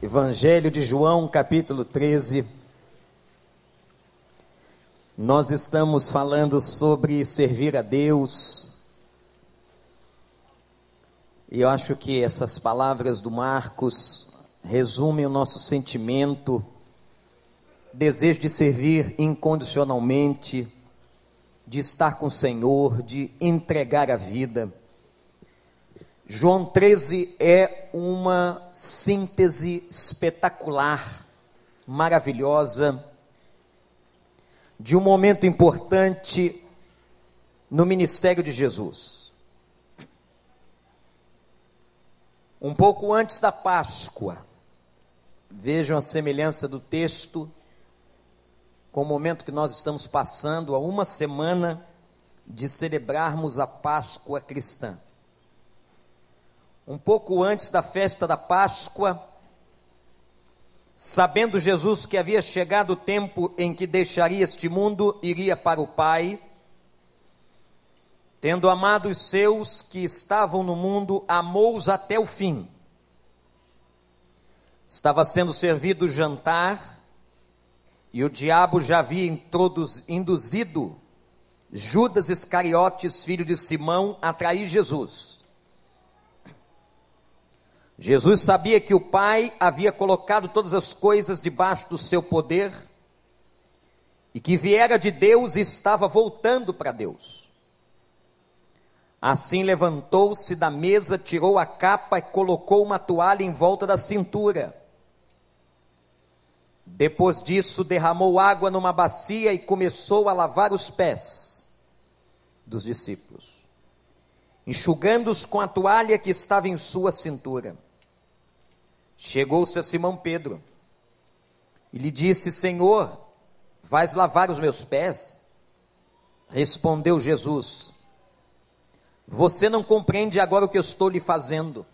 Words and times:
Evangelho 0.00 0.70
de 0.70 0.80
João, 0.80 1.26
capítulo 1.26 1.84
13. 1.84 2.46
Nós 5.16 5.50
estamos 5.50 6.08
falando 6.08 6.60
sobre 6.60 7.24
servir 7.24 7.76
a 7.76 7.82
Deus. 7.82 8.78
E 11.50 11.62
eu 11.62 11.68
acho 11.68 11.96
que 11.96 12.22
essas 12.22 12.60
palavras 12.60 13.20
do 13.20 13.28
Marcos 13.28 14.32
resumem 14.62 15.26
o 15.26 15.30
nosso 15.30 15.58
sentimento, 15.58 16.64
desejo 17.92 18.38
de 18.38 18.48
servir 18.48 19.16
incondicionalmente, 19.18 20.72
de 21.66 21.80
estar 21.80 22.20
com 22.20 22.26
o 22.26 22.30
Senhor, 22.30 23.02
de 23.02 23.32
entregar 23.40 24.12
a 24.12 24.16
vida. 24.16 24.72
João 26.30 26.66
13 26.66 27.36
é 27.40 27.88
uma 27.90 28.68
síntese 28.70 29.82
espetacular, 29.88 31.26
maravilhosa, 31.86 33.02
de 34.78 34.94
um 34.94 35.00
momento 35.00 35.46
importante 35.46 36.62
no 37.70 37.86
ministério 37.86 38.42
de 38.42 38.52
Jesus. 38.52 39.32
Um 42.60 42.74
pouco 42.74 43.10
antes 43.14 43.38
da 43.38 43.50
Páscoa, 43.50 44.44
vejam 45.48 45.96
a 45.96 46.02
semelhança 46.02 46.68
do 46.68 46.78
texto 46.78 47.50
com 48.92 49.00
o 49.00 49.06
momento 49.06 49.46
que 49.46 49.52
nós 49.52 49.74
estamos 49.74 50.06
passando, 50.06 50.74
a 50.74 50.78
uma 50.78 51.06
semana 51.06 51.86
de 52.46 52.68
celebrarmos 52.68 53.58
a 53.58 53.66
Páscoa 53.66 54.42
cristã 54.42 54.98
um 56.88 56.96
pouco 56.96 57.44
antes 57.44 57.68
da 57.68 57.82
festa 57.82 58.26
da 58.26 58.38
Páscoa, 58.38 59.22
sabendo 60.96 61.60
Jesus 61.60 62.06
que 62.06 62.16
havia 62.16 62.40
chegado 62.40 62.94
o 62.94 62.96
tempo 62.96 63.52
em 63.58 63.74
que 63.74 63.86
deixaria 63.86 64.42
este 64.42 64.70
mundo, 64.70 65.18
iria 65.22 65.54
para 65.54 65.82
o 65.82 65.86
Pai, 65.86 66.40
tendo 68.40 68.70
amado 68.70 69.10
os 69.10 69.18
seus 69.18 69.82
que 69.82 70.02
estavam 70.02 70.62
no 70.62 70.74
mundo, 70.74 71.22
amou-os 71.28 71.90
até 71.90 72.18
o 72.18 72.24
fim. 72.24 72.66
Estava 74.88 75.26
sendo 75.26 75.52
servido 75.52 76.06
o 76.06 76.08
jantar, 76.08 77.02
e 78.10 78.24
o 78.24 78.30
diabo 78.30 78.80
já 78.80 79.00
havia 79.00 79.30
induzido 80.08 80.96
Judas 81.70 82.30
Iscariotes, 82.30 83.26
filho 83.26 83.44
de 83.44 83.58
Simão, 83.58 84.16
a 84.22 84.32
trair 84.32 84.66
Jesus. 84.66 85.37
Jesus 87.98 88.42
sabia 88.42 88.80
que 88.80 88.94
o 88.94 89.00
Pai 89.00 89.52
havia 89.58 89.90
colocado 89.90 90.48
todas 90.48 90.72
as 90.72 90.94
coisas 90.94 91.40
debaixo 91.40 91.90
do 91.90 91.98
seu 91.98 92.22
poder 92.22 92.72
e 94.32 94.38
que 94.40 94.56
viera 94.56 94.96
de 94.96 95.10
Deus 95.10 95.56
e 95.56 95.60
estava 95.62 96.06
voltando 96.06 96.72
para 96.72 96.92
Deus. 96.92 97.48
Assim 99.20 99.64
levantou-se 99.64 100.54
da 100.54 100.70
mesa, 100.70 101.18
tirou 101.18 101.58
a 101.58 101.66
capa 101.66 102.18
e 102.18 102.22
colocou 102.22 102.84
uma 102.84 103.00
toalha 103.00 103.42
em 103.42 103.52
volta 103.52 103.84
da 103.84 103.98
cintura. 103.98 104.80
Depois 106.86 107.42
disso, 107.42 107.82
derramou 107.82 108.38
água 108.38 108.70
numa 108.70 108.92
bacia 108.92 109.52
e 109.52 109.58
começou 109.58 110.28
a 110.28 110.32
lavar 110.32 110.72
os 110.72 110.88
pés 110.88 111.68
dos 112.64 112.84
discípulos, 112.84 113.68
enxugando-os 114.64 115.44
com 115.44 115.60
a 115.60 115.66
toalha 115.66 116.16
que 116.16 116.30
estava 116.30 116.68
em 116.68 116.76
sua 116.76 117.10
cintura. 117.10 117.76
Chegou-se 119.20 119.76
a 119.76 119.82
Simão 119.82 120.16
Pedro 120.16 120.62
e 121.92 121.98
lhe 121.98 122.08
disse: 122.08 122.52
Senhor, 122.52 123.20
vais 123.82 124.14
lavar 124.14 124.48
os 124.48 124.60
meus 124.60 124.84
pés? 124.84 125.40
Respondeu 126.48 127.18
Jesus: 127.18 127.92
Você 129.26 129.68
não 129.68 129.82
compreende 129.82 130.38
agora 130.38 130.66
o 130.66 130.68
que 130.68 130.78
eu 130.78 130.82
estou 130.82 131.08
lhe 131.08 131.18
fazendo. 131.18 131.84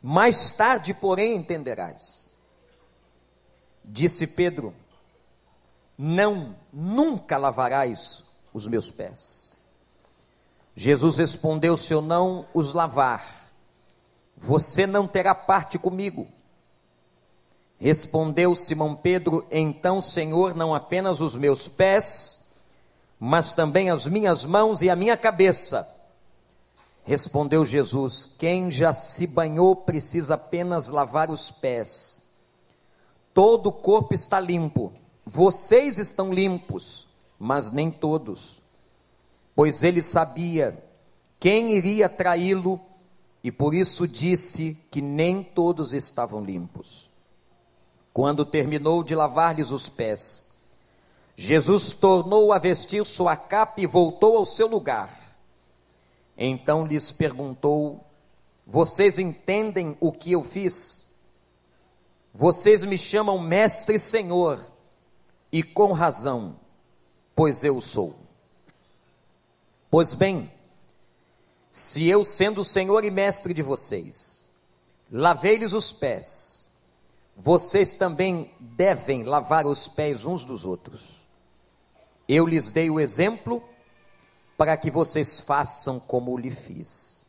Mais 0.00 0.52
tarde, 0.52 0.94
porém, 0.94 1.36
entenderás. 1.36 2.32
Disse 3.84 4.28
Pedro: 4.28 4.72
Não, 5.98 6.54
nunca 6.72 7.36
lavarás 7.36 8.22
os 8.54 8.68
meus 8.68 8.92
pés. 8.92 9.58
Jesus 10.76 11.16
respondeu: 11.16 11.76
Se 11.76 11.92
eu 11.92 12.00
não 12.00 12.46
os 12.54 12.72
lavar, 12.72 13.39
você 14.40 14.86
não 14.86 15.06
terá 15.06 15.34
parte 15.34 15.78
comigo. 15.78 16.26
Respondeu 17.78 18.56
Simão 18.56 18.96
Pedro: 18.96 19.46
Então, 19.50 20.00
Senhor, 20.00 20.54
não 20.54 20.74
apenas 20.74 21.20
os 21.20 21.36
meus 21.36 21.68
pés, 21.68 22.40
mas 23.18 23.52
também 23.52 23.90
as 23.90 24.06
minhas 24.06 24.44
mãos 24.44 24.80
e 24.80 24.88
a 24.88 24.96
minha 24.96 25.16
cabeça. 25.16 25.86
Respondeu 27.04 27.66
Jesus: 27.66 28.30
Quem 28.38 28.70
já 28.70 28.94
se 28.94 29.26
banhou 29.26 29.76
precisa 29.76 30.34
apenas 30.34 30.88
lavar 30.88 31.30
os 31.30 31.50
pés. 31.50 32.22
Todo 33.34 33.68
o 33.68 33.72
corpo 33.72 34.14
está 34.14 34.40
limpo. 34.40 34.92
Vocês 35.24 35.98
estão 35.98 36.32
limpos, 36.32 37.08
mas 37.38 37.70
nem 37.70 37.90
todos. 37.90 38.62
Pois 39.54 39.82
ele 39.82 40.02
sabia 40.02 40.82
quem 41.38 41.72
iria 41.72 42.08
traí-lo 42.08 42.80
e 43.42 43.50
por 43.50 43.74
isso 43.74 44.06
disse 44.06 44.76
que 44.90 45.00
nem 45.00 45.42
todos 45.42 45.92
estavam 45.92 46.44
limpos. 46.44 47.10
Quando 48.12 48.44
terminou 48.44 49.02
de 49.02 49.14
lavar-lhes 49.14 49.70
os 49.70 49.88
pés, 49.88 50.46
Jesus 51.36 51.94
tornou 51.94 52.52
a 52.52 52.58
vestir 52.58 53.04
sua 53.06 53.36
capa 53.36 53.80
e 53.80 53.86
voltou 53.86 54.36
ao 54.36 54.44
seu 54.44 54.66
lugar. 54.66 55.36
Então 56.36 56.86
lhes 56.86 57.12
perguntou: 57.12 58.04
Vocês 58.66 59.18
entendem 59.18 59.96
o 60.00 60.12
que 60.12 60.32
eu 60.32 60.42
fiz? 60.42 61.06
Vocês 62.34 62.84
me 62.84 62.98
chamam 62.98 63.38
Mestre 63.38 63.96
e 63.96 64.00
Senhor, 64.00 64.60
e 65.50 65.62
com 65.62 65.92
razão, 65.92 66.56
pois 67.34 67.64
eu 67.64 67.80
sou. 67.80 68.16
Pois 69.90 70.14
bem, 70.14 70.50
se 71.70 72.08
eu, 72.08 72.24
sendo 72.24 72.62
o 72.62 72.64
Senhor 72.64 73.04
e 73.04 73.10
mestre 73.10 73.54
de 73.54 73.62
vocês, 73.62 74.44
lavei-lhes 75.10 75.72
os 75.72 75.92
pés, 75.92 76.68
vocês 77.36 77.94
também 77.94 78.52
devem 78.58 79.22
lavar 79.22 79.66
os 79.66 79.86
pés 79.86 80.24
uns 80.24 80.44
dos 80.44 80.64
outros. 80.64 81.26
Eu 82.28 82.46
lhes 82.46 82.70
dei 82.70 82.90
o 82.90 83.00
exemplo 83.00 83.62
para 84.56 84.76
que 84.76 84.90
vocês 84.90 85.40
façam 85.40 85.98
como 85.98 86.36
lhe 86.36 86.50
fiz. 86.50 87.24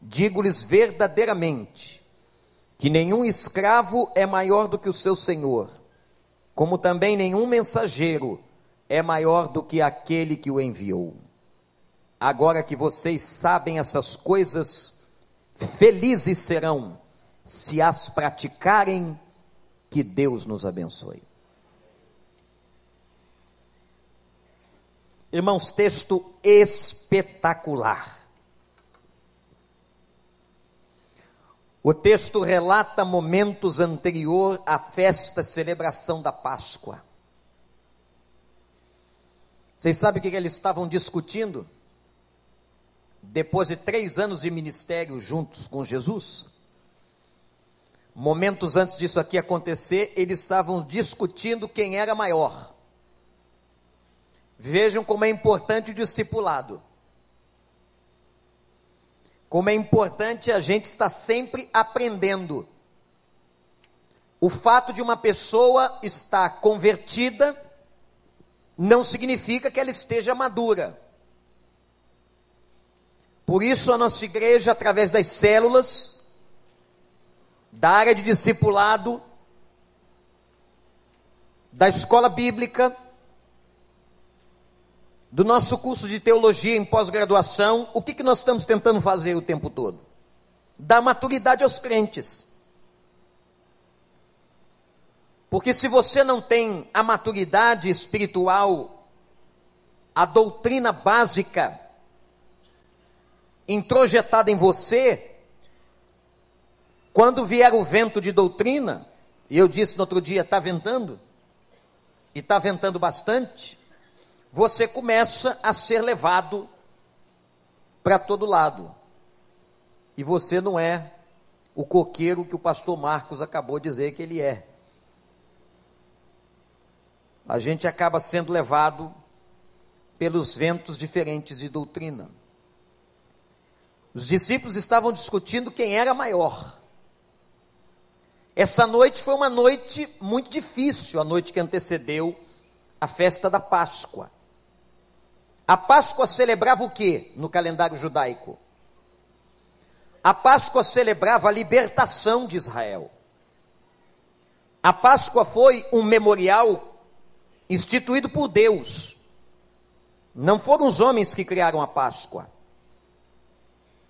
Digo-lhes 0.00 0.62
verdadeiramente 0.62 2.04
que 2.76 2.90
nenhum 2.90 3.24
escravo 3.24 4.10
é 4.14 4.26
maior 4.26 4.66
do 4.66 4.78
que 4.78 4.88
o 4.88 4.92
seu 4.92 5.14
senhor, 5.14 5.70
como 6.54 6.76
também 6.76 7.16
nenhum 7.16 7.46
mensageiro 7.46 8.42
é 8.88 9.00
maior 9.02 9.48
do 9.48 9.62
que 9.62 9.80
aquele 9.80 10.36
que 10.36 10.50
o 10.50 10.60
enviou. 10.60 11.14
Agora 12.24 12.62
que 12.62 12.74
vocês 12.74 13.20
sabem 13.20 13.78
essas 13.78 14.16
coisas, 14.16 14.98
felizes 15.76 16.38
serão 16.38 16.98
se 17.44 17.82
as 17.82 18.08
praticarem. 18.08 19.20
Que 19.90 20.02
Deus 20.02 20.46
nos 20.46 20.64
abençoe. 20.64 21.22
Irmãos, 25.30 25.70
texto 25.70 26.34
espetacular. 26.42 28.26
O 31.82 31.92
texto 31.92 32.40
relata 32.40 33.04
momentos 33.04 33.80
anterior 33.80 34.62
à 34.64 34.78
festa, 34.78 35.42
celebração 35.42 36.22
da 36.22 36.32
Páscoa. 36.32 37.04
Vocês 39.76 39.98
sabem 39.98 40.20
o 40.20 40.22
que 40.22 40.34
eles 40.34 40.54
estavam 40.54 40.88
discutindo? 40.88 41.68
Depois 43.32 43.68
de 43.68 43.76
três 43.76 44.18
anos 44.18 44.42
de 44.42 44.50
ministério 44.50 45.18
juntos 45.18 45.66
com 45.66 45.84
Jesus, 45.84 46.48
momentos 48.14 48.76
antes 48.76 48.96
disso 48.96 49.18
aqui 49.18 49.36
acontecer, 49.36 50.12
eles 50.16 50.40
estavam 50.40 50.82
discutindo 50.82 51.68
quem 51.68 51.96
era 51.96 52.14
maior. 52.14 52.72
Vejam 54.58 55.02
como 55.02 55.24
é 55.24 55.28
importante 55.28 55.90
o 55.90 55.94
discipulado. 55.94 56.80
Como 59.48 59.68
é 59.68 59.74
importante 59.74 60.52
a 60.52 60.60
gente 60.60 60.84
estar 60.84 61.08
sempre 61.08 61.68
aprendendo. 61.72 62.68
O 64.40 64.48
fato 64.48 64.92
de 64.92 65.02
uma 65.02 65.16
pessoa 65.16 65.98
estar 66.02 66.60
convertida 66.60 67.60
não 68.76 69.02
significa 69.02 69.70
que 69.70 69.80
ela 69.80 69.90
esteja 69.90 70.34
madura. 70.34 71.00
Por 73.46 73.62
isso, 73.62 73.92
a 73.92 73.98
nossa 73.98 74.24
igreja, 74.24 74.72
através 74.72 75.10
das 75.10 75.26
células, 75.26 76.20
da 77.70 77.90
área 77.90 78.14
de 78.14 78.22
discipulado, 78.22 79.22
da 81.70 81.88
escola 81.88 82.28
bíblica, 82.28 82.96
do 85.30 85.44
nosso 85.44 85.76
curso 85.78 86.08
de 86.08 86.20
teologia 86.20 86.76
em 86.76 86.84
pós-graduação, 86.84 87.88
o 87.92 88.00
que, 88.00 88.14
que 88.14 88.22
nós 88.22 88.38
estamos 88.38 88.64
tentando 88.64 89.00
fazer 89.00 89.34
o 89.34 89.42
tempo 89.42 89.68
todo? 89.68 90.00
Dar 90.78 91.02
maturidade 91.02 91.64
aos 91.64 91.78
crentes. 91.78 92.54
Porque 95.50 95.74
se 95.74 95.88
você 95.88 96.24
não 96.24 96.40
tem 96.40 96.88
a 96.94 97.02
maturidade 97.02 97.90
espiritual, 97.90 99.08
a 100.14 100.24
doutrina 100.24 100.92
básica 100.92 101.80
introjetada 103.66 104.50
em 104.50 104.56
você, 104.56 105.36
quando 107.12 107.46
vier 107.46 107.72
o 107.72 107.84
vento 107.84 108.20
de 108.20 108.32
doutrina, 108.32 109.06
e 109.48 109.56
eu 109.56 109.68
disse 109.68 109.96
no 109.96 110.02
outro 110.02 110.20
dia, 110.20 110.42
está 110.42 110.58
ventando, 110.58 111.20
e 112.34 112.40
está 112.40 112.58
ventando 112.58 112.98
bastante, 112.98 113.78
você 114.52 114.86
começa 114.86 115.58
a 115.62 115.72
ser 115.72 116.00
levado 116.02 116.68
para 118.02 118.18
todo 118.18 118.46
lado. 118.46 118.94
E 120.16 120.22
você 120.22 120.60
não 120.60 120.78
é 120.78 121.12
o 121.74 121.84
coqueiro 121.84 122.44
que 122.44 122.54
o 122.54 122.58
pastor 122.58 122.96
Marcos 122.96 123.40
acabou 123.40 123.80
de 123.80 123.88
dizer 123.88 124.12
que 124.12 124.22
ele 124.22 124.40
é. 124.40 124.66
A 127.48 127.58
gente 127.58 127.86
acaba 127.86 128.20
sendo 128.20 128.52
levado 128.52 129.12
pelos 130.18 130.56
ventos 130.56 130.96
diferentes 130.96 131.58
de 131.58 131.68
doutrina. 131.68 132.30
Os 134.14 134.26
discípulos 134.26 134.76
estavam 134.76 135.12
discutindo 135.12 135.72
quem 135.72 135.96
era 135.96 136.14
maior. 136.14 136.78
Essa 138.54 138.86
noite 138.86 139.20
foi 139.20 139.34
uma 139.34 139.50
noite 139.50 140.08
muito 140.20 140.48
difícil, 140.48 141.20
a 141.20 141.24
noite 141.24 141.52
que 141.52 141.58
antecedeu 141.58 142.38
a 143.00 143.08
festa 143.08 143.50
da 143.50 143.58
Páscoa. 143.58 144.30
A 145.66 145.76
Páscoa 145.76 146.26
celebrava 146.26 146.84
o 146.84 146.90
que 146.90 147.32
no 147.34 147.48
calendário 147.48 147.96
judaico? 147.96 148.56
A 150.22 150.32
Páscoa 150.32 150.84
celebrava 150.84 151.48
a 151.48 151.52
libertação 151.52 152.46
de 152.46 152.56
Israel. 152.56 153.10
A 154.80 154.92
Páscoa 154.92 155.44
foi 155.44 155.84
um 155.92 156.02
memorial 156.02 157.02
instituído 157.68 158.28
por 158.28 158.46
Deus. 158.46 159.16
Não 160.34 160.58
foram 160.58 160.86
os 160.86 161.00
homens 161.00 161.34
que 161.34 161.44
criaram 161.44 161.80
a 161.80 161.86
Páscoa, 161.86 162.48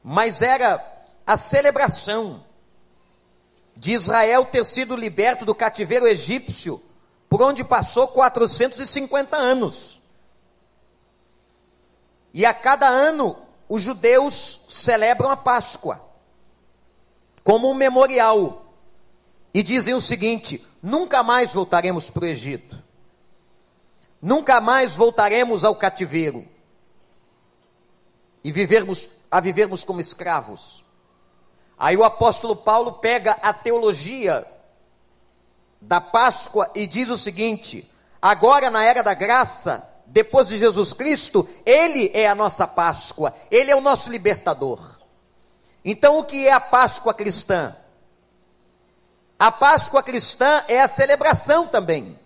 mas 0.06 0.42
era 0.42 0.84
a 1.26 1.34
celebração 1.38 2.44
de 3.74 3.92
Israel 3.92 4.44
ter 4.44 4.62
sido 4.62 4.94
liberto 4.94 5.46
do 5.46 5.54
cativeiro 5.54 6.06
egípcio, 6.06 6.80
por 7.26 7.40
onde 7.40 7.64
passou 7.64 8.06
450 8.08 9.34
anos. 9.34 10.02
E 12.34 12.44
a 12.44 12.52
cada 12.52 12.86
ano 12.86 13.38
os 13.66 13.80
judeus 13.80 14.66
celebram 14.68 15.30
a 15.30 15.36
Páscoa 15.36 16.04
como 17.42 17.70
um 17.70 17.74
memorial 17.74 18.66
e 19.54 19.62
dizem 19.62 19.94
o 19.94 20.00
seguinte: 20.02 20.62
nunca 20.82 21.22
mais 21.22 21.54
voltaremos 21.54 22.10
para 22.10 22.24
o 22.24 22.28
Egito, 22.28 22.76
nunca 24.20 24.60
mais 24.60 24.94
voltaremos 24.94 25.64
ao 25.64 25.74
cativeiro 25.74 26.46
e 28.42 28.52
vivermos 28.52 29.08
a 29.34 29.40
vivermos 29.40 29.82
como 29.82 30.00
escravos. 30.00 30.84
Aí 31.76 31.96
o 31.96 32.04
apóstolo 32.04 32.54
Paulo 32.54 32.92
pega 32.92 33.32
a 33.32 33.52
teologia 33.52 34.46
da 35.80 36.00
Páscoa 36.00 36.70
e 36.72 36.86
diz 36.86 37.10
o 37.10 37.18
seguinte: 37.18 37.90
agora 38.22 38.70
na 38.70 38.84
era 38.84 39.02
da 39.02 39.12
graça 39.12 39.90
depois 40.06 40.46
de 40.46 40.56
Jesus 40.56 40.92
Cristo, 40.92 41.48
Ele 41.66 42.12
é 42.14 42.28
a 42.28 42.34
nossa 42.36 42.64
Páscoa, 42.64 43.34
Ele 43.50 43.72
é 43.72 43.74
o 43.74 43.80
nosso 43.80 44.08
libertador. 44.08 45.00
Então, 45.84 46.20
o 46.20 46.24
que 46.24 46.46
é 46.46 46.52
a 46.52 46.60
Páscoa 46.60 47.12
cristã? 47.12 47.76
A 49.36 49.50
Páscoa 49.50 50.00
cristã 50.00 50.62
é 50.68 50.80
a 50.80 50.86
celebração 50.86 51.66
também. 51.66 52.20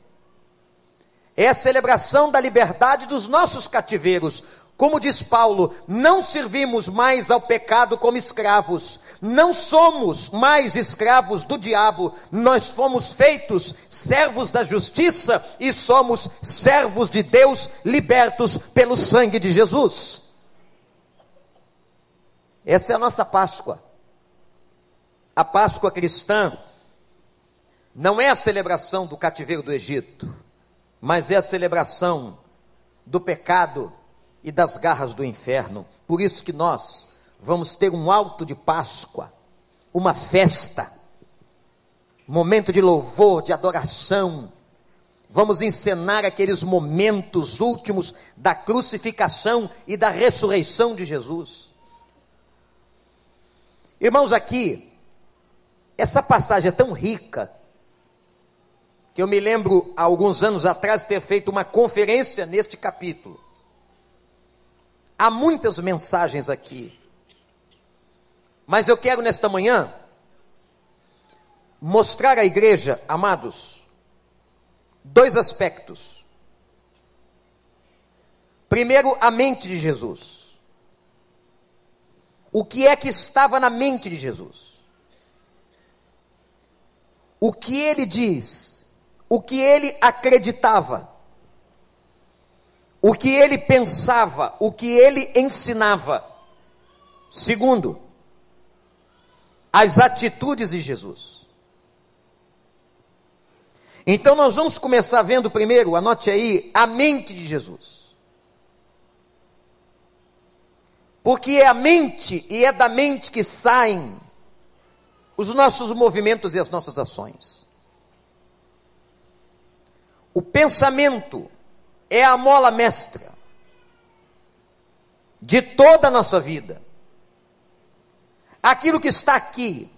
É 1.34 1.48
a 1.48 1.54
celebração 1.54 2.30
da 2.30 2.38
liberdade 2.38 3.06
dos 3.06 3.26
nossos 3.26 3.66
cativeiros. 3.66 4.44
Como 4.78 5.00
diz 5.00 5.24
Paulo, 5.24 5.74
não 5.88 6.22
servimos 6.22 6.88
mais 6.88 7.32
ao 7.32 7.40
pecado 7.40 7.98
como 7.98 8.16
escravos, 8.16 9.00
não 9.20 9.52
somos 9.52 10.30
mais 10.30 10.76
escravos 10.76 11.42
do 11.42 11.58
diabo, 11.58 12.14
nós 12.30 12.70
fomos 12.70 13.12
feitos 13.12 13.74
servos 13.90 14.52
da 14.52 14.62
justiça 14.62 15.44
e 15.58 15.72
somos 15.72 16.30
servos 16.40 17.10
de 17.10 17.24
Deus, 17.24 17.68
libertos 17.84 18.56
pelo 18.56 18.96
sangue 18.96 19.40
de 19.40 19.50
Jesus. 19.50 20.22
Essa 22.64 22.92
é 22.92 22.94
a 22.94 23.00
nossa 23.00 23.24
Páscoa. 23.24 23.82
A 25.34 25.44
Páscoa 25.44 25.90
cristã 25.90 26.56
não 27.92 28.20
é 28.20 28.28
a 28.28 28.36
celebração 28.36 29.08
do 29.08 29.16
cativeiro 29.16 29.64
do 29.64 29.72
Egito, 29.72 30.32
mas 31.00 31.32
é 31.32 31.36
a 31.36 31.42
celebração 31.42 32.38
do 33.04 33.20
pecado 33.20 33.92
e 34.48 34.50
das 34.50 34.78
garras 34.78 35.12
do 35.12 35.22
inferno. 35.22 35.86
Por 36.06 36.22
isso 36.22 36.42
que 36.42 36.54
nós 36.54 37.06
vamos 37.38 37.74
ter 37.74 37.92
um 37.92 38.10
alto 38.10 38.46
de 38.46 38.54
Páscoa, 38.54 39.30
uma 39.92 40.14
festa, 40.14 40.90
momento 42.26 42.72
de 42.72 42.80
louvor, 42.80 43.42
de 43.42 43.52
adoração. 43.52 44.50
Vamos 45.28 45.60
encenar 45.60 46.24
aqueles 46.24 46.62
momentos 46.62 47.60
últimos 47.60 48.14
da 48.38 48.54
crucificação 48.54 49.68
e 49.86 49.98
da 49.98 50.08
ressurreição 50.08 50.96
de 50.96 51.04
Jesus. 51.04 51.70
Irmãos, 54.00 54.32
aqui, 54.32 54.90
essa 55.98 56.22
passagem 56.22 56.70
é 56.70 56.72
tão 56.72 56.92
rica, 56.92 57.52
que 59.12 59.20
eu 59.20 59.28
me 59.28 59.40
lembro, 59.40 59.92
há 59.94 60.04
alguns 60.04 60.42
anos 60.42 60.64
atrás, 60.64 61.04
ter 61.04 61.20
feito 61.20 61.50
uma 61.50 61.66
conferência 61.66 62.46
neste 62.46 62.78
capítulo. 62.78 63.46
Há 65.18 65.30
muitas 65.30 65.78
mensagens 65.80 66.48
aqui. 66.48 66.96
Mas 68.64 68.86
eu 68.86 68.96
quero 68.96 69.20
nesta 69.20 69.48
manhã 69.48 69.92
mostrar 71.80 72.38
à 72.38 72.44
igreja, 72.44 73.02
amados, 73.08 73.84
dois 75.02 75.36
aspectos. 75.36 76.24
Primeiro, 78.68 79.16
a 79.20 79.30
mente 79.30 79.66
de 79.66 79.78
Jesus. 79.78 80.58
O 82.52 82.64
que 82.64 82.86
é 82.86 82.94
que 82.94 83.08
estava 83.08 83.58
na 83.58 83.70
mente 83.70 84.08
de 84.08 84.16
Jesus? 84.16 84.78
O 87.40 87.52
que 87.52 87.78
ele 87.78 88.04
diz? 88.04 88.86
O 89.28 89.40
que 89.40 89.60
ele 89.60 89.96
acreditava? 90.00 91.17
O 93.00 93.14
que 93.14 93.30
ele 93.30 93.58
pensava, 93.58 94.54
o 94.58 94.72
que 94.72 94.88
ele 94.88 95.32
ensinava. 95.36 96.24
Segundo, 97.30 98.00
as 99.72 99.98
atitudes 99.98 100.70
de 100.70 100.80
Jesus. 100.80 101.46
Então 104.06 104.34
nós 104.34 104.56
vamos 104.56 104.78
começar 104.78 105.22
vendo 105.22 105.50
primeiro, 105.50 105.94
anote 105.94 106.30
aí, 106.30 106.70
a 106.74 106.86
mente 106.86 107.34
de 107.34 107.46
Jesus. 107.46 108.16
Porque 111.22 111.52
é 111.52 111.66
a 111.66 111.74
mente 111.74 112.46
e 112.48 112.64
é 112.64 112.72
da 112.72 112.88
mente 112.88 113.30
que 113.30 113.44
saem 113.44 114.18
os 115.36 115.52
nossos 115.52 115.92
movimentos 115.92 116.54
e 116.54 116.58
as 116.58 116.70
nossas 116.70 116.98
ações. 116.98 117.68
O 120.32 120.40
pensamento 120.40 121.50
é 122.10 122.24
a 122.24 122.36
mola 122.36 122.70
mestra 122.70 123.32
de 125.40 125.62
toda 125.62 126.08
a 126.08 126.10
nossa 126.10 126.40
vida. 126.40 126.82
Aquilo 128.62 129.00
que 129.00 129.08
está 129.08 129.36
aqui, 129.36 129.90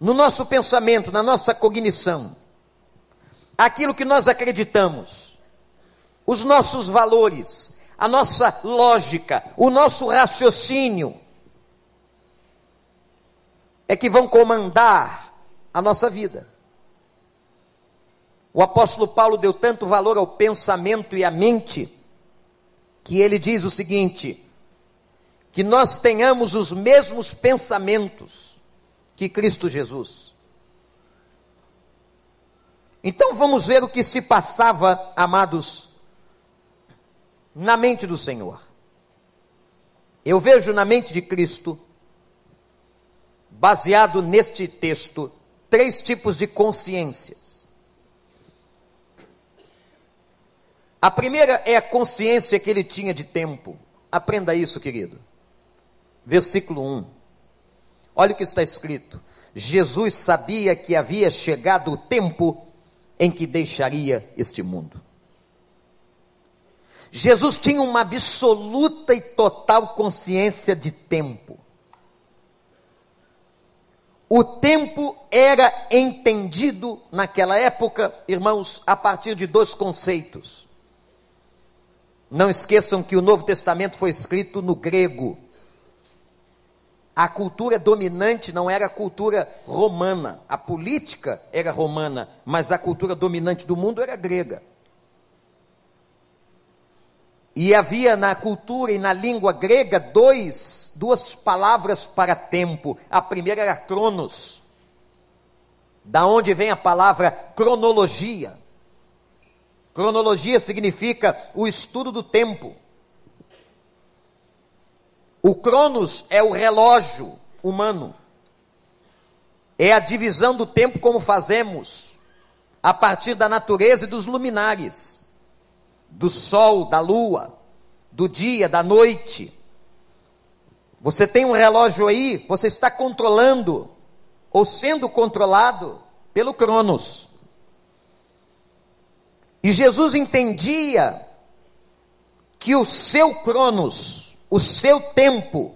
no 0.00 0.12
nosso 0.14 0.46
pensamento, 0.46 1.12
na 1.12 1.22
nossa 1.22 1.54
cognição, 1.54 2.36
aquilo 3.56 3.94
que 3.94 4.04
nós 4.04 4.28
acreditamos, 4.28 5.38
os 6.26 6.44
nossos 6.44 6.88
valores, 6.88 7.76
a 7.96 8.06
nossa 8.06 8.60
lógica, 8.62 9.44
o 9.56 9.70
nosso 9.70 10.08
raciocínio, 10.08 11.18
é 13.88 13.96
que 13.96 14.10
vão 14.10 14.28
comandar 14.28 15.32
a 15.72 15.80
nossa 15.80 16.10
vida. 16.10 16.46
O 18.58 18.62
apóstolo 18.62 19.06
Paulo 19.06 19.36
deu 19.36 19.54
tanto 19.54 19.86
valor 19.86 20.18
ao 20.18 20.26
pensamento 20.26 21.16
e 21.16 21.22
à 21.22 21.30
mente, 21.30 21.88
que 23.04 23.20
ele 23.20 23.38
diz 23.38 23.62
o 23.62 23.70
seguinte: 23.70 24.44
que 25.52 25.62
nós 25.62 25.96
tenhamos 25.96 26.56
os 26.56 26.72
mesmos 26.72 27.32
pensamentos, 27.32 28.60
que 29.14 29.28
Cristo 29.28 29.68
Jesus. 29.68 30.34
Então 33.00 33.32
vamos 33.32 33.68
ver 33.68 33.84
o 33.84 33.88
que 33.88 34.02
se 34.02 34.20
passava, 34.20 35.12
amados, 35.14 35.90
na 37.54 37.76
mente 37.76 38.08
do 38.08 38.18
Senhor. 38.18 38.60
Eu 40.24 40.40
vejo 40.40 40.72
na 40.72 40.84
mente 40.84 41.12
de 41.12 41.22
Cristo, 41.22 41.78
baseado 43.50 44.20
neste 44.20 44.66
texto, 44.66 45.30
três 45.70 46.02
tipos 46.02 46.36
de 46.36 46.48
consciências. 46.48 47.47
A 51.00 51.10
primeira 51.10 51.62
é 51.64 51.76
a 51.76 51.82
consciência 51.82 52.58
que 52.58 52.68
ele 52.68 52.82
tinha 52.82 53.14
de 53.14 53.24
tempo. 53.24 53.78
Aprenda 54.10 54.54
isso, 54.54 54.80
querido. 54.80 55.18
Versículo 56.26 56.82
1. 56.82 57.04
Olha 58.16 58.32
o 58.32 58.36
que 58.36 58.42
está 58.42 58.62
escrito. 58.62 59.20
Jesus 59.54 60.14
sabia 60.14 60.74
que 60.74 60.96
havia 60.96 61.30
chegado 61.30 61.92
o 61.92 61.96
tempo 61.96 62.66
em 63.18 63.30
que 63.30 63.46
deixaria 63.46 64.28
este 64.36 64.62
mundo. 64.62 65.00
Jesus 67.10 67.56
tinha 67.58 67.80
uma 67.80 68.02
absoluta 68.02 69.14
e 69.14 69.20
total 69.20 69.94
consciência 69.94 70.76
de 70.76 70.90
tempo. 70.90 71.58
O 74.28 74.44
tempo 74.44 75.16
era 75.30 75.72
entendido 75.90 77.00
naquela 77.10 77.58
época, 77.58 78.14
irmãos, 78.28 78.82
a 78.86 78.94
partir 78.94 79.34
de 79.34 79.46
dois 79.46 79.72
conceitos. 79.72 80.67
Não 82.30 82.50
esqueçam 82.50 83.02
que 83.02 83.16
o 83.16 83.22
Novo 83.22 83.44
Testamento 83.44 83.96
foi 83.96 84.10
escrito 84.10 84.60
no 84.60 84.74
grego. 84.74 85.38
A 87.16 87.28
cultura 87.28 87.78
dominante 87.78 88.52
não 88.52 88.70
era 88.70 88.86
a 88.86 88.90
cultura 88.90 89.48
romana, 89.66 90.40
a 90.48 90.56
política 90.56 91.42
era 91.52 91.72
romana, 91.72 92.28
mas 92.44 92.70
a 92.70 92.78
cultura 92.78 93.14
dominante 93.14 93.66
do 93.66 93.76
mundo 93.76 94.00
era 94.02 94.14
grega. 94.14 94.62
E 97.56 97.74
havia 97.74 98.16
na 98.16 98.36
cultura 98.36 98.92
e 98.92 98.98
na 98.98 99.12
língua 99.12 99.52
grega 99.52 99.98
dois, 99.98 100.92
duas 100.94 101.34
palavras 101.34 102.06
para 102.06 102.36
tempo. 102.36 102.96
A 103.10 103.20
primeira 103.20 103.62
era 103.62 103.74
cronos, 103.74 104.62
da 106.04 106.24
onde 106.24 106.54
vem 106.54 106.70
a 106.70 106.76
palavra 106.76 107.32
cronologia. 107.32 108.56
Cronologia 109.98 110.60
significa 110.60 111.36
o 111.56 111.66
estudo 111.66 112.12
do 112.12 112.22
tempo. 112.22 112.76
O 115.42 115.56
cronos 115.56 116.24
é 116.30 116.40
o 116.40 116.52
relógio 116.52 117.36
humano. 117.64 118.14
É 119.76 119.92
a 119.92 119.98
divisão 119.98 120.54
do 120.54 120.64
tempo 120.64 121.00
como 121.00 121.18
fazemos 121.18 122.14
a 122.80 122.94
partir 122.94 123.34
da 123.34 123.48
natureza 123.48 124.04
e 124.04 124.08
dos 124.08 124.24
luminares 124.24 125.26
do 126.08 126.30
sol, 126.30 126.84
da 126.84 127.00
lua, 127.00 127.58
do 128.12 128.28
dia, 128.28 128.68
da 128.68 128.84
noite. 128.84 129.52
Você 131.00 131.26
tem 131.26 131.44
um 131.44 131.50
relógio 131.50 132.06
aí, 132.06 132.46
você 132.48 132.68
está 132.68 132.88
controlando 132.88 133.90
ou 134.52 134.64
sendo 134.64 135.08
controlado 135.08 136.00
pelo 136.32 136.54
Cronos. 136.54 137.27
E 139.68 139.70
Jesus 139.70 140.14
entendia 140.14 141.28
que 142.58 142.74
o 142.74 142.86
seu 142.86 143.34
Cronos, 143.42 144.38
o 144.48 144.58
seu 144.58 144.98
tempo, 144.98 145.74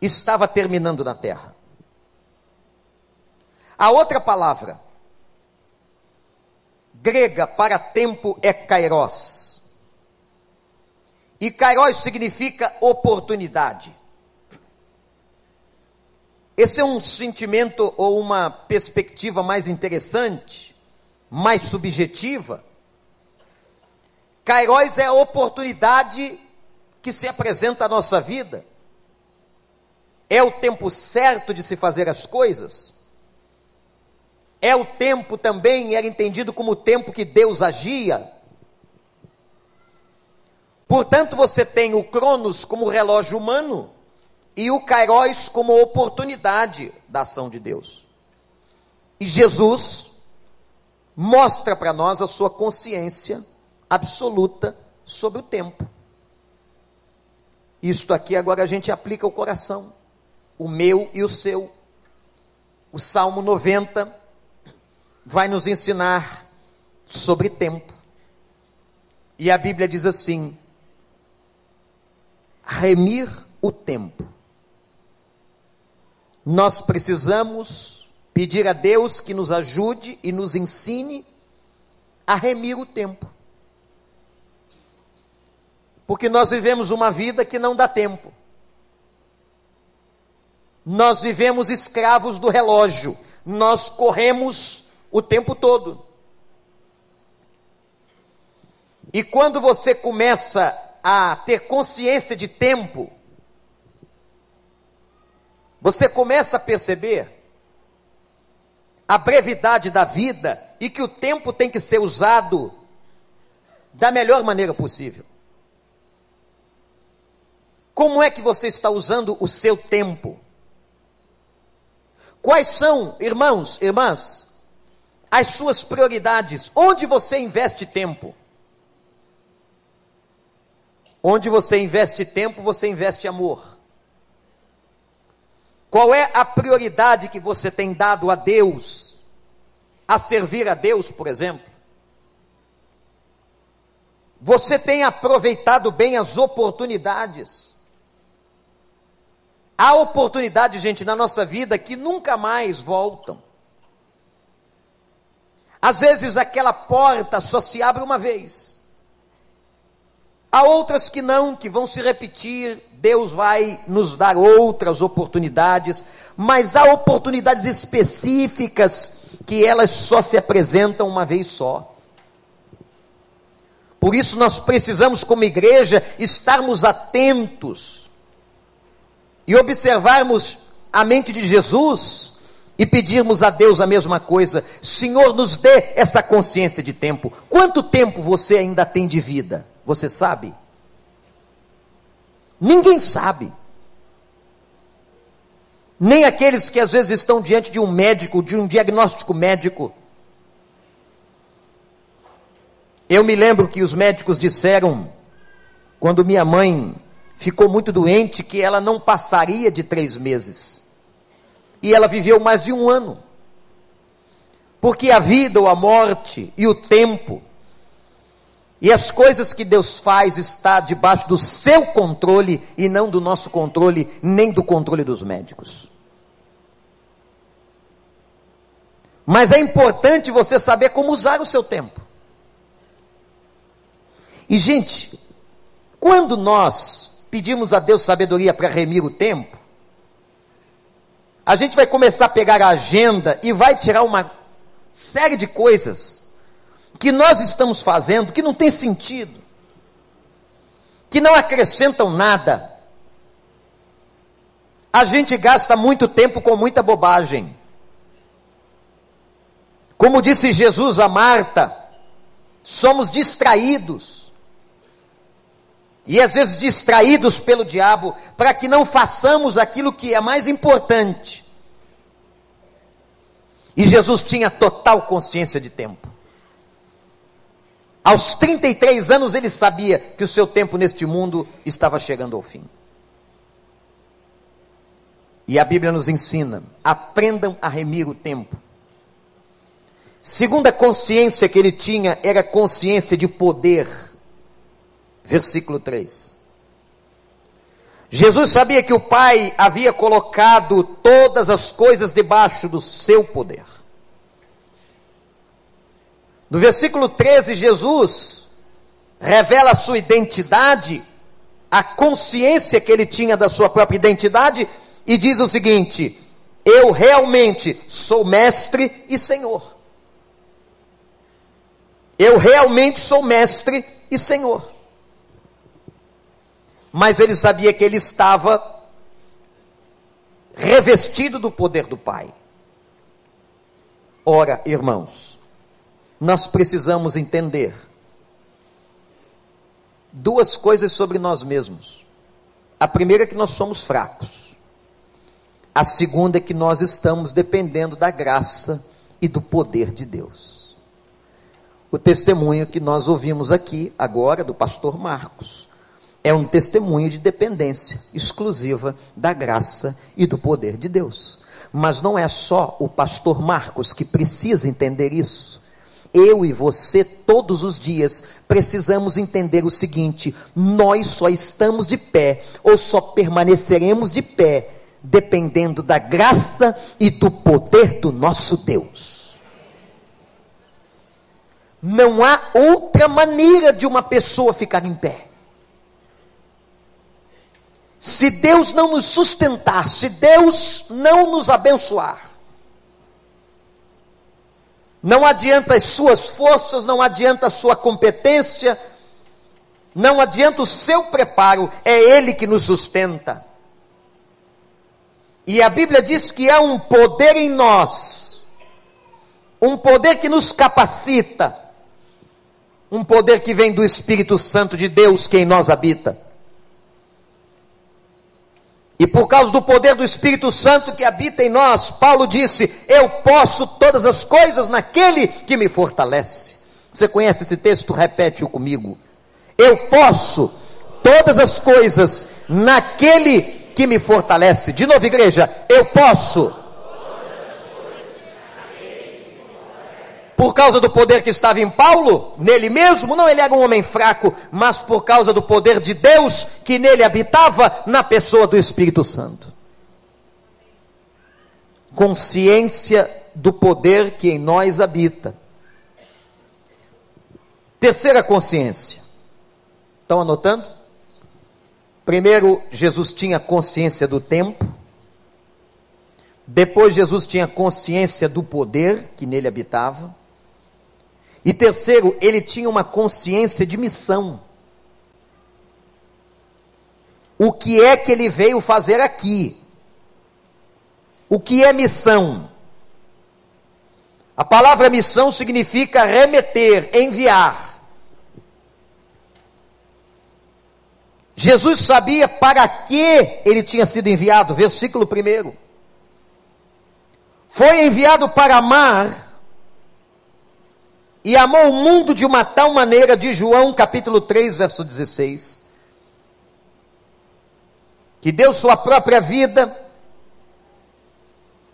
estava 0.00 0.46
terminando 0.46 1.02
na 1.02 1.12
terra. 1.12 1.56
A 3.76 3.90
outra 3.90 4.20
palavra, 4.20 4.80
grega 6.94 7.44
para 7.44 7.76
tempo 7.76 8.38
é 8.40 8.52
kairos. 8.52 9.60
E 11.40 11.50
kairos 11.50 11.96
significa 11.96 12.72
oportunidade. 12.80 13.92
Esse 16.56 16.80
é 16.80 16.84
um 16.84 17.00
sentimento 17.00 17.92
ou 17.96 18.20
uma 18.20 18.48
perspectiva 18.48 19.42
mais 19.42 19.66
interessante, 19.66 20.69
mais 21.30 21.62
subjetiva. 21.62 22.64
Kairos 24.44 24.98
é 24.98 25.06
a 25.06 25.12
oportunidade 25.12 26.38
que 27.00 27.12
se 27.12 27.28
apresenta 27.28 27.84
à 27.84 27.88
nossa 27.88 28.20
vida. 28.20 28.66
É 30.28 30.42
o 30.42 30.50
tempo 30.50 30.90
certo 30.90 31.54
de 31.54 31.62
se 31.62 31.76
fazer 31.76 32.08
as 32.08 32.26
coisas. 32.26 32.94
É 34.60 34.74
o 34.74 34.84
tempo 34.84 35.38
também, 35.38 35.94
era 35.94 36.06
entendido 36.06 36.52
como 36.52 36.72
o 36.72 36.76
tempo 36.76 37.12
que 37.12 37.24
Deus 37.24 37.62
agia. 37.62 38.30
Portanto, 40.86 41.36
você 41.36 41.64
tem 41.64 41.94
o 41.94 42.02
Cronos 42.02 42.64
como 42.64 42.88
relógio 42.88 43.38
humano 43.38 43.90
e 44.56 44.70
o 44.70 44.80
Kairos 44.80 45.48
como 45.48 45.80
oportunidade 45.80 46.92
da 47.08 47.20
ação 47.20 47.48
de 47.48 47.60
Deus. 47.60 48.06
E 49.18 49.26
Jesus 49.26 50.09
mostra 51.16 51.74
para 51.76 51.92
nós 51.92 52.22
a 52.22 52.26
sua 52.26 52.50
consciência 52.50 53.44
absoluta 53.88 54.76
sobre 55.04 55.40
o 55.40 55.42
tempo. 55.42 55.88
Isto 57.82 58.12
aqui 58.12 58.36
agora 58.36 58.62
a 58.62 58.66
gente 58.66 58.92
aplica 58.92 59.26
o 59.26 59.32
coração, 59.32 59.92
o 60.58 60.68
meu 60.68 61.10
e 61.14 61.22
o 61.22 61.28
seu. 61.28 61.72
O 62.92 62.98
Salmo 62.98 63.40
90 63.40 64.14
vai 65.24 65.48
nos 65.48 65.66
ensinar 65.66 66.46
sobre 67.06 67.48
tempo. 67.48 67.92
E 69.38 69.50
a 69.50 69.56
Bíblia 69.56 69.88
diz 69.88 70.04
assim: 70.04 70.56
remir 72.62 73.28
o 73.60 73.72
tempo. 73.72 74.26
Nós 76.44 76.80
precisamos 76.80 77.99
pedir 78.40 78.66
a 78.66 78.72
Deus 78.72 79.20
que 79.20 79.34
nos 79.34 79.52
ajude 79.52 80.18
e 80.22 80.32
nos 80.32 80.54
ensine 80.54 81.26
a 82.26 82.36
remir 82.36 82.78
o 82.78 82.86
tempo. 82.86 83.30
Porque 86.06 86.26
nós 86.26 86.48
vivemos 86.48 86.88
uma 86.88 87.10
vida 87.10 87.44
que 87.44 87.58
não 87.58 87.76
dá 87.76 87.86
tempo. 87.86 88.32
Nós 90.86 91.20
vivemos 91.20 91.68
escravos 91.68 92.38
do 92.38 92.48
relógio. 92.48 93.14
Nós 93.44 93.90
corremos 93.90 94.88
o 95.10 95.20
tempo 95.20 95.54
todo. 95.54 96.02
E 99.12 99.22
quando 99.22 99.60
você 99.60 99.94
começa 99.94 100.74
a 101.02 101.36
ter 101.36 101.66
consciência 101.66 102.34
de 102.34 102.48
tempo, 102.48 103.12
você 105.78 106.08
começa 106.08 106.56
a 106.56 106.60
perceber 106.60 107.39
a 109.10 109.18
brevidade 109.18 109.90
da 109.90 110.04
vida 110.04 110.62
e 110.78 110.88
que 110.88 111.02
o 111.02 111.08
tempo 111.08 111.52
tem 111.52 111.68
que 111.68 111.80
ser 111.80 111.98
usado 111.98 112.72
da 113.92 114.12
melhor 114.12 114.44
maneira 114.44 114.72
possível. 114.72 115.24
Como 117.92 118.22
é 118.22 118.30
que 118.30 118.40
você 118.40 118.68
está 118.68 118.88
usando 118.88 119.36
o 119.40 119.48
seu 119.48 119.76
tempo? 119.76 120.38
Quais 122.40 122.68
são, 122.68 123.16
irmãos, 123.18 123.80
irmãs, 123.82 124.56
as 125.28 125.48
suas 125.48 125.82
prioridades. 125.82 126.70
Onde 126.76 127.04
você 127.04 127.36
investe 127.36 127.84
tempo? 127.84 128.32
Onde 131.20 131.50
você 131.50 131.78
investe 131.78 132.24
tempo, 132.24 132.62
você 132.62 132.86
investe 132.86 133.26
amor. 133.26 133.69
Qual 135.90 136.14
é 136.14 136.30
a 136.32 136.44
prioridade 136.44 137.28
que 137.28 137.40
você 137.40 137.70
tem 137.70 137.92
dado 137.92 138.30
a 138.30 138.36
Deus? 138.36 139.18
A 140.06 140.18
servir 140.18 140.68
a 140.68 140.74
Deus, 140.74 141.10
por 141.10 141.26
exemplo? 141.26 141.68
Você 144.40 144.78
tem 144.78 145.02
aproveitado 145.02 145.90
bem 145.90 146.16
as 146.16 146.38
oportunidades? 146.38 147.76
Há 149.76 149.94
oportunidades, 149.94 150.80
gente, 150.80 151.04
na 151.04 151.16
nossa 151.16 151.44
vida 151.44 151.76
que 151.78 151.96
nunca 151.96 152.36
mais 152.36 152.80
voltam. 152.80 153.42
Às 155.82 156.00
vezes 156.00 156.36
aquela 156.36 156.72
porta 156.72 157.40
só 157.40 157.60
se 157.60 157.82
abre 157.82 158.02
uma 158.02 158.18
vez. 158.18 158.79
Há 160.52 160.64
outras 160.64 161.08
que 161.08 161.22
não, 161.22 161.54
que 161.54 161.68
vão 161.68 161.86
se 161.86 162.02
repetir. 162.02 162.82
Deus 162.94 163.32
vai 163.32 163.80
nos 163.86 164.16
dar 164.16 164.36
outras 164.36 165.00
oportunidades, 165.00 166.04
mas 166.36 166.76
há 166.76 166.84
oportunidades 166.92 167.64
específicas 167.64 169.12
que 169.46 169.64
elas 169.64 169.90
só 169.90 170.20
se 170.20 170.36
apresentam 170.36 171.08
uma 171.08 171.24
vez 171.24 171.46
só. 171.46 171.94
Por 173.98 174.14
isso 174.14 174.38
nós 174.38 174.58
precisamos, 174.58 175.22
como 175.24 175.44
igreja, 175.44 176.02
estarmos 176.18 176.84
atentos 176.84 178.10
e 179.46 179.54
observarmos 179.56 180.58
a 180.92 181.04
mente 181.04 181.32
de 181.32 181.42
Jesus 181.42 182.34
e 182.78 182.86
pedirmos 182.86 183.42
a 183.42 183.50
Deus 183.50 183.80
a 183.80 183.86
mesma 183.86 184.18
coisa. 184.18 184.64
Senhor, 184.82 185.34
nos 185.34 185.56
dê 185.56 185.92
essa 185.94 186.22
consciência 186.22 186.82
de 186.82 186.92
tempo. 186.92 187.32
Quanto 187.48 187.82
tempo 187.82 188.22
você 188.22 188.56
ainda 188.56 188.84
tem 188.86 189.06
de 189.06 189.20
vida? 189.20 189.69
Você 189.90 190.08
sabe? 190.08 190.54
Ninguém 192.60 193.00
sabe. 193.00 193.52
Nem 195.98 196.22
aqueles 196.22 196.70
que 196.70 196.78
às 196.78 196.92
vezes 196.92 197.10
estão 197.10 197.42
diante 197.42 197.72
de 197.72 197.80
um 197.80 197.90
médico, 197.90 198.40
de 198.40 198.56
um 198.56 198.68
diagnóstico 198.68 199.34
médico. 199.34 199.92
Eu 203.08 203.24
me 203.24 203.34
lembro 203.34 203.66
que 203.66 203.82
os 203.82 203.92
médicos 203.92 204.38
disseram, 204.38 205.12
quando 205.98 206.24
minha 206.24 206.44
mãe 206.44 206.94
ficou 207.34 207.68
muito 207.68 207.90
doente, 207.90 208.44
que 208.44 208.62
ela 208.62 208.80
não 208.80 209.00
passaria 209.00 209.72
de 209.72 209.82
três 209.82 210.16
meses. 210.16 210.88
E 211.82 211.92
ela 211.92 212.06
viveu 212.06 212.38
mais 212.38 212.60
de 212.60 212.72
um 212.72 212.88
ano. 212.88 213.18
Porque 214.80 215.10
a 215.10 215.18
vida 215.18 215.58
ou 215.58 215.66
a 215.66 215.74
morte 215.74 216.54
e 216.56 216.68
o 216.68 216.76
tempo 216.76 217.42
e 218.80 218.90
as 218.90 219.10
coisas 219.10 219.52
que 219.52 219.64
Deus 219.64 219.98
faz 219.98 220.38
está 220.38 220.80
debaixo 220.80 221.28
do 221.28 221.36
seu 221.36 221.86
controle 221.86 222.62
e 222.78 222.88
não 222.88 223.10
do 223.10 223.20
nosso 223.20 223.50
controle, 223.50 224.08
nem 224.22 224.50
do 224.50 224.64
controle 224.64 225.04
dos 225.04 225.22
médicos. 225.22 225.90
Mas 229.26 229.52
é 229.52 229.60
importante 229.60 230.30
você 230.30 230.58
saber 230.58 230.90
como 230.90 231.12
usar 231.12 231.40
o 231.40 231.46
seu 231.46 231.62
tempo. 231.62 232.00
E, 234.48 234.56
gente, 234.56 235.20
quando 236.00 236.36
nós 236.36 237.24
pedimos 237.30 237.74
a 237.74 237.78
Deus 237.78 238.02
sabedoria 238.02 238.54
para 238.54 238.66
remir 238.66 239.04
o 239.04 239.10
tempo, 239.10 239.58
a 241.44 241.54
gente 241.54 241.76
vai 241.76 241.86
começar 241.86 242.24
a 242.24 242.30
pegar 242.30 242.62
a 242.62 242.68
agenda 242.68 243.38
e 243.42 243.52
vai 243.52 243.76
tirar 243.76 244.02
uma 244.02 244.30
série 244.90 245.36
de 245.36 245.46
coisas 245.46 246.29
que 247.00 247.10
nós 247.10 247.40
estamos 247.40 247.80
fazendo 247.80 248.30
que 248.30 248.42
não 248.42 248.52
tem 248.52 248.70
sentido, 248.70 249.40
que 251.08 251.18
não 251.18 251.34
acrescentam 251.34 252.10
nada. 252.10 252.70
A 254.92 255.02
gente 255.04 255.34
gasta 255.38 255.74
muito 255.76 256.06
tempo 256.06 256.42
com 256.42 256.54
muita 256.56 256.82
bobagem. 256.82 257.56
Como 259.96 260.20
disse 260.20 260.52
Jesus 260.52 260.98
a 260.98 261.08
Marta, 261.08 261.74
somos 262.62 263.10
distraídos. 263.10 264.30
E 266.06 266.20
às 266.20 266.34
vezes 266.34 266.58
distraídos 266.58 267.40
pelo 267.40 267.64
diabo, 267.64 268.14
para 268.36 268.52
que 268.52 268.68
não 268.68 268.84
façamos 268.84 269.56
aquilo 269.56 269.90
que 269.90 270.12
é 270.12 270.20
mais 270.20 270.46
importante. 270.46 271.46
E 273.74 273.84
Jesus 273.84 274.20
tinha 274.22 274.50
total 274.50 275.02
consciência 275.02 275.58
de 275.58 275.70
tempo. 275.70 276.19
Aos 278.02 278.34
33 278.34 279.10
anos 279.10 279.34
ele 279.34 279.50
sabia 279.50 279.98
que 279.98 280.24
o 280.24 280.28
seu 280.28 280.46
tempo 280.46 280.76
neste 280.76 281.04
mundo 281.04 281.46
estava 281.64 281.98
chegando 281.98 282.34
ao 282.34 282.42
fim. 282.42 282.64
E 285.46 285.58
a 285.58 285.64
Bíblia 285.64 285.92
nos 285.92 286.08
ensina: 286.08 286.62
aprendam 286.82 287.56
a 287.60 287.68
remir 287.68 288.08
o 288.08 288.14
tempo. 288.14 288.56
Segunda 290.20 290.70
consciência 290.70 291.48
que 291.48 291.58
ele 291.58 291.72
tinha 291.72 292.18
era 292.22 292.42
consciência 292.42 293.16
de 293.16 293.26
poder 293.26 293.88
versículo 295.30 295.78
3. 295.78 296.34
Jesus 298.10 298.50
sabia 298.50 298.82
que 298.82 298.92
o 298.92 298.98
Pai 298.98 299.54
havia 299.56 299.92
colocado 299.92 300.82
todas 300.82 301.48
as 301.48 301.70
coisas 301.70 302.12
debaixo 302.12 302.68
do 302.68 302.80
seu 302.80 303.22
poder. 303.22 303.64
No 306.50 306.58
versículo 306.58 307.08
13, 307.08 307.54
Jesus 307.54 308.50
revela 309.20 309.70
a 309.70 309.76
sua 309.76 309.96
identidade, 309.96 311.02
a 311.70 311.82
consciência 311.82 312.80
que 312.80 312.90
ele 312.90 313.06
tinha 313.06 313.36
da 313.36 313.48
sua 313.48 313.70
própria 313.70 313.96
identidade, 313.96 314.68
e 315.06 315.16
diz 315.16 315.38
o 315.38 315.46
seguinte: 315.46 316.18
Eu 316.64 316.90
realmente 316.90 317.80
sou 317.86 318.24
mestre 318.24 319.04
e 319.08 319.16
senhor. 319.16 319.76
Eu 322.18 322.36
realmente 322.36 323.00
sou 323.00 323.22
mestre 323.22 323.84
e 324.10 324.18
senhor 324.18 324.80
mas 326.92 327.20
ele 327.20 327.36
sabia 327.36 327.72
que 327.72 327.84
ele 327.84 327.96
estava 327.96 328.80
revestido 330.54 331.38
do 331.38 331.50
poder 331.50 331.86
do 331.86 331.96
Pai. 331.96 332.32
Ora, 334.24 334.60
irmãos, 334.66 335.29
nós 336.20 336.46
precisamos 336.46 337.16
entender 337.16 337.74
duas 340.12 340.56
coisas 340.56 340.92
sobre 340.92 341.18
nós 341.18 341.42
mesmos. 341.42 342.04
A 342.78 342.86
primeira 342.86 343.22
é 343.22 343.26
que 343.26 343.34
nós 343.34 343.50
somos 343.50 343.84
fracos. 343.84 344.56
A 345.74 345.84
segunda 345.84 346.38
é 346.38 346.40
que 346.40 346.52
nós 346.52 346.82
estamos 346.82 347.32
dependendo 347.32 347.96
da 347.96 348.10
graça 348.10 348.84
e 349.20 349.28
do 349.28 349.40
poder 349.40 349.92
de 349.92 350.04
Deus. 350.04 350.76
O 351.90 351.98
testemunho 351.98 352.66
que 352.66 352.80
nós 352.80 353.08
ouvimos 353.08 353.50
aqui 353.50 353.92
agora 353.98 354.44
do 354.44 354.54
pastor 354.54 354.98
Marcos 354.98 355.68
é 356.22 356.34
um 356.34 356.44
testemunho 356.44 357.08
de 357.08 357.18
dependência 357.18 358.00
exclusiva 358.12 358.94
da 359.16 359.32
graça 359.32 359.98
e 360.16 360.26
do 360.26 360.36
poder 360.36 360.76
de 360.76 360.88
Deus. 360.88 361.40
Mas 361.72 362.02
não 362.02 362.18
é 362.18 362.28
só 362.28 362.76
o 362.78 362.88
pastor 362.88 363.40
Marcos 363.40 363.92
que 363.92 364.04
precisa 364.04 364.68
entender 364.68 365.12
isso. 365.12 365.59
Eu 366.12 366.44
e 366.44 366.52
você, 366.52 367.04
todos 367.04 367.62
os 367.62 367.78
dias, 367.78 368.24
precisamos 368.48 369.16
entender 369.16 369.64
o 369.64 369.70
seguinte: 369.70 370.34
nós 370.54 371.08
só 371.08 371.28
estamos 371.28 371.86
de 371.86 371.96
pé, 371.96 372.42
ou 372.62 372.76
só 372.76 373.00
permaneceremos 373.00 374.10
de 374.10 374.20
pé, 374.20 374.70
dependendo 375.02 375.82
da 375.82 375.98
graça 375.98 376.76
e 376.98 377.10
do 377.10 377.30
poder 377.30 378.00
do 378.00 378.10
nosso 378.10 378.56
Deus. 378.58 379.36
Não 381.82 382.22
há 382.24 382.40
outra 382.52 383.08
maneira 383.08 383.72
de 383.72 383.86
uma 383.86 384.02
pessoa 384.02 384.52
ficar 384.52 384.84
em 384.84 384.94
pé. 384.94 385.28
Se 387.98 388.30
Deus 388.30 388.72
não 388.72 388.92
nos 388.92 389.04
sustentar, 389.04 389.88
se 389.88 390.08
Deus 390.08 390.86
não 390.90 391.30
nos 391.30 391.50
abençoar, 391.50 392.29
não 395.02 395.24
adianta 395.24 395.74
as 395.74 395.84
suas 395.84 396.28
forças, 396.28 396.84
não 396.84 397.00
adianta 397.00 397.46
a 397.46 397.50
sua 397.50 397.74
competência, 397.74 398.78
não 399.94 400.20
adianta 400.20 400.62
o 400.62 400.66
seu 400.66 401.04
preparo, 401.04 401.70
é 401.84 402.16
Ele 402.16 402.34
que 402.34 402.46
nos 402.46 402.64
sustenta. 402.64 403.44
E 405.46 405.62
a 405.62 405.68
Bíblia 405.68 406.02
diz 406.02 406.30
que 406.30 406.50
há 406.50 406.60
um 406.60 406.78
poder 406.78 407.36
em 407.36 407.48
nós, 407.48 408.42
um 409.60 409.76
poder 409.76 410.16
que 410.16 410.28
nos 410.28 410.52
capacita, 410.52 411.56
um 412.90 413.02
poder 413.02 413.40
que 413.40 413.54
vem 413.54 413.72
do 413.72 413.82
Espírito 413.82 414.36
Santo 414.36 414.76
de 414.76 414.88
Deus 414.88 415.26
que 415.26 415.38
em 415.38 415.44
nós 415.44 415.70
habita. 415.70 416.29
E 419.00 419.06
por 419.06 419.26
causa 419.26 419.50
do 419.50 419.62
poder 419.62 419.94
do 419.94 420.04
Espírito 420.04 420.52
Santo 420.52 420.92
que 420.92 421.04
habita 421.04 421.42
em 421.42 421.48
nós, 421.48 421.90
Paulo 421.90 422.26
disse: 422.26 422.70
Eu 422.86 423.08
posso 423.08 423.66
todas 423.66 424.04
as 424.04 424.24
coisas 424.24 424.68
naquele 424.68 425.26
que 425.26 425.56
me 425.56 425.70
fortalece. 425.70 426.56
Você 426.92 427.08
conhece 427.08 427.42
esse 427.42 427.56
texto? 427.56 427.94
Repete-o 427.94 428.46
comigo. 428.46 428.98
Eu 429.56 429.88
posso 429.88 430.52
todas 431.02 431.38
as 431.38 431.58
coisas 431.58 432.26
naquele 432.46 433.40
que 433.74 433.86
me 433.86 433.98
fortalece. 433.98 434.70
De 434.70 434.86
novo, 434.86 435.06
igreja, 435.06 435.48
eu 435.66 435.86
posso 435.86 436.54
por 440.40 440.54
causa 440.54 440.80
do 440.80 440.88
poder 440.88 441.22
que 441.22 441.28
estava 441.28 441.60
em 441.60 441.68
Paulo, 441.68 442.32
nele 442.38 442.70
mesmo, 442.70 443.14
não, 443.14 443.28
ele 443.28 443.42
era 443.42 443.52
um 443.52 443.60
homem 443.62 443.82
fraco, 443.82 444.34
mas 444.50 444.78
por 444.78 445.04
causa 445.04 445.34
do 445.34 445.42
poder 445.42 445.80
de 445.80 445.92
Deus 445.92 446.62
que 446.64 446.78
nele 446.78 447.04
habitava, 447.04 447.82
na 447.86 448.02
pessoa 448.02 448.46
do 448.46 448.56
Espírito 448.56 449.04
Santo. 449.04 449.52
Consciência 451.94 453.10
do 453.34 453.52
poder 453.52 454.12
que 454.12 454.30
em 454.30 454.38
nós 454.38 454.80
habita. 454.80 455.34
Terceira 457.78 458.22
consciência. 458.22 459.02
Estão 460.00 460.22
anotando? 460.22 460.64
Primeiro, 462.02 462.62
Jesus 462.70 463.12
tinha 463.12 463.38
consciência 463.38 464.08
do 464.08 464.18
tempo. 464.18 464.66
Depois, 466.46 466.94
Jesus 466.94 467.26
tinha 467.26 467.46
consciência 467.46 468.26
do 468.26 468.42
poder 468.42 469.10
que 469.18 469.26
nele 469.26 469.46
habitava. 469.46 470.18
E 471.44 471.54
terceiro, 471.54 472.16
ele 472.20 472.40
tinha 472.40 472.68
uma 472.68 472.84
consciência 472.84 473.64
de 473.64 473.76
missão. 473.76 474.40
O 477.38 477.52
que 477.52 477.82
é 477.82 477.96
que 477.96 478.12
ele 478.12 478.28
veio 478.28 478.60
fazer 478.60 479.00
aqui? 479.00 479.56
O 481.28 481.40
que 481.40 481.64
é 481.64 481.72
missão? 481.72 482.50
A 484.36 484.44
palavra 484.44 484.90
missão 484.90 485.30
significa 485.30 486.04
remeter, 486.04 486.90
enviar. 486.92 487.80
Jesus 491.34 491.80
sabia 491.80 492.28
para 492.28 492.68
que 492.68 493.40
ele 493.46 493.62
tinha 493.62 493.86
sido 493.86 494.08
enviado, 494.08 494.54
versículo 494.54 495.06
1. 495.06 495.52
Foi 497.48 497.86
enviado 497.86 498.28
para 498.28 498.56
amar, 498.56 499.29
e 501.24 501.36
amou 501.36 501.70
o 501.70 501.72
mundo 501.72 502.14
de 502.14 502.24
uma 502.24 502.44
tal 502.44 502.72
maneira, 502.72 503.16
de 503.16 503.32
João 503.32 503.72
capítulo 503.72 504.20
3, 504.20 504.56
verso 504.56 504.82
16, 504.82 505.62
que 508.20 508.32
deu 508.32 508.52
sua 508.52 508.76
própria 508.76 509.20
vida, 509.20 509.76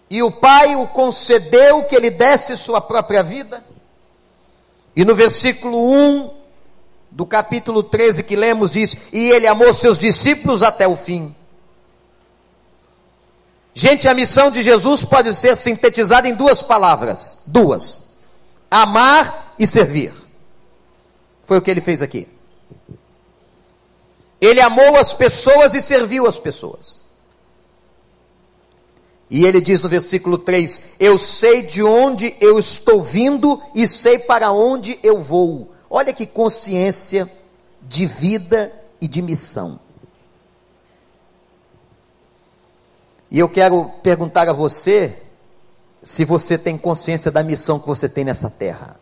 e 0.09 0.23
o 0.23 0.31
Pai 0.31 0.77
o 0.77 0.87
concedeu 0.87 1.85
que 1.85 1.95
ele 1.95 2.11
desse 2.11 2.57
sua 2.57 2.81
própria 2.81 3.23
vida. 3.23 3.65
E 4.95 5.05
no 5.05 5.15
versículo 5.15 5.93
1 5.93 6.31
do 7.11 7.27
capítulo 7.27 7.83
13 7.83 8.23
que 8.23 8.37
lemos 8.37 8.71
diz: 8.71 8.97
"E 9.13 9.31
ele 9.31 9.49
amou 9.49 9.75
seus 9.75 9.99
discípulos 9.99 10.63
até 10.63 10.87
o 10.87 10.97
fim". 10.97 11.35
Gente, 13.75 14.09
a 14.09 14.15
missão 14.15 14.51
de 14.51 14.63
Jesus 14.63 15.05
pode 15.05 15.35
ser 15.35 15.57
sintetizada 15.57 16.29
em 16.29 16.35
duas 16.35 16.63
palavras, 16.63 17.43
duas: 17.47 18.06
amar 18.71 19.55
e 19.59 19.67
servir. 19.67 20.13
Foi 21.45 21.59
o 21.59 21.63
que 21.63 21.71
ele 21.71 21.81
fez 21.81 22.03
aqui. 22.03 22.29
Ele 24.41 24.61
amou 24.61 24.97
as 24.97 25.15
pessoas 25.15 25.75
e 25.75 25.81
serviu 25.81 26.27
as 26.27 26.39
pessoas. 26.39 27.05
E 29.29 29.45
ele 29.45 29.61
diz 29.61 29.83
no 29.83 29.89
versículo 29.89 30.39
3: 30.39 30.83
Eu 31.01 31.19
sei 31.19 31.63
de 31.63 31.83
onde 31.83 32.37
eu 32.41 32.59
estou 32.59 33.03
vindo 33.03 33.61
e 33.75 33.89
sei 33.89 34.19
para 34.19 34.53
onde 34.53 34.99
eu 35.03 35.21
vou. 35.21 35.73
Olha 35.89 36.13
que 36.13 36.27
consciência 36.27 37.31
de 37.83 38.07
vida 38.07 38.73
e 39.01 39.09
de 39.09 39.23
missão. 39.23 39.81
E 43.31 43.39
eu 43.39 43.49
quero 43.49 43.91
perguntar 44.03 44.49
a 44.49 44.53
você 44.53 45.23
se 46.07 46.25
você 46.25 46.57
tem 46.57 46.79
consciência 46.79 47.31
da 47.31 47.43
missão 47.43 47.79
que 47.79 47.87
você 47.87 48.09
tem 48.09 48.25
nessa 48.25 48.49
terra. 48.49 48.99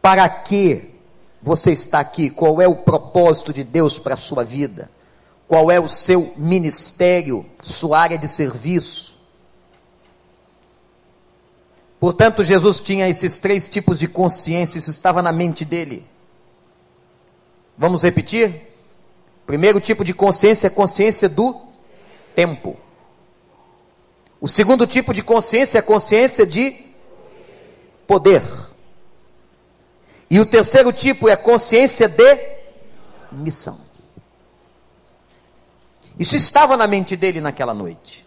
Para 0.00 0.28
que 0.28 0.94
você 1.42 1.72
está 1.72 2.00
aqui? 2.00 2.30
Qual 2.30 2.60
é 2.60 2.68
o 2.68 2.76
propósito 2.76 3.52
de 3.52 3.64
Deus 3.64 3.98
para 3.98 4.14
a 4.14 4.18
sua 4.18 4.44
vida? 4.44 4.90
qual 5.50 5.68
é 5.68 5.80
o 5.80 5.88
seu 5.88 6.32
ministério, 6.36 7.44
sua 7.60 7.98
área 7.98 8.16
de 8.16 8.28
serviço. 8.28 9.16
Portanto, 11.98 12.44
Jesus 12.44 12.78
tinha 12.78 13.08
esses 13.08 13.40
três 13.40 13.68
tipos 13.68 13.98
de 13.98 14.06
consciência, 14.06 14.78
isso 14.78 14.90
estava 14.90 15.20
na 15.20 15.32
mente 15.32 15.64
dele. 15.64 16.06
Vamos 17.76 18.04
repetir? 18.04 18.68
Primeiro 19.44 19.80
tipo 19.80 20.04
de 20.04 20.14
consciência 20.14 20.68
é 20.68 20.70
consciência 20.70 21.28
do 21.28 21.60
tempo. 22.32 22.76
O 24.40 24.48
segundo 24.48 24.86
tipo 24.86 25.12
de 25.12 25.22
consciência 25.22 25.78
é 25.78 25.80
a 25.80 25.82
consciência 25.82 26.46
de 26.46 26.86
poder. 28.06 28.42
E 30.30 30.40
o 30.40 30.46
terceiro 30.46 30.92
tipo 30.92 31.28
é 31.28 31.32
a 31.32 31.36
consciência 31.36 32.08
de 32.08 32.38
missão. 33.30 33.80
Isso 36.18 36.36
estava 36.36 36.76
na 36.76 36.86
mente 36.86 37.16
dele 37.16 37.40
naquela 37.40 37.74
noite. 37.74 38.26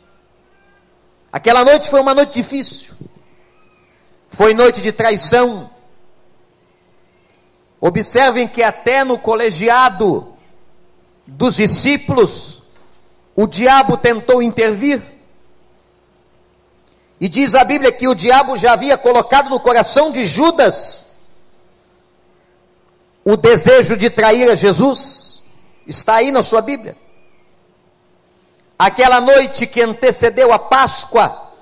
Aquela 1.32 1.66
noite 1.66 1.90
foi 1.90 2.00
uma 2.00 2.14
noite 2.14 2.34
difícil. 2.34 2.94
Foi 4.28 4.54
noite 4.54 4.82
de 4.82 4.92
traição. 4.92 5.70
Observem 7.80 8.48
que 8.48 8.64
até 8.64 9.04
no 9.04 9.18
colegiado 9.18 10.34
dos 11.26 11.56
discípulos, 11.56 12.64
o 13.36 13.48
diabo 13.48 13.98
tentou 13.98 14.42
intervir. 14.42 15.13
E 17.24 17.30
diz 17.30 17.56
a 17.56 17.64
Bíblia 17.64 17.90
que 17.90 18.06
o 18.06 18.14
diabo 18.14 18.58
já 18.58 18.74
havia 18.74 18.98
colocado 18.98 19.50
no 19.50 19.58
coração 19.58 20.12
de 20.12 20.26
Judas 20.26 21.06
o 23.24 23.38
desejo 23.38 23.96
de 23.96 24.10
trair 24.10 24.52
a 24.52 24.56
Jesus. 24.56 25.42
Está 25.88 26.16
aí 26.16 26.34
na 26.34 26.44
sua 26.44 26.60
Bíblia. 26.60 26.98
Aquela 28.78 29.22
noite 29.22 29.66
que 29.66 29.82
antecedeu 29.82 30.52
a 30.52 30.60
Páscoa 30.60 31.54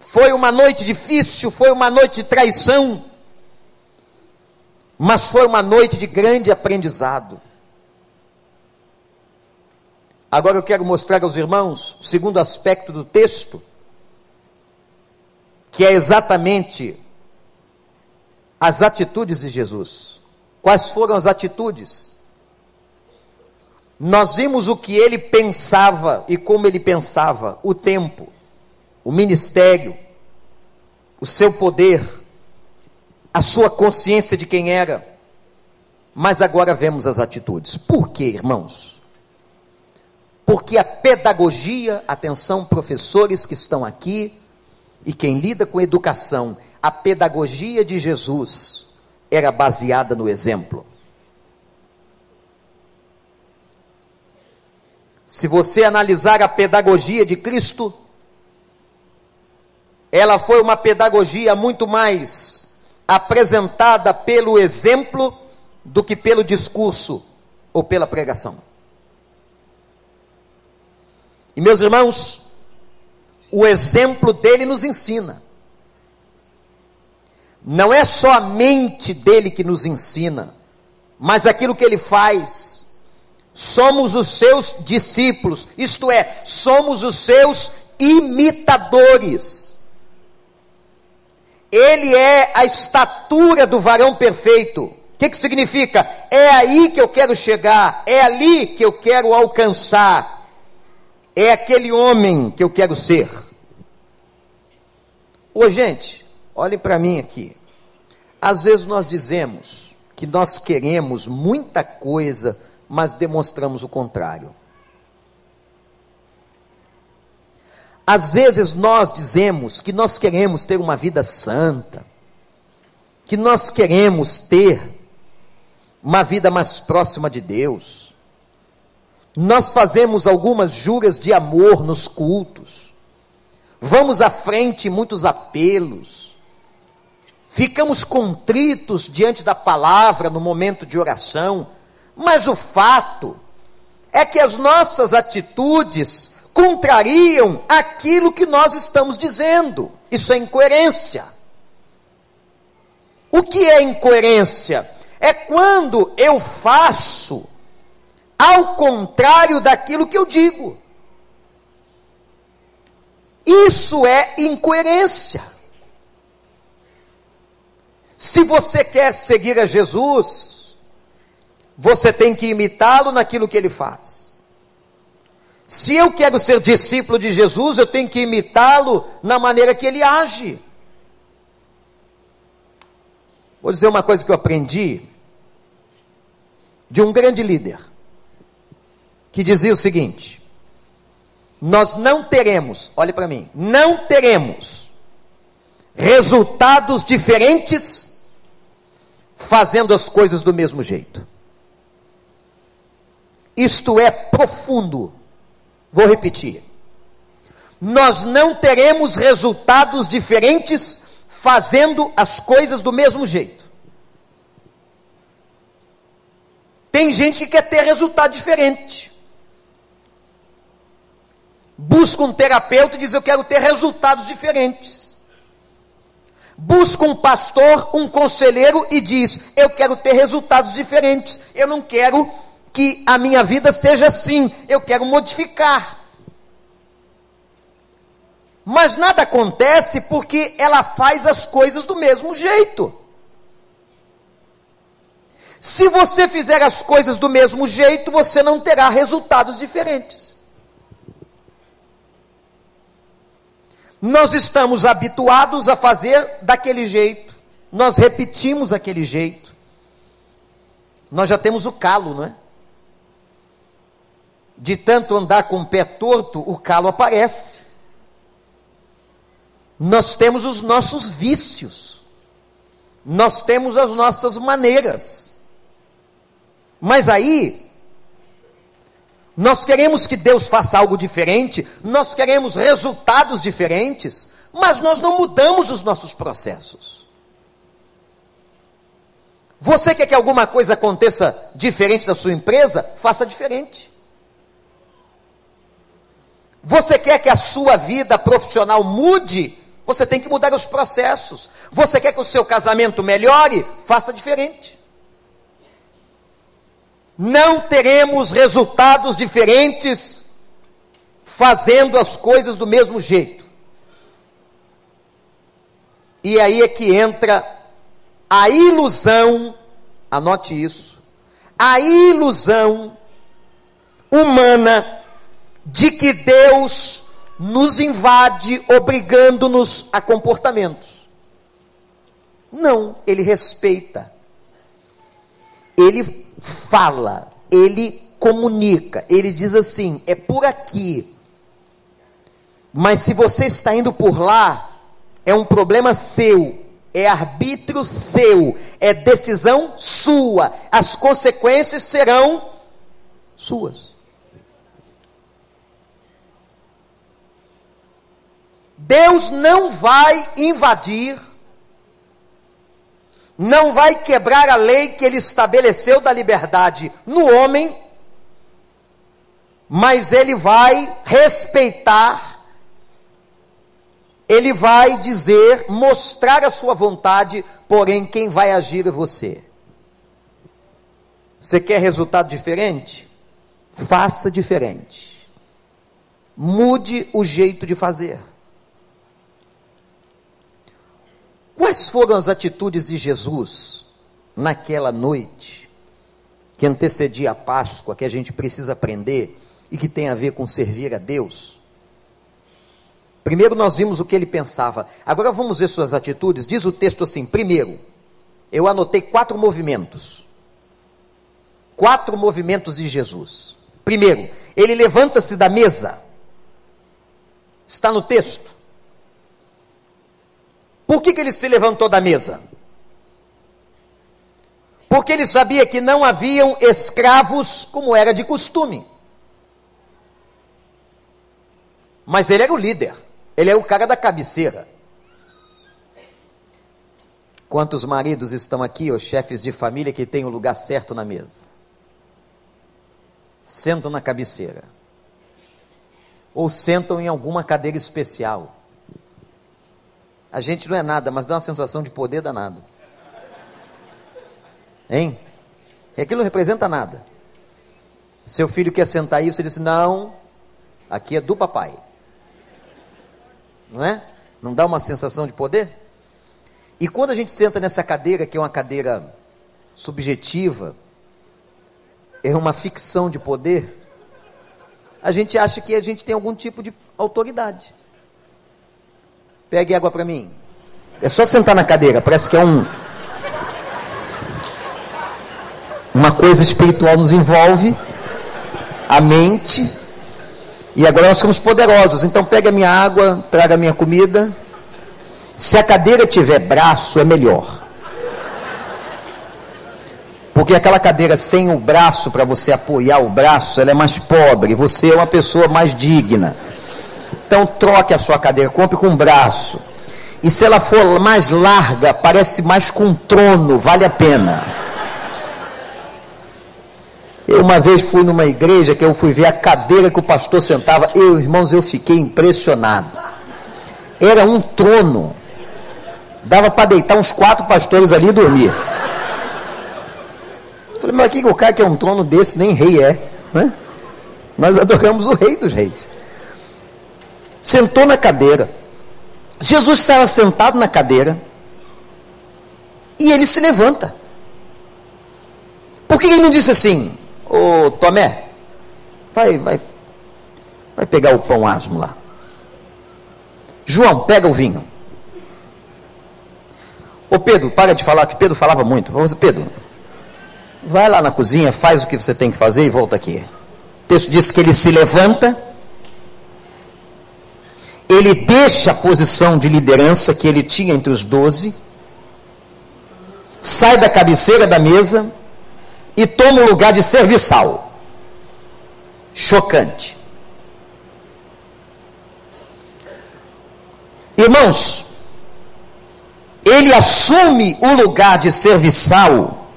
foi 0.00 0.32
uma 0.32 0.50
noite 0.50 0.84
difícil, 0.84 1.52
foi 1.52 1.70
uma 1.70 1.88
noite 1.88 2.16
de 2.16 2.24
traição, 2.24 3.04
mas 4.98 5.28
foi 5.28 5.46
uma 5.46 5.62
noite 5.62 5.96
de 5.96 6.08
grande 6.08 6.50
aprendizado. 6.50 7.40
Agora 10.28 10.58
eu 10.58 10.62
quero 10.64 10.84
mostrar 10.84 11.22
aos 11.22 11.36
irmãos 11.36 11.96
o 12.00 12.02
segundo 12.02 12.40
aspecto 12.40 12.90
do 12.92 13.04
texto, 13.04 13.62
que 15.78 15.84
é 15.84 15.92
exatamente 15.92 16.98
as 18.58 18.82
atitudes 18.82 19.42
de 19.42 19.48
Jesus. 19.48 20.20
Quais 20.60 20.90
foram 20.90 21.14
as 21.14 21.24
atitudes? 21.24 22.18
nós 24.00 24.34
vimos 24.34 24.66
o 24.66 24.76
que 24.76 24.96
ele 24.96 25.18
pensava 25.18 26.24
e 26.26 26.36
como 26.36 26.66
ele 26.66 26.80
pensava, 26.80 27.60
o 27.62 27.72
tempo, 27.72 28.26
o 29.04 29.12
ministério, 29.12 29.96
o 31.20 31.26
seu 31.26 31.52
poder, 31.52 32.02
a 33.32 33.40
sua 33.40 33.70
consciência 33.70 34.36
de 34.36 34.46
quem 34.46 34.72
era. 34.72 35.06
Mas 36.12 36.42
agora 36.42 36.74
vemos 36.74 37.06
as 37.06 37.20
atitudes. 37.20 37.76
Por 37.76 38.08
quê, 38.08 38.24
irmãos? 38.24 39.00
Porque 40.44 40.76
a 40.76 40.82
pedagogia, 40.82 42.02
atenção, 42.08 42.64
professores 42.64 43.46
que 43.46 43.54
estão 43.54 43.84
aqui 43.84 44.40
e 45.04 45.12
quem 45.12 45.38
lida 45.38 45.64
com 45.64 45.80
educação, 45.80 46.56
a 46.82 46.90
pedagogia 46.90 47.84
de 47.84 47.98
Jesus 47.98 48.88
era 49.30 49.50
baseada 49.50 50.14
no 50.14 50.28
exemplo. 50.28 50.86
Se 55.26 55.46
você 55.46 55.84
analisar 55.84 56.42
a 56.42 56.48
pedagogia 56.48 57.24
de 57.26 57.36
Cristo, 57.36 57.92
ela 60.10 60.38
foi 60.38 60.60
uma 60.60 60.76
pedagogia 60.76 61.54
muito 61.54 61.86
mais 61.86 62.72
apresentada 63.06 64.12
pelo 64.14 64.58
exemplo 64.58 65.36
do 65.84 66.02
que 66.02 66.16
pelo 66.16 66.42
discurso 66.42 67.24
ou 67.72 67.84
pela 67.84 68.06
pregação. 68.06 68.62
E 71.54 71.60
meus 71.60 71.80
irmãos, 71.80 72.47
o 73.50 73.66
exemplo 73.66 74.32
dele 74.32 74.64
nos 74.64 74.84
ensina. 74.84 75.42
Não 77.64 77.92
é 77.92 78.04
só 78.04 78.32
a 78.32 78.40
mente 78.40 79.12
dele 79.12 79.50
que 79.50 79.64
nos 79.64 79.84
ensina, 79.84 80.54
mas 81.18 81.46
aquilo 81.46 81.74
que 81.74 81.84
ele 81.84 81.98
faz 81.98 82.86
somos 83.52 84.14
os 84.14 84.28
seus 84.28 84.74
discípulos, 84.80 85.66
isto 85.76 86.10
é, 86.10 86.42
somos 86.44 87.02
os 87.02 87.16
seus 87.16 87.72
imitadores. 87.98 89.76
Ele 91.70 92.14
é 92.14 92.52
a 92.54 92.64
estatura 92.64 93.66
do 93.66 93.80
varão 93.80 94.14
perfeito. 94.14 94.84
O 94.84 94.94
que, 95.18 95.28
que 95.28 95.36
significa? 95.36 96.08
É 96.30 96.48
aí 96.50 96.90
que 96.90 97.00
eu 97.00 97.08
quero 97.08 97.34
chegar, 97.34 98.04
é 98.06 98.20
ali 98.20 98.68
que 98.68 98.84
eu 98.84 98.92
quero 98.92 99.34
alcançar, 99.34 100.37
é 101.40 101.52
aquele 101.52 101.92
homem 101.92 102.50
que 102.50 102.62
eu 102.62 102.70
quero 102.70 102.94
ser. 102.94 103.28
Ô 105.52 105.68
gente, 105.68 106.26
olhem 106.54 106.78
para 106.78 106.98
mim 106.98 107.18
aqui. 107.18 107.56
Às 108.40 108.64
vezes 108.64 108.86
nós 108.86 109.06
dizemos 109.06 109.96
que 110.14 110.26
nós 110.26 110.58
queremos 110.58 111.26
muita 111.26 111.82
coisa 111.82 112.58
mas 112.88 113.12
demonstramos 113.12 113.82
o 113.82 113.88
contrário. 113.88 114.54
Às 118.06 118.32
vezes 118.32 118.72
nós 118.72 119.12
dizemos 119.12 119.82
que 119.82 119.92
nós 119.92 120.16
queremos 120.16 120.64
ter 120.64 120.80
uma 120.80 120.96
vida 120.96 121.22
santa, 121.22 122.06
que 123.26 123.36
nós 123.36 123.68
queremos 123.68 124.38
ter 124.38 124.98
uma 126.02 126.22
vida 126.22 126.50
mais 126.50 126.80
próxima 126.80 127.28
de 127.28 127.42
Deus. 127.42 128.07
Nós 129.40 129.72
fazemos 129.72 130.26
algumas 130.26 130.74
juras 130.74 131.16
de 131.16 131.32
amor 131.32 131.84
nos 131.84 132.08
cultos, 132.08 132.92
vamos 133.80 134.20
à 134.20 134.28
frente 134.28 134.90
muitos 134.90 135.24
apelos, 135.24 136.36
ficamos 137.48 138.02
contritos 138.02 139.08
diante 139.08 139.44
da 139.44 139.54
palavra 139.54 140.28
no 140.28 140.40
momento 140.40 140.84
de 140.84 140.98
oração, 140.98 141.68
mas 142.16 142.48
o 142.48 142.56
fato 142.56 143.36
é 144.12 144.24
que 144.24 144.40
as 144.40 144.56
nossas 144.56 145.12
atitudes 145.12 146.32
contrariam 146.52 147.62
aquilo 147.68 148.32
que 148.32 148.44
nós 148.44 148.74
estamos 148.74 149.16
dizendo. 149.16 149.92
Isso 150.10 150.32
é 150.32 150.36
incoerência. 150.36 151.24
O 153.30 153.44
que 153.44 153.64
é 153.70 153.82
incoerência? 153.82 154.90
É 155.20 155.32
quando 155.32 156.12
eu 156.16 156.40
faço 156.40 157.47
ao 158.38 158.76
contrário 158.76 159.60
daquilo 159.60 160.06
que 160.06 160.16
eu 160.16 160.24
digo. 160.24 160.78
Isso 163.44 164.06
é 164.06 164.34
incoerência. 164.38 165.42
Se 168.16 168.44
você 168.44 168.84
quer 168.84 169.12
seguir 169.12 169.58
a 169.58 169.66
Jesus, 169.66 170.76
você 171.76 172.12
tem 172.12 172.34
que 172.34 172.48
imitá-lo 172.48 173.12
naquilo 173.12 173.48
que 173.48 173.56
ele 173.56 173.68
faz. 173.68 174.38
Se 175.64 175.94
eu 175.94 176.12
quero 176.12 176.38
ser 176.38 176.60
discípulo 176.60 177.18
de 177.18 177.30
Jesus, 177.30 177.78
eu 177.78 177.86
tenho 177.86 178.08
que 178.08 178.20
imitá-lo 178.20 179.06
na 179.22 179.38
maneira 179.38 179.74
que 179.74 179.86
ele 179.86 180.02
age. 180.02 180.58
Vou 183.62 183.72
dizer 183.72 183.86
uma 183.86 184.02
coisa 184.02 184.24
que 184.24 184.30
eu 184.30 184.34
aprendi 184.34 185.02
de 186.90 187.02
um 187.02 187.12
grande 187.12 187.42
líder, 187.42 187.78
que 189.38 189.44
dizia 189.44 189.72
o 189.72 189.76
seguinte: 189.76 190.42
Nós 191.62 191.94
não 191.94 192.24
teremos, 192.24 192.90
olhe 192.96 193.12
para 193.12 193.28
mim, 193.28 193.48
não 193.54 194.04
teremos 194.08 194.90
resultados 195.94 197.04
diferentes 197.04 198.18
fazendo 199.36 199.94
as 199.94 200.08
coisas 200.08 200.42
do 200.42 200.52
mesmo 200.52 200.82
jeito. 200.82 201.24
Isto 203.56 204.00
é 204.00 204.10
profundo. 204.10 205.12
Vou 205.92 206.08
repetir. 206.08 206.64
Nós 207.80 208.24
não 208.24 208.56
teremos 208.56 209.14
resultados 209.14 210.08
diferentes 210.08 211.00
fazendo 211.28 212.12
as 212.16 212.40
coisas 212.40 212.80
do 212.80 212.92
mesmo 212.92 213.24
jeito. 213.24 213.64
Tem 216.90 217.12
gente 217.12 217.38
que 217.44 217.52
quer 217.52 217.62
ter 217.68 217.82
resultado 217.82 218.32
diferente. 218.32 219.07
Busca 221.80 222.24
um 222.24 222.32
terapeuta 222.32 222.96
e 222.96 222.98
diz: 222.98 223.14
Eu 223.14 223.22
quero 223.22 223.44
ter 223.44 223.60
resultados 223.60 224.26
diferentes. 224.26 225.14
Busca 226.56 227.04
um 227.04 227.14
pastor, 227.14 227.90
um 227.94 228.08
conselheiro 228.08 228.84
e 228.90 229.00
diz: 229.00 229.38
Eu 229.54 229.70
quero 229.70 229.96
ter 229.96 230.12
resultados 230.12 230.72
diferentes. 230.72 231.40
Eu 231.54 231.68
não 231.68 231.80
quero 231.80 232.28
que 232.72 233.04
a 233.06 233.16
minha 233.16 233.44
vida 233.44 233.70
seja 233.70 234.08
assim. 234.08 234.52
Eu 234.68 234.80
quero 234.80 235.04
modificar. 235.04 236.00
Mas 238.64 238.96
nada 238.96 239.22
acontece 239.22 240.00
porque 240.00 240.56
ela 240.58 240.82
faz 240.82 241.26
as 241.26 241.46
coisas 241.46 241.84
do 241.84 241.94
mesmo 241.94 242.34
jeito. 242.34 242.92
Se 245.60 245.88
você 245.88 246.26
fizer 246.26 246.60
as 246.60 246.82
coisas 246.82 247.16
do 247.16 247.28
mesmo 247.28 247.68
jeito, 247.68 248.10
você 248.10 248.42
não 248.42 248.58
terá 248.58 248.88
resultados 248.88 249.56
diferentes. 249.56 250.37
Nós 254.00 254.32
estamos 254.32 254.84
habituados 254.84 255.68
a 255.68 255.76
fazer 255.76 256.38
daquele 256.42 256.86
jeito, 256.86 257.36
nós 257.70 257.96
repetimos 257.96 258.72
aquele 258.72 259.02
jeito. 259.02 259.54
Nós 261.10 261.28
já 261.28 261.38
temos 261.38 261.66
o 261.66 261.72
calo, 261.72 262.14
não 262.14 262.24
é? 262.24 262.34
De 264.56 264.76
tanto 264.76 265.16
andar 265.16 265.44
com 265.44 265.60
o 265.60 265.66
pé 265.66 265.84
torto, 265.84 266.40
o 266.40 266.58
calo 266.58 266.88
aparece. 266.88 267.60
Nós 269.78 270.14
temos 270.14 270.44
os 270.44 270.60
nossos 270.60 271.08
vícios, 271.08 272.02
nós 273.04 273.40
temos 273.40 273.76
as 273.76 273.94
nossas 273.94 274.36
maneiras. 274.36 275.30
Mas 276.80 277.08
aí, 277.08 277.67
nós 279.40 279.64
queremos 279.64 280.08
que 280.08 280.16
Deus 280.16 280.48
faça 280.48 280.76
algo 280.76 280.98
diferente, 280.98 281.64
nós 281.84 282.12
queremos 282.12 282.56
resultados 282.56 283.40
diferentes, 283.40 284.28
mas 284.52 284.80
nós 284.80 284.98
não 284.98 285.16
mudamos 285.16 285.70
os 285.70 285.80
nossos 285.80 286.12
processos. 286.12 287.06
Você 289.60 289.94
quer 289.94 290.06
que 290.08 290.14
alguma 290.14 290.44
coisa 290.44 290.74
aconteça 290.74 291.50
diferente 291.54 292.04
da 292.04 292.16
sua 292.16 292.32
empresa? 292.32 292.84
Faça 292.96 293.24
diferente. 293.24 293.88
Você 296.64 296.98
quer 296.98 297.20
que 297.20 297.28
a 297.28 297.36
sua 297.36 297.76
vida 297.76 298.18
profissional 298.18 298.82
mude? 298.82 299.56
Você 299.86 300.04
tem 300.04 300.18
que 300.18 300.28
mudar 300.28 300.52
os 300.52 300.66
processos. 300.66 301.48
Você 301.70 302.00
quer 302.00 302.12
que 302.12 302.20
o 302.20 302.24
seu 302.24 302.44
casamento 302.44 303.04
melhore? 303.04 303.64
Faça 303.86 304.12
diferente. 304.12 304.77
Não 307.18 307.62
teremos 307.62 308.30
resultados 308.30 309.16
diferentes 309.16 310.24
fazendo 311.24 311.98
as 311.98 312.16
coisas 312.16 312.54
do 312.54 312.66
mesmo 312.66 313.00
jeito. 313.00 313.44
E 316.22 316.40
aí 316.40 316.62
é 316.62 316.68
que 316.68 316.94
entra 316.94 317.44
a 318.30 318.48
ilusão, 318.48 319.54
anote 320.10 320.54
isso, 320.54 321.02
a 321.58 321.80
ilusão 321.80 322.96
humana 324.10 325.02
de 325.64 325.90
que 325.90 326.12
Deus 326.12 327.06
nos 327.38 327.78
invade, 327.78 328.62
obrigando-nos 328.68 329.88
a 329.92 330.00
comportamentos. 330.00 331.08
Não, 332.50 332.96
ele 333.06 333.22
respeita. 333.22 334.12
Ele 335.78 336.26
fala, 336.40 337.30
ele 337.48 338.02
comunica, 338.18 339.04
ele 339.08 339.32
diz 339.32 339.54
assim: 339.54 340.02
é 340.08 340.16
por 340.16 340.44
aqui. 340.44 341.14
Mas 342.72 343.00
se 343.00 343.14
você 343.14 343.46
está 343.46 343.74
indo 343.74 343.92
por 343.92 344.18
lá, 344.18 344.72
é 345.24 345.32
um 345.32 345.44
problema 345.44 345.94
seu, 345.94 346.66
é 346.92 347.06
arbítrio 347.06 347.84
seu, 347.84 348.56
é 348.80 348.92
decisão 348.92 349.74
sua. 349.78 350.52
As 350.70 350.96
consequências 350.96 351.84
serão 351.84 352.42
suas. 353.36 353.94
Deus 358.76 359.30
não 359.30 359.70
vai 359.70 360.30
invadir, 360.36 361.20
não 363.38 363.72
vai 363.72 363.94
quebrar 363.94 364.48
a 364.48 364.56
lei 364.56 364.88
que 364.88 365.04
ele 365.04 365.18
estabeleceu 365.18 366.00
da 366.00 366.12
liberdade 366.12 366.90
no 367.06 367.32
homem, 367.32 367.74
mas 369.68 370.10
ele 370.10 370.34
vai 370.34 370.92
respeitar, 371.04 372.42
ele 374.28 374.52
vai 374.52 374.96
dizer, 374.96 375.66
mostrar 375.68 376.44
a 376.44 376.50
sua 376.50 376.74
vontade, 376.74 377.44
porém 377.68 378.04
quem 378.04 378.28
vai 378.28 378.50
agir 378.50 378.84
é 378.88 378.90
você. 378.90 379.44
Você 381.40 381.60
quer 381.60 381.80
resultado 381.80 382.28
diferente? 382.28 383.08
Faça 383.70 384.28
diferente. 384.28 385.30
Mude 386.36 387.08
o 387.12 387.22
jeito 387.22 387.64
de 387.64 387.76
fazer. 387.76 388.18
Quais 391.58 391.90
foram 391.90 392.14
as 392.14 392.28
atitudes 392.28 392.86
de 392.86 392.96
Jesus 392.96 393.84
naquela 394.36 394.92
noite 394.92 395.68
que 396.56 396.64
antecedia 396.64 397.32
a 397.32 397.34
Páscoa, 397.34 397.96
que 397.96 398.04
a 398.04 398.08
gente 398.08 398.32
precisa 398.32 398.72
aprender 398.72 399.36
e 399.68 399.76
que 399.76 399.88
tem 399.88 400.08
a 400.08 400.14
ver 400.14 400.30
com 400.30 400.46
servir 400.46 400.94
a 400.94 400.98
Deus? 400.98 401.58
Primeiro 403.24 403.56
nós 403.56 403.76
vimos 403.76 403.98
o 403.98 404.04
que 404.04 404.14
ele 404.14 404.24
pensava. 404.24 404.86
Agora 405.04 405.32
vamos 405.32 405.58
ver 405.58 405.68
suas 405.68 405.92
atitudes. 405.92 406.46
Diz 406.46 406.64
o 406.64 406.70
texto 406.70 407.02
assim: 407.02 407.26
primeiro, 407.26 407.80
eu 408.52 408.68
anotei 408.68 409.02
quatro 409.02 409.36
movimentos. 409.36 410.24
Quatro 411.74 412.16
movimentos 412.16 412.76
de 412.76 412.86
Jesus. 412.86 413.58
Primeiro, 413.84 414.30
ele 414.56 414.76
levanta-se 414.76 415.34
da 415.34 415.48
mesa. 415.48 415.98
Está 417.66 417.90
no 417.90 418.00
texto. 418.00 418.57
Por 420.88 421.02
que, 421.02 421.12
que 421.12 421.20
ele 421.20 421.32
se 421.34 421.46
levantou 421.46 421.86
da 421.86 422.00
mesa? 422.00 422.40
Porque 424.88 425.12
ele 425.12 425.26
sabia 425.26 425.66
que 425.66 425.82
não 425.82 426.02
haviam 426.02 426.56
escravos 426.62 427.66
como 427.66 427.94
era 427.94 428.14
de 428.14 428.24
costume. 428.24 428.86
Mas 432.06 432.30
ele 432.30 432.42
era 432.42 432.52
o 432.54 432.56
líder, 432.56 432.94
ele 433.36 433.50
é 433.50 433.54
o 433.54 433.62
cara 433.62 433.86
da 433.86 433.94
cabeceira. 433.94 434.66
Quantos 437.50 437.84
maridos 437.84 438.32
estão 438.32 438.62
aqui, 438.62 438.90
os 438.90 439.02
chefes 439.02 439.42
de 439.42 439.52
família, 439.52 439.92
que 439.92 440.06
têm 440.06 440.24
o 440.24 440.30
lugar 440.30 440.54
certo 440.54 440.94
na 440.94 441.04
mesa? 441.04 441.48
Sentam 443.44 443.90
na 443.90 444.00
cabeceira. 444.00 444.64
ou 446.34 446.48
sentam 446.48 446.98
em 446.98 447.08
alguma 447.08 447.44
cadeira 447.44 447.76
especial. 447.76 448.57
A 450.30 450.40
gente 450.40 450.68
não 450.68 450.76
é 450.76 450.82
nada, 450.82 451.10
mas 451.10 451.24
dá 451.24 451.34
uma 451.34 451.40
sensação 451.40 451.82
de 451.82 451.90
poder 451.90 452.20
danado. 452.20 452.62
Hein? 454.88 455.18
E 455.96 456.02
aquilo 456.02 456.18
não 456.18 456.24
representa 456.24 456.68
nada. 456.68 457.04
Seu 458.24 458.46
filho 458.46 458.70
quer 458.70 458.86
sentar 458.86 459.20
aí, 459.20 459.32
você 459.32 459.42
diz: 459.42 459.56
Não, 459.56 460.14
aqui 460.88 461.16
é 461.16 461.20
do 461.20 461.34
papai. 461.34 461.74
Não 463.70 463.84
é? 463.84 464.02
Não 464.40 464.54
dá 464.54 464.66
uma 464.66 464.80
sensação 464.80 465.26
de 465.26 465.32
poder? 465.32 465.68
E 466.80 466.88
quando 466.88 467.10
a 467.10 467.14
gente 467.14 467.30
senta 467.30 467.58
nessa 467.58 467.82
cadeira, 467.82 468.26
que 468.26 468.36
é 468.36 468.40
uma 468.40 468.48
cadeira 468.48 469.14
subjetiva, 469.74 470.76
é 472.22 472.36
uma 472.36 472.52
ficção 472.52 473.10
de 473.10 473.18
poder, 473.18 473.76
a 475.02 475.10
gente 475.12 475.38
acha 475.38 475.60
que 475.60 475.74
a 475.74 475.80
gente 475.80 476.04
tem 476.04 476.14
algum 476.14 476.34
tipo 476.34 476.62
de 476.62 476.72
autoridade. 476.96 477.74
Pegue 479.50 479.74
água 479.74 479.90
para 479.90 480.04
mim. 480.04 480.28
É 481.00 481.08
só 481.08 481.24
sentar 481.24 481.54
na 481.54 481.64
cadeira, 481.64 482.02
parece 482.02 482.28
que 482.28 482.36
é 482.36 482.40
um. 482.40 482.66
Uma 485.94 486.12
coisa 486.12 486.42
espiritual 486.42 486.98
nos 486.98 487.12
envolve, 487.12 487.74
a 488.86 489.00
mente, 489.00 489.72
e 490.76 490.86
agora 490.86 491.08
nós 491.08 491.16
somos 491.16 491.38
poderosos. 491.38 492.04
Então 492.04 492.22
pegue 492.22 492.48
a 492.48 492.52
minha 492.52 492.70
água, 492.70 493.24
traga 493.30 493.54
a 493.54 493.56
minha 493.56 493.72
comida. 493.72 494.30
Se 495.34 495.56
a 495.56 495.62
cadeira 495.62 496.06
tiver 496.06 496.40
braço, 496.40 497.00
é 497.00 497.04
melhor. 497.04 497.62
Porque 500.34 500.54
aquela 500.54 500.78
cadeira 500.78 501.16
sem 501.16 501.50
o 501.50 501.58
braço 501.58 502.10
para 502.10 502.24
você 502.24 502.52
apoiar 502.52 502.98
o 502.98 503.08
braço, 503.08 503.60
ela 503.60 503.70
é 503.70 503.74
mais 503.74 503.98
pobre. 503.98 504.54
Você 504.54 504.90
é 504.90 504.94
uma 504.94 505.06
pessoa 505.06 505.48
mais 505.48 505.74
digna. 505.74 506.36
Então 507.28 507.44
troque 507.44 507.92
a 507.92 507.98
sua 507.98 508.18
cadeira, 508.18 508.48
compre 508.48 508.78
com 508.78 508.88
um 508.88 508.96
braço. 508.96 509.60
E 510.22 510.30
se 510.30 510.46
ela 510.46 510.58
for 510.58 510.98
mais 510.98 511.28
larga, 511.28 511.92
parece 511.92 512.40
mais 512.40 512.70
com 512.70 512.86
um 512.86 512.94
trono, 512.94 513.58
vale 513.58 513.84
a 513.84 513.90
pena. 513.90 514.42
Eu 517.28 517.42
uma 517.42 517.60
vez 517.60 517.82
fui 517.82 518.02
numa 518.02 518.24
igreja 518.24 518.74
que 518.74 518.82
eu 518.82 518.94
fui 518.94 519.12
ver 519.12 519.26
a 519.26 519.32
cadeira 519.32 519.90
que 519.90 519.98
o 519.98 520.02
pastor 520.02 520.40
sentava. 520.40 520.90
Eu, 520.94 521.20
irmãos, 521.20 521.52
eu 521.52 521.60
fiquei 521.60 521.98
impressionado. 521.98 522.88
Era 524.00 524.24
um 524.24 524.40
trono. 524.40 525.14
Dava 526.24 526.50
para 526.50 526.64
deitar 526.64 526.96
uns 526.96 527.12
quatro 527.12 527.44
pastores 527.44 527.92
ali 527.92 528.08
e 528.08 528.12
dormir. 528.12 528.50
Falei, 530.80 530.96
mas 530.96 531.06
aqui 531.06 531.22
o 531.22 531.34
cara 531.34 531.52
que 531.52 531.60
é 531.60 531.66
um 531.66 531.76
trono 531.76 532.02
desse 532.02 532.38
nem 532.38 532.54
rei 532.54 532.82
é. 532.82 532.98
Né? 533.34 533.52
Nós 534.38 534.56
adoramos 534.56 535.06
o 535.06 535.12
rei 535.12 535.36
dos 535.36 535.52
reis. 535.52 535.87
Sentou 537.40 537.86
na 537.86 537.96
cadeira. 537.96 538.50
Jesus 539.40 539.80
estava 539.80 540.06
sentado 540.06 540.58
na 540.58 540.68
cadeira. 540.68 541.18
E 542.98 543.12
ele 543.12 543.26
se 543.26 543.40
levanta. 543.40 543.94
Por 545.86 545.98
que 545.98 546.06
ele 546.06 546.20
não 546.20 546.30
disse 546.30 546.50
assim, 546.50 546.92
ô 547.24 547.70
Tomé, 547.70 548.24
vai, 549.14 549.38
vai, 549.38 549.60
vai 550.76 550.86
pegar 550.86 551.14
o 551.14 551.20
pão 551.20 551.46
asmo 551.46 551.78
lá. 551.78 551.94
João, 553.64 554.00
pega 554.00 554.26
o 554.26 554.32
vinho. 554.32 554.64
Ô 557.10 557.18
Pedro, 557.18 557.50
para 557.50 557.74
de 557.74 557.82
falar, 557.82 558.06
que 558.06 558.16
Pedro 558.16 558.34
falava 558.34 558.64
muito. 558.64 558.92
Você, 558.92 559.14
Pedro, 559.14 559.46
vai 560.62 560.88
lá 560.88 561.00
na 561.00 561.10
cozinha, 561.10 561.52
faz 561.52 561.84
o 561.84 561.86
que 561.86 561.98
você 561.98 562.14
tem 562.14 562.30
que 562.30 562.36
fazer 562.36 562.64
e 562.64 562.70
volta 562.70 562.96
aqui. 562.96 563.24
O 563.84 563.88
texto 563.88 564.10
diz 564.10 564.30
que 564.30 564.40
ele 564.40 564.52
se 564.52 564.70
levanta, 564.70 565.36
ele 567.88 568.14
deixa 568.14 568.72
a 568.72 568.74
posição 568.74 569.38
de 569.38 569.48
liderança 569.48 570.14
que 570.14 570.28
ele 570.28 570.42
tinha 570.42 570.74
entre 570.74 570.92
os 570.92 571.02
doze, 571.02 571.54
sai 573.40 573.78
da 573.78 573.88
cabeceira 573.88 574.46
da 574.46 574.58
mesa 574.58 575.10
e 575.96 576.06
toma 576.06 576.42
o 576.42 576.50
lugar 576.50 576.72
de 576.72 576.82
serviçal. 576.82 577.72
Chocante. 579.14 579.96
Irmãos, 584.16 584.86
ele 586.44 586.72
assume 586.72 587.56
o 587.60 587.74
lugar 587.74 588.18
de 588.18 588.32
serviçal. 588.32 589.48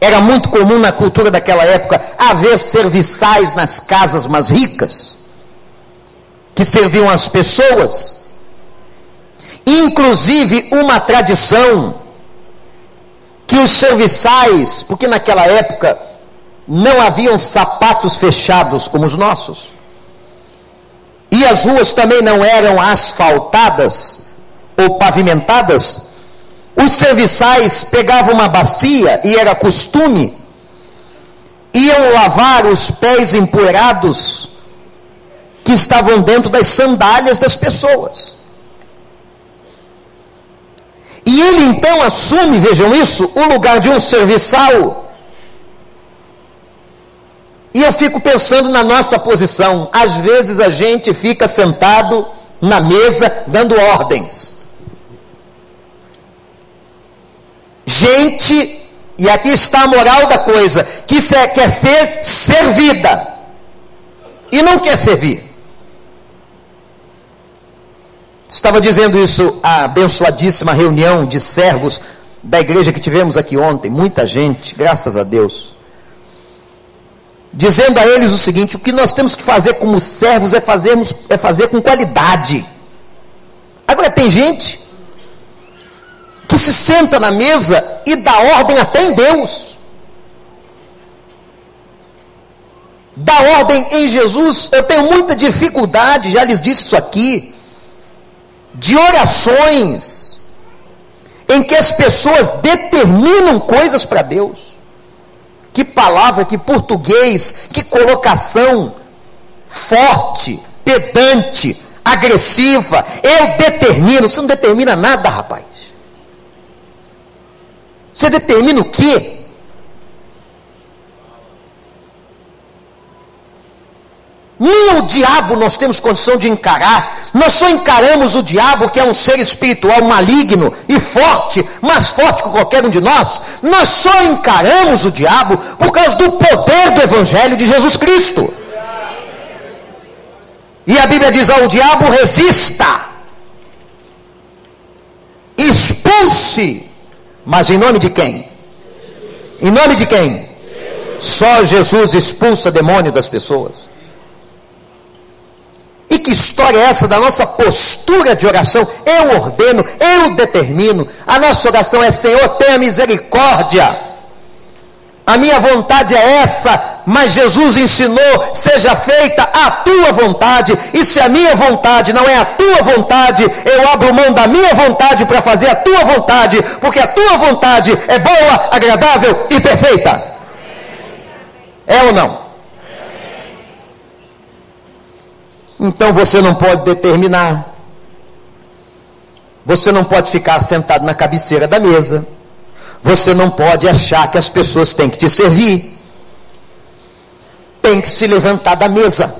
Era 0.00 0.20
muito 0.20 0.48
comum 0.48 0.78
na 0.78 0.92
cultura 0.92 1.30
daquela 1.30 1.64
época 1.64 2.00
haver 2.16 2.58
serviçais 2.58 3.52
nas 3.52 3.78
casas 3.80 4.26
mais 4.26 4.48
ricas, 4.48 5.18
que 6.54 6.64
serviam 6.64 7.08
as 7.08 7.28
pessoas. 7.28 8.18
Inclusive, 9.66 10.68
uma 10.72 10.98
tradição 11.00 11.94
que 13.46 13.56
os 13.56 13.70
serviçais, 13.70 14.82
porque 14.82 15.08
naquela 15.08 15.44
época 15.46 15.98
não 16.66 17.00
haviam 17.00 17.36
sapatos 17.36 18.16
fechados 18.16 18.86
como 18.86 19.04
os 19.04 19.16
nossos, 19.16 19.70
e 21.30 21.44
as 21.46 21.64
ruas 21.64 21.92
também 21.92 22.22
não 22.22 22.44
eram 22.44 22.80
asfaltadas 22.80 24.26
ou 24.76 24.96
pavimentadas, 24.96 26.10
os 26.76 26.92
serviçais 26.92 27.84
pegavam 27.84 28.34
uma 28.34 28.48
bacia, 28.48 29.20
e 29.24 29.36
era 29.36 29.54
costume, 29.54 30.36
iam 31.74 32.12
lavar 32.12 32.66
os 32.66 32.90
pés 32.90 33.34
empoeirados 33.34 34.49
que 35.64 35.72
estavam 35.72 36.20
dentro 36.20 36.50
das 36.50 36.66
sandálias 36.66 37.38
das 37.38 37.56
pessoas. 37.56 38.36
E 41.24 41.40
ele 41.40 41.64
então 41.64 42.02
assume, 42.02 42.58
vejam 42.58 42.94
isso, 42.94 43.30
o 43.34 43.44
lugar 43.44 43.80
de 43.80 43.88
um 43.88 44.00
serviçal. 44.00 45.12
E 47.72 47.82
eu 47.82 47.92
fico 47.92 48.20
pensando 48.20 48.68
na 48.68 48.82
nossa 48.82 49.18
posição. 49.18 49.88
Às 49.92 50.18
vezes 50.18 50.58
a 50.58 50.70
gente 50.70 51.14
fica 51.14 51.46
sentado 51.46 52.26
na 52.60 52.80
mesa 52.80 53.44
dando 53.46 53.78
ordens. 53.78 54.56
Gente, 57.86 58.80
e 59.18 59.28
aqui 59.28 59.50
está 59.50 59.82
a 59.82 59.86
moral 59.86 60.26
da 60.26 60.38
coisa, 60.38 60.84
que 61.06 61.18
quer 61.54 61.68
ser 61.68 62.24
servida 62.24 63.34
e 64.50 64.62
não 64.62 64.78
quer 64.78 64.96
servir. 64.96 65.49
Estava 68.50 68.80
dizendo 68.80 69.16
isso 69.16 69.60
a 69.62 69.84
abençoadíssima 69.84 70.72
reunião 70.72 71.24
de 71.24 71.38
servos 71.38 72.00
da 72.42 72.58
igreja 72.58 72.92
que 72.92 72.98
tivemos 72.98 73.36
aqui 73.36 73.56
ontem, 73.56 73.88
muita 73.88 74.26
gente, 74.26 74.74
graças 74.74 75.16
a 75.16 75.22
Deus. 75.22 75.76
Dizendo 77.52 78.00
a 78.00 78.06
eles 78.08 78.32
o 78.32 78.38
seguinte: 78.38 78.74
o 78.74 78.80
que 78.80 78.90
nós 78.90 79.12
temos 79.12 79.36
que 79.36 79.42
fazer 79.44 79.74
como 79.74 80.00
servos 80.00 80.52
é, 80.52 80.60
fazermos, 80.60 81.14
é 81.28 81.38
fazer 81.38 81.68
com 81.68 81.80
qualidade. 81.80 82.66
Agora, 83.86 84.10
tem 84.10 84.28
gente 84.28 84.80
que 86.48 86.58
se 86.58 86.72
senta 86.72 87.20
na 87.20 87.30
mesa 87.30 88.02
e 88.04 88.16
dá 88.16 88.36
ordem 88.36 88.78
até 88.80 89.04
em 89.04 89.12
Deus. 89.12 89.78
Dá 93.14 93.40
ordem 93.58 93.86
em 93.92 94.08
Jesus. 94.08 94.68
Eu 94.72 94.82
tenho 94.82 95.04
muita 95.04 95.36
dificuldade, 95.36 96.32
já 96.32 96.42
lhes 96.42 96.60
disse 96.60 96.82
isso 96.82 96.96
aqui, 96.96 97.54
de 98.74 98.96
orações 98.96 100.40
em 101.48 101.62
que 101.62 101.74
as 101.74 101.90
pessoas 101.92 102.48
determinam 102.62 103.58
coisas 103.58 104.04
para 104.04 104.22
Deus. 104.22 104.58
Que 105.72 105.84
palavra, 105.84 106.44
que 106.44 106.58
português, 106.58 107.68
que 107.72 107.82
colocação 107.82 108.94
forte, 109.66 110.60
pedante, 110.84 111.80
agressiva. 112.04 113.04
Eu 113.22 113.56
determino. 113.56 114.28
Você 114.28 114.40
não 114.40 114.46
determina 114.46 114.96
nada, 114.96 115.28
rapaz. 115.28 115.64
Você 118.12 118.28
determina 118.28 118.80
o 118.80 118.90
quê? 118.90 119.39
Nem 124.60 124.98
o 124.98 125.02
diabo 125.02 125.56
nós 125.56 125.76
temos 125.76 125.98
condição 125.98 126.36
de 126.36 126.48
encarar. 126.48 127.30
Nós 127.32 127.54
só 127.54 127.68
encaramos 127.68 128.34
o 128.34 128.42
diabo, 128.42 128.90
que 128.90 129.00
é 129.00 129.04
um 129.04 129.14
ser 129.14 129.40
espiritual 129.40 130.02
maligno 130.02 130.72
e 130.88 131.00
forte, 131.00 131.66
mais 131.80 132.10
forte 132.10 132.42
que 132.42 132.50
qualquer 132.50 132.84
um 132.84 132.90
de 132.90 133.00
nós. 133.00 133.40
Nós 133.62 133.88
só 133.88 134.22
encaramos 134.24 135.04
o 135.04 135.10
diabo 135.10 135.56
por 135.76 135.90
causa 135.90 136.14
do 136.14 136.32
poder 136.32 136.90
do 136.92 137.02
Evangelho 137.02 137.56
de 137.56 137.66
Jesus 137.66 137.96
Cristo. 137.96 138.52
E 140.86 140.98
a 140.98 141.06
Bíblia 141.06 141.32
diz 141.32 141.50
ao 141.50 141.66
diabo: 141.66 142.10
resista, 142.10 143.00
expulse 145.56 146.90
mas 147.44 147.68
em 147.68 147.76
nome 147.76 147.98
de 147.98 148.08
quem? 148.10 148.48
Em 149.60 149.72
nome 149.72 149.96
de 149.96 150.06
quem? 150.06 150.48
Só 151.18 151.64
Jesus 151.64 152.14
expulsa 152.14 152.70
demônio 152.70 153.10
das 153.10 153.28
pessoas. 153.28 153.89
Que 156.20 156.30
história 156.30 156.78
é 156.78 156.84
essa 156.84 157.08
da 157.08 157.18
nossa 157.18 157.46
postura 157.46 158.36
de 158.36 158.46
oração? 158.46 158.86
Eu 159.04 159.40
ordeno, 159.40 159.84
eu 159.98 160.34
determino. 160.34 161.06
A 161.26 161.38
nossa 161.38 161.68
oração 161.68 162.02
é: 162.02 162.10
Senhor, 162.10 162.48
tenha 162.50 162.78
misericórdia. 162.78 164.10
A 165.26 165.38
minha 165.38 165.60
vontade 165.60 166.12
é 166.14 166.38
essa, 166.42 167.02
mas 167.06 167.32
Jesus 167.32 167.76
ensinou: 167.76 168.50
seja 168.52 168.96
feita 168.96 169.48
a 169.52 169.70
tua 169.70 170.12
vontade. 170.12 170.76
E 170.92 171.04
se 171.04 171.20
a 171.20 171.28
minha 171.28 171.54
vontade 171.54 172.12
não 172.12 172.24
é 172.24 172.36
a 172.36 172.44
tua 172.44 172.82
vontade, 172.82 173.44
eu 173.64 173.88
abro 173.88 174.12
mão 174.12 174.32
da 174.32 174.48
minha 174.48 174.74
vontade 174.74 175.24
para 175.24 175.40
fazer 175.40 175.68
a 175.68 175.76
tua 175.76 176.04
vontade, 176.04 176.60
porque 176.80 176.98
a 176.98 177.06
tua 177.06 177.36
vontade 177.36 177.96
é 178.08 178.18
boa, 178.18 178.68
agradável 178.72 179.46
e 179.50 179.60
perfeita. 179.60 180.20
É 181.86 182.02
ou 182.04 182.12
não? 182.12 182.39
Então 185.80 186.12
você 186.12 186.42
não 186.42 186.54
pode 186.54 186.84
determinar. 186.84 187.74
Você 189.64 189.90
não 189.90 190.04
pode 190.04 190.30
ficar 190.30 190.62
sentado 190.62 191.06
na 191.06 191.14
cabeceira 191.14 191.66
da 191.66 191.80
mesa. 191.80 192.26
Você 193.02 193.32
não 193.32 193.48
pode 193.48 193.88
achar 193.88 194.30
que 194.30 194.36
as 194.36 194.50
pessoas 194.50 194.92
têm 194.92 195.08
que 195.08 195.16
te 195.16 195.30
servir. 195.30 195.98
Tem 197.80 197.98
que 197.98 198.08
se 198.10 198.26
levantar 198.26 198.74
da 198.74 198.90
mesa. 198.90 199.34